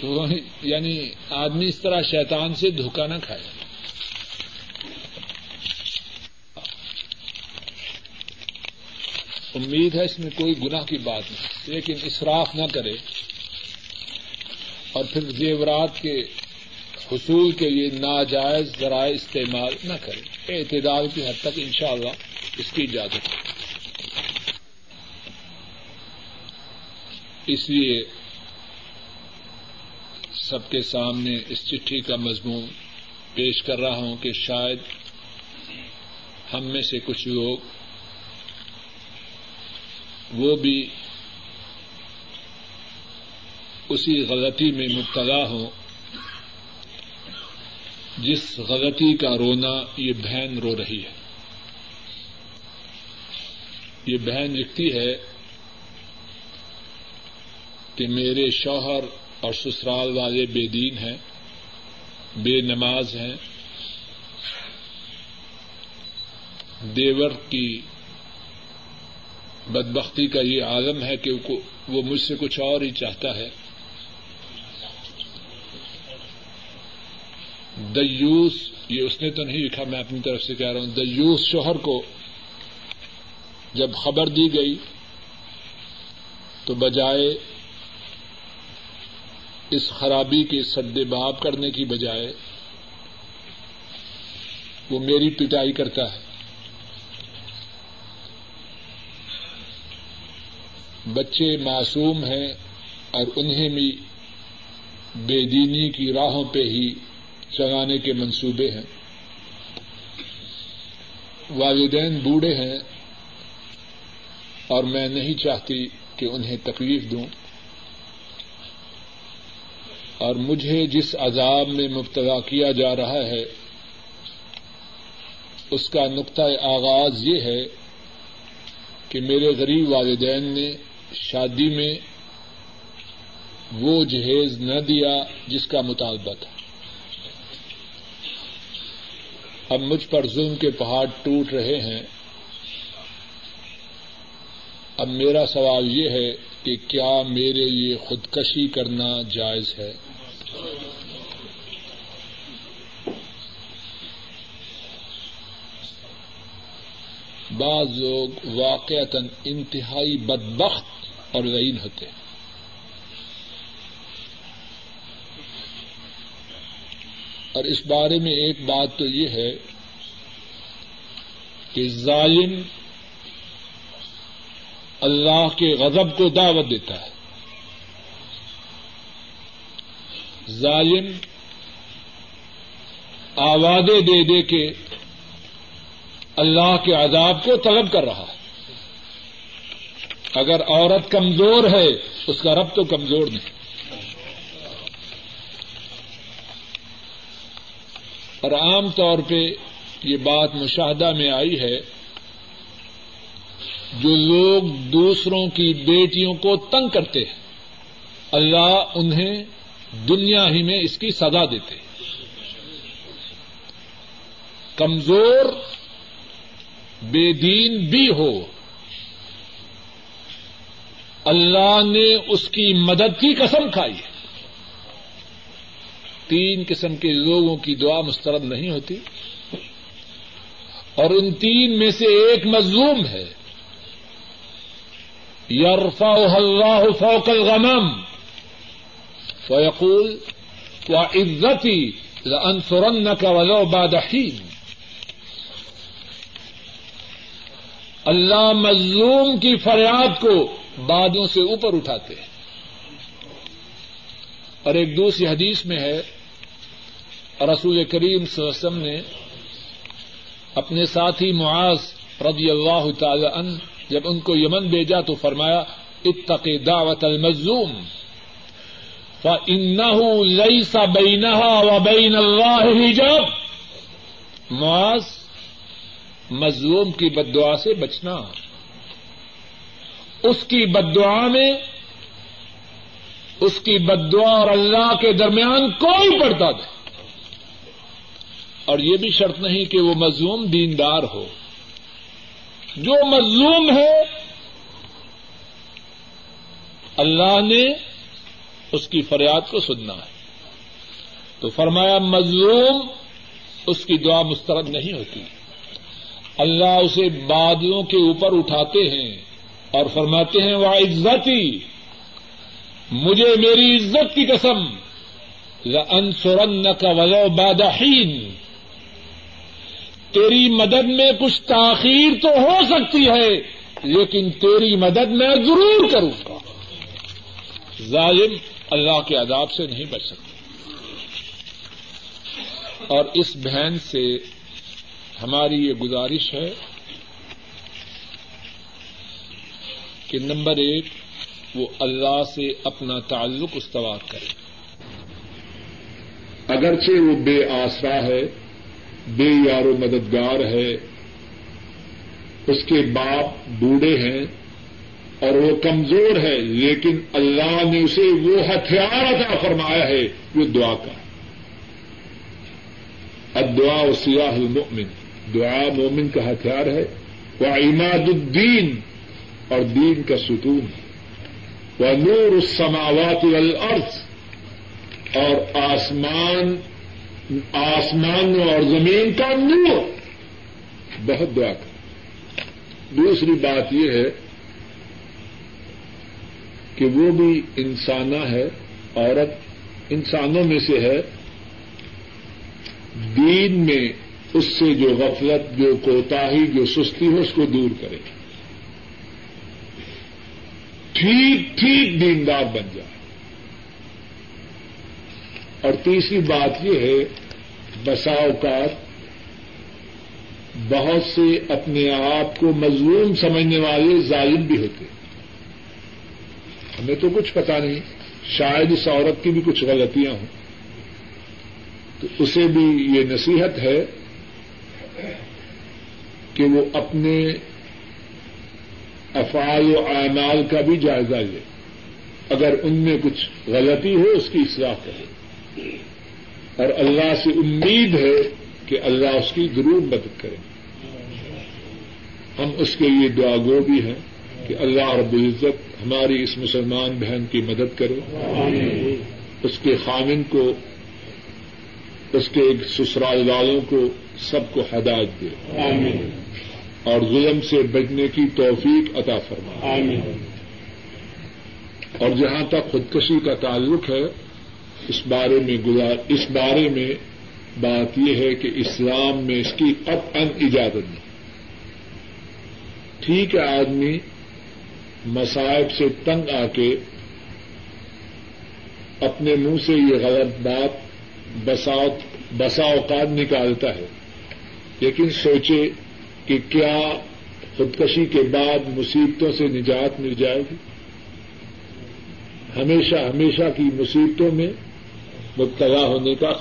تو 0.00 0.26
یعنی 0.62 1.10
آدمی 1.30 1.66
اس 1.66 1.78
طرح 1.78 2.02
شیطان 2.02 2.54
سے 2.54 2.70
دھوکا 2.70 3.06
نہ 3.06 3.14
کھائے۔ 3.22 3.40
امید 9.54 9.94
ہے 9.94 10.04
اس 10.04 10.18
میں 10.18 10.30
کوئی 10.34 10.54
گناہ 10.64 10.82
کی 10.82 10.98
بات 10.98 11.22
نہیں۔ 11.30 11.74
لیکن 11.74 11.94
اسراف 12.02 12.54
نہ 12.54 12.66
کرے۔ 12.72 12.92
اور 14.92 15.04
پھر 15.12 15.20
زیورات 15.30 16.02
کے 16.02 16.22
حصول 17.12 17.52
کے 17.52 17.70
لیے 17.70 17.90
ناجائز 17.90 18.72
ذرائع 18.80 19.14
استعمال 19.14 19.72
نہ 19.84 19.94
کرے۔ 20.00 20.39
اعتدال 20.58 21.08
کی 21.14 21.28
حد 21.28 21.40
تک 21.40 21.48
ان 21.56 21.72
شاء 21.72 21.88
اللہ 21.88 22.08
اس 22.58 22.72
کی 22.72 22.82
اجازت 22.82 23.14
ہے۔ 23.14 23.50
اس 27.46 27.70
لیے 27.70 28.04
سب 30.32 30.70
کے 30.70 30.82
سامنے 30.82 31.38
اس 31.48 31.66
چٹھی 31.66 32.00
کا 32.00 32.16
مضمون 32.16 32.66
پیش 33.34 33.62
کر 33.62 33.78
رہا 33.78 33.96
ہوں 33.96 34.16
کہ 34.16 34.32
شاید 34.32 34.78
ہم 36.52 36.64
میں 36.64 36.82
سے 36.82 36.98
کچھ 36.98 37.28
لوگ 37.28 37.56
وہ 40.34 40.56
بھی 40.56 40.88
اسی 43.88 44.20
غلطی 44.20 44.70
میں 44.72 44.86
مبتلا 44.88 45.48
ہوں۔ 45.48 45.79
جس 48.22 48.58
غلطی 48.58 49.16
کا 49.16 49.38
رونا 49.38 49.82
یہ 49.96 50.12
بہن 50.12 50.58
رو 50.58 50.76
رہی 50.76 51.02
ہے۔ 51.04 51.12
یہ 54.06 54.16
بہن 54.24 54.50
لکھتی 54.50 54.92
ہے 54.92 55.16
کہ 57.96 58.06
میرے 58.06 58.50
شوہر 58.50 59.04
اور 59.40 59.52
سسرال 59.52 60.16
والے 60.16 60.46
بے 60.46 60.66
دین 60.66 60.98
ہیں، 60.98 61.16
بے 62.36 62.60
نماز 62.60 63.16
ہیں۔ 63.16 63.34
دیور 66.96 67.30
کی 67.48 67.80
بدبختی 69.66 70.26
کا 70.26 70.40
یہ 70.40 70.62
عالم 70.62 71.02
ہے 71.02 71.16
کہ 71.16 71.30
وہ 71.88 72.02
مجھ 72.02 72.20
سے 72.20 72.34
کچھ 72.40 72.60
اور 72.60 72.80
ہی 72.80 72.90
چاہتا 72.90 73.36
ہے۔ 73.36 73.50
دیوس 77.80 78.52
یہ 78.88 79.02
اس 79.02 79.22
نے 79.22 79.30
تو 79.30 79.44
نہیں 79.44 79.58
لکھا، 79.58 79.84
میں 79.84 80.00
اپنی 80.00 80.20
طرف 80.20 80.42
سے 80.42 80.54
کہہ 80.54 80.66
رہا 80.66 80.80
ہوں 80.80 80.86
دیوس 80.86 81.40
شوہر 81.44 81.76
کو 81.76 82.02
جب 83.74 83.90
خبر 83.94 84.26
دی 84.26 84.54
گئی، 84.54 84.74
تو 86.64 86.74
بجائے 86.74 87.38
اس 89.70 89.88
خرابی 89.88 90.44
کے 90.44 90.62
سدے 90.62 91.04
باب 91.04 91.40
کرنے 91.40 91.70
کی 91.70 91.84
بجائے، 91.84 92.32
وہ 94.90 94.98
میری 94.98 95.30
پٹائی 95.30 95.72
کرتا 95.72 96.12
ہے۔ 96.12 96.18
بچے 101.06 101.56
معصوم 101.56 102.24
ہیں 102.24 102.48
اور 103.10 103.26
انہیں 103.36 103.68
بھی 103.68 103.96
بے 105.16 105.42
دینی 105.42 105.90
کی 105.90 106.12
راہوں 106.12 106.44
پہ 106.44 106.62
ہی 106.62 106.94
چلانے 107.52 107.98
کے 107.98 108.12
منصوبے 108.12 108.70
ہیں۔ 108.70 108.82
والدین 111.50 112.18
بوڑھے 112.18 112.54
ہیں 112.54 112.78
اور 114.66 114.84
میں 114.84 115.08
نہیں 115.08 115.34
چاہتی 115.34 115.86
کہ 116.16 116.24
انہیں 116.24 116.56
تکلیف 116.64 117.10
دوں۔ 117.10 117.26
اور 120.18 120.34
مجھے 120.34 120.86
جس 120.86 121.16
عذاب 121.18 121.68
میں 121.68 121.88
مبتلا 121.88 122.40
کیا 122.40 122.72
جا 122.72 122.96
رہا 122.96 123.22
ہے، 123.26 123.44
اس 125.70 125.90
کا 125.90 126.06
نقطۂ 126.06 126.42
آغاز 126.62 127.26
یہ 127.26 127.40
ہے 127.40 127.64
کہ 129.08 129.20
میرے 129.20 129.52
غریب 129.58 129.88
والدین 129.88 130.44
نے 130.44 130.72
شادی 131.12 131.76
میں 131.76 131.94
وہ 133.72 134.04
جہیز 134.04 134.58
نہ 134.60 134.80
دیا 134.80 135.24
جس 135.48 135.66
کا 135.66 135.80
مطالبہ 135.80 136.34
تھا۔ 136.40 136.59
اب 139.70 139.80
مجھ 139.80 140.08
پر 140.08 140.26
ظلم 140.26 140.54
کے 140.56 140.70
پہاڑ 140.70 141.06
ٹوٹ 141.22 141.52
رہے 141.52 141.80
ہیں۔ 141.80 142.02
اب 144.96 145.08
میرا 145.08 145.46
سوال 145.46 145.96
یہ 145.96 146.10
ہے 146.10 146.32
کہ 146.62 146.76
کیا 146.88 147.22
میرے 147.28 147.64
لیے 147.64 147.96
خودکشی 147.96 148.68
کرنا 148.68 149.22
جائز 149.22 149.74
ہے؟ 149.78 149.92
بعض 157.50 157.98
لوگ 157.98 158.28
واقعتا 158.44 159.18
انتہائی 159.44 160.16
بدبخت 160.16 160.84
اور 161.32 161.44
لعین 161.44 161.78
ہوتے 161.78 162.06
ہیں۔ 162.06 162.29
اور 167.52 167.64
اس 167.64 167.86
بارے 167.86 168.18
میں 168.18 168.32
ایک 168.32 168.64
بات 168.64 168.98
تو 168.98 169.06
یہ 169.06 169.28
ہے 169.28 169.52
کہ 171.72 171.88
ظالم 171.88 172.62
اللہ 175.00 175.46
کے 175.56 175.74
غضب 175.74 176.16
کو 176.16 176.28
دعوت 176.28 176.70
دیتا 176.70 177.02
ہے۔ 177.02 177.08
ظالم 180.50 181.12
آوازیں 183.36 184.00
دے 184.00 184.24
دے 184.24 184.42
کے 184.42 184.72
اللہ 186.36 186.76
کے 186.84 186.92
عذاب 186.92 187.44
کو 187.44 187.56
طلب 187.56 187.92
کر 187.92 188.04
رہا 188.04 188.24
ہے۔ 188.28 188.40
اگر 190.34 190.60
عورت 190.62 191.10
کمزور 191.10 191.64
ہے، 191.64 191.86
اس 192.26 192.40
کا 192.42 192.54
رب 192.54 192.74
تو 192.74 192.84
کمزور 192.84 193.26
نہیں۔ 193.26 193.59
اور 198.40 198.52
عام 198.52 198.90
طور 198.90 199.18
پہ 199.28 199.40
یہ 200.02 200.16
بات 200.16 200.54
مشاہدہ 200.54 201.12
میں 201.12 201.30
آئی 201.30 201.60
ہے، 201.60 201.76
جو 203.94 204.16
لوگ 204.16 204.68
دوسروں 204.92 205.46
کی 205.46 205.72
بیٹیوں 205.74 206.34
کو 206.34 206.56
تنگ 206.70 206.88
کرتے 206.88 207.20
ہیں، 207.20 207.38
اللہ 208.32 208.92
انہیں 208.94 209.44
دنیا 210.08 210.44
ہی 210.48 210.62
میں 210.62 210.78
اس 210.80 210.98
کی 210.98 211.10
سزا 211.10 211.44
دیتے 211.44 211.74
کمزور 214.76 215.52
بے 217.02 217.32
دین 217.32 217.76
بھی 217.86 218.08
ہو، 218.08 218.30
اللہ 221.24 221.80
نے 221.86 222.14
اس 222.32 222.48
کی 222.48 222.72
مدد 222.74 223.20
کی 223.20 223.34
قسم 223.34 223.70
کھائی 223.70 223.92
ہے۔ 223.92 224.09
تین 226.30 226.62
قسم 226.68 226.96
کے 226.96 227.12
لوگوں 227.12 227.56
کی 227.56 227.74
دعا 227.74 228.00
مسترد 228.00 228.44
نہیں 228.44 228.70
ہوتی 228.70 228.96
اور 230.94 231.10
ان 231.10 231.34
تین 231.34 231.78
میں 231.78 231.90
سے 231.90 232.04
ایک 232.04 232.46
مظلوم 232.46 233.06
ہے۔ 233.06 233.24
یارفا 235.48 236.10
اللہ 236.10 236.92
فوق 236.98 237.28
الغمم 237.28 238.00
فیقول 239.46 240.18
و 240.88 240.96
عزتی 240.96 241.90
انسرن 242.24 243.04
کا 243.20 243.30
ولو 243.30 243.64
بادحین 243.64 244.36
اللہ 248.04 248.52
مظلوم 248.52 249.36
کی 249.36 249.56
فریاد 249.56 250.20
کو 250.20 250.56
بادوں 250.86 251.26
سے 251.26 251.40
اوپر 251.40 251.74
اٹھاتے 251.74 252.14
ہیں۔ 252.14 252.26
اور 254.62 254.74
ایک 254.74 254.96
دوسری 254.96 255.26
حدیث 255.26 255.64
میں 255.64 255.78
ہے 255.80 256.19
رسول 257.40 257.84
کریم 257.84 258.26
صلی 258.26 258.44
اللہ 258.44 258.48
علیہ 258.48 258.48
وسلم 258.48 258.78
نے 258.78 259.00
اپنے 260.54 260.84
ساتھی 260.84 261.32
معاذ 261.32 261.78
رضی 262.20 262.50
اللہ 262.50 262.92
تعالی 262.98 263.26
عنہ 263.34 263.52
جب 263.88 264.00
ان 264.04 264.20
کو 264.20 264.36
یمن 264.36 264.66
بھیجا 264.66 265.00
تو 265.00 265.14
فرمایا، 265.14 265.64
اتق 266.04 266.48
دعوت 266.66 267.04
المظلوم، 267.04 267.72
فإنه 269.22 270.12
ليس 270.24 270.76
بينها 270.76 271.62
وبين 271.62 272.16
الله 272.16 272.88
حجاب۔ 272.88 273.22
معاذ، 274.50 275.02
مظلوم 276.30 276.90
کی 276.90 277.10
بد 277.10 277.34
دعا 277.34 277.56
سے 277.56 277.74
بچنا۔ 277.74 278.16
اس 280.22 280.42
کی 280.42 280.66
بد 280.66 280.94
دعا 280.94 281.28
میں، 281.28 281.52
اس 283.40 283.60
کی 283.60 283.78
بد 283.78 284.12
دعا 284.12 284.30
اور 284.30 284.50
اللہ 284.50 284.94
کے 285.00 285.12
درمیان 285.12 285.70
کوئی 285.70 286.20
پردہ 286.20 286.44
نہیں۔ 286.44 286.79
اور 288.70 288.78
یہ 288.78 288.96
بھی 288.96 289.10
شرط 289.10 289.38
نہیں 289.38 289.64
کہ 289.64 289.78
وہ 289.78 289.94
مظلوم 289.94 290.44
دیندار 290.44 291.02
ہو۔ 291.02 291.26
جو 292.76 293.06
مظلوم 293.06 293.70
ہے، 293.78 294.02
اللہ 296.96 297.40
نے 297.40 297.74
اس 298.72 298.88
کی 298.88 299.02
فریاد 299.02 299.40
کو 299.50 299.60
سننا 299.60 299.92
ہے۔ 299.92 300.10
تو 301.40 301.48
فرمایا، 301.48 301.98
مظلوم 301.98 302.80
اس 303.66 303.84
کی 303.84 303.98
دعا 303.98 304.22
مسترد 304.22 304.68
نہیں 304.68 304.92
ہوتی۔ 304.92 305.20
اللہ 306.38 306.78
اسے 306.84 307.08
بادلوں 307.08 307.82
کے 307.82 307.96
اوپر 307.96 308.38
اٹھاتے 308.38 308.90
ہیں 308.90 309.18
اور 309.70 309.86
فرماتے 309.94 310.42
ہیں 310.42 310.54
وہ 310.54 310.66
عزتی، 310.66 311.58
مجھے 312.90 313.28
میری 313.38 313.76
عزت 313.76 314.14
کی 314.14 314.26
قسم 314.26 314.76
انسورن 315.88 316.62
کا 316.62 316.90
وزو 316.90 317.28
بادہین 317.28 318.34
تیری 320.12 320.50
مدد 320.50 320.84
میں 320.84 321.12
کچھ 321.20 321.42
تاخیر 321.42 322.10
تو 322.22 322.28
ہو 322.28 322.58
سکتی 322.68 323.08
ہے، 323.08 323.28
لیکن 323.82 324.30
تیری 324.30 324.76
مدد 324.76 325.06
میں 325.08 325.36
ضرور 325.44 325.88
کروں 325.90 326.10
گا۔ 326.10 326.38
ظالم 327.82 328.34
اللہ 328.70 329.00
کے 329.08 329.16
عذاب 329.16 329.52
سے 329.52 329.66
نہیں 329.66 329.84
بچ 329.84 330.02
سکتا۔ 330.02 330.30
اور 332.86 333.04
اس 333.14 333.36
بہن 333.36 333.78
سے 333.78 334.18
ہماری 335.22 335.54
یہ 335.54 335.72
گزارش 335.72 336.34
ہے 336.34 336.54
کہ 340.06 340.18
نمبر 340.18 340.52
ایک، 340.52 340.84
وہ 341.54 341.66
اللہ 341.80 342.22
سے 342.34 342.52
اپنا 342.64 342.98
تعلق 342.98 343.50
استوار 343.54 343.98
کرے۔ 344.08 344.40
اگرچہ 346.48 346.90
وہ 346.90 347.16
بے 347.16 347.50
آسرا 347.50 348.02
ہے 348.02 348.39
بے 349.08 349.50
یار 349.50 349.64
و 349.64 349.76
مددگار 349.80 350.40
ہے، 350.40 350.72
اس 352.46 352.64
کے 352.66 352.80
باپ 352.92 353.24
بوڑھے 353.48 353.98
ہیں 353.98 354.24
اور 355.20 355.32
وہ 355.32 355.56
کمزور 355.56 356.16
ہے، 356.16 356.38
لیکن 356.38 356.98
اللہ 357.12 357.70
نے 357.72 357.80
اسے 357.80 358.00
وہ 358.00 358.54
ہتھیار 358.54 359.14
عطا 359.14 359.36
فرمایا 359.36 359.86
ہے 359.86 360.04
جو 360.34 360.44
دعا 360.44 360.74
کا۔ 360.74 360.92
اب 363.34 363.58
دعا 363.58 363.82
و 363.82 363.92
سیاح 363.92 364.32
المؤمن۔ 364.32 364.84
دعا 365.34 365.62
مومن 365.74 366.08
کا 366.08 366.30
ہتھیار 366.30 366.66
ہے۔ 366.66 366.84
وہ 367.40 367.46
اماد 367.46 368.08
الدین 368.08 368.80
اور 369.48 369.60
دین 369.60 370.02
کا 370.02 370.16
ستون۔ 370.16 370.60
وہ 371.78 371.86
نور 371.86 372.32
السماوات 372.32 373.24
والارض 373.24 373.96
اور 375.16 375.56
آسمان 375.56 376.56
آسمان 377.52 378.40
اور 378.40 378.62
زمین 378.62 379.12
کا 379.12 379.28
نور۔ 379.28 379.90
بہت 381.06 381.36
دعا۔ 381.36 381.52
کر 381.52 381.70
دوسری 382.96 383.32
بات 383.32 383.72
یہ 383.72 383.90
ہے 383.90 384.04
کہ 386.76 386.84
وہ 386.84 387.10
بھی 387.10 387.42
انسانہ 387.56 388.16
ہے، 388.16 388.42
عورت 388.96 389.30
انسانوں 389.90 390.44
میں 390.44 390.58
سے 390.58 390.80
ہے۔ 390.80 391.02
دین 393.16 393.52
میں 393.52 393.88
اس 394.34 394.44
سے 394.44 394.74
جو 394.74 394.90
غفلت، 394.90 395.58
جو 395.58 395.76
کوتاہی، 395.82 396.46
جو 396.46 396.66
سستی 396.66 397.06
ہو، 397.06 397.16
اس 397.16 397.32
کو 397.34 397.46
دور 397.46 397.70
کرے۔ 397.80 397.96
ٹھیک 400.92 401.58
ٹھیک 401.58 402.00
دیندار 402.00 402.42
بن 402.42 402.68
جائے۔ 402.74 403.00
اور 405.60 405.72
تیسری 405.72 406.18
بات 406.18 406.64
یہ 406.64 406.78
ہے 406.78 407.19
بسا 407.84 408.10
اوقات 408.10 408.90
بہت 410.68 411.02
سے 411.14 411.52
اپنے 411.52 411.90
آپ 411.90 412.40
کو 412.40 412.52
مظلوم 412.52 413.14
سمجھنے 413.14 413.58
والے 413.58 414.02
ظالم 414.02 414.42
بھی 414.42 414.56
ہوتے 414.56 414.84
ہمیں 416.78 416.94
تو 416.94 417.08
کچھ 417.10 417.32
پتا 417.34 417.58
نہیں، 417.58 417.80
شاید 418.24 418.72
اس 418.72 418.88
عورت 418.88 419.24
کی 419.24 419.30
بھی 419.30 419.40
کچھ 419.44 419.64
غلطیاں 419.64 420.12
ہوں۔ 420.12 420.26
تو 422.00 422.06
اسے 422.18 422.40
بھی 422.40 422.98
یہ 422.98 423.04
نصیحت 423.04 423.58
ہے 423.58 423.84
کہ 426.34 426.44
وہ 426.44 426.64
اپنے 426.72 427.26
افعال 429.14 429.76
و 429.76 429.86
اعمال 429.86 430.42
کا 430.50 430.60
بھی 430.60 430.76
جائزہ 430.76 431.16
لے۔ 431.16 431.38
اگر 432.30 432.54
ان 432.62 432.72
میں 432.72 432.98
کچھ 433.02 433.50
غلطی 433.50 433.94
ہو، 433.94 434.04
اس 434.08 434.28
کی 434.32 434.38
اصلاح 434.38 434.74
کرے۔ 434.84 435.04
اور 436.60 436.68
اللہ 436.76 437.14
سے 437.14 437.30
امید 437.30 437.94
ہے 437.94 438.30
کہ 438.66 438.78
اللہ 438.82 439.08
اس 439.08 439.32
کی 439.32 439.48
ضرور 439.56 439.80
مدد 439.80 440.20
کرے۔ 440.20 440.36
ہم 442.38 442.50
اس 442.58 442.76
کے 442.76 442.88
لیے 442.88 443.08
دعا 443.08 443.36
گو 443.36 443.60
بھی 443.60 443.82
ہیں 443.84 443.94
کہ 444.48 444.54
اللہ 444.60 444.90
رب 444.90 445.12
العزت 445.12 445.82
ہماری 445.82 446.22
اس 446.22 446.38
مسلمان 446.38 446.90
بہن 447.00 447.24
کی 447.30 447.40
مدد 447.40 447.78
کرے۔ 447.78 447.94
اس 449.42 449.58
کے 449.62 449.76
خامن 449.84 450.22
کو 450.28 450.52
اس 452.12 452.28
کے 452.28 452.40
سسرال 452.68 453.30
والوں 453.30 453.60
کو 453.68 453.88
سب 454.18 454.40
کو 454.52 454.60
ہدایت 454.60 455.20
دے۔ 455.20 455.26
آمین۔ 455.62 456.10
اور 456.82 457.00
ظلم 457.00 457.40
سے 457.40 457.62
بچنے 457.62 458.08
کی 458.14 458.22
توفیق 458.36 458.98
عطا 458.98 459.18
فرما۔ 459.28 459.74
آمین۔ 459.74 460.00
اور 461.98 462.10
جہاں 462.10 462.46
تک 462.48 462.70
خودکشی 462.70 463.20
کا 463.24 463.34
تعلق 463.34 463.90
ہے 463.90 464.29
اس 464.88 465.00
بارے 465.06 465.38
میں 465.46 465.56
گزار، 465.66 465.96
اس 466.08 466.30
بارے 466.30 466.68
میں 466.68 466.88
بات 467.60 467.98
یہ 467.98 468.16
ہے 468.16 468.34
کہ 468.34 468.50
اسلام 468.54 469.18
میں 469.18 469.40
اس 469.40 469.52
کی 469.56 469.72
اب 469.86 469.98
ان 470.14 470.28
اجازت 470.40 470.74
نہیں۔ 470.74 471.08
ٹھیک 473.00 473.34
ہے 473.34 473.40
آدمی 473.40 473.98
مسائب 475.06 475.70
سے 475.70 475.84
تنگ 476.04 476.30
آ 476.30 476.46
کے 476.46 476.74
اپنے 479.00 479.34
منہ 479.36 479.56
سے 479.66 479.72
یہ 479.72 480.06
غلط 480.06 480.40
بات 480.42 481.44
بسا 481.44 482.64
اوقات 482.64 483.10
نکالتا 483.10 483.74
ہے، 483.74 483.86
لیکن 484.80 485.10
سوچے 485.10 485.68
کہ 486.26 486.38
کیا 486.48 486.78
خودکشی 487.56 488.04
کے 488.06 488.22
بعد 488.22 488.68
مصیبتوں 488.78 489.32
سے 489.32 489.46
نجات 489.46 490.00
مل 490.00 490.14
جائے 490.14 490.42
گی؟ 490.50 490.56
ہمیشہ 492.56 492.94
ہمیشہ 492.94 493.48
کی 493.56 493.62
مصیبتوں 493.74 494.30
میں 494.34 494.50
مبتلا 495.38 495.80
ہونے 495.86 496.14
کا 496.14 496.32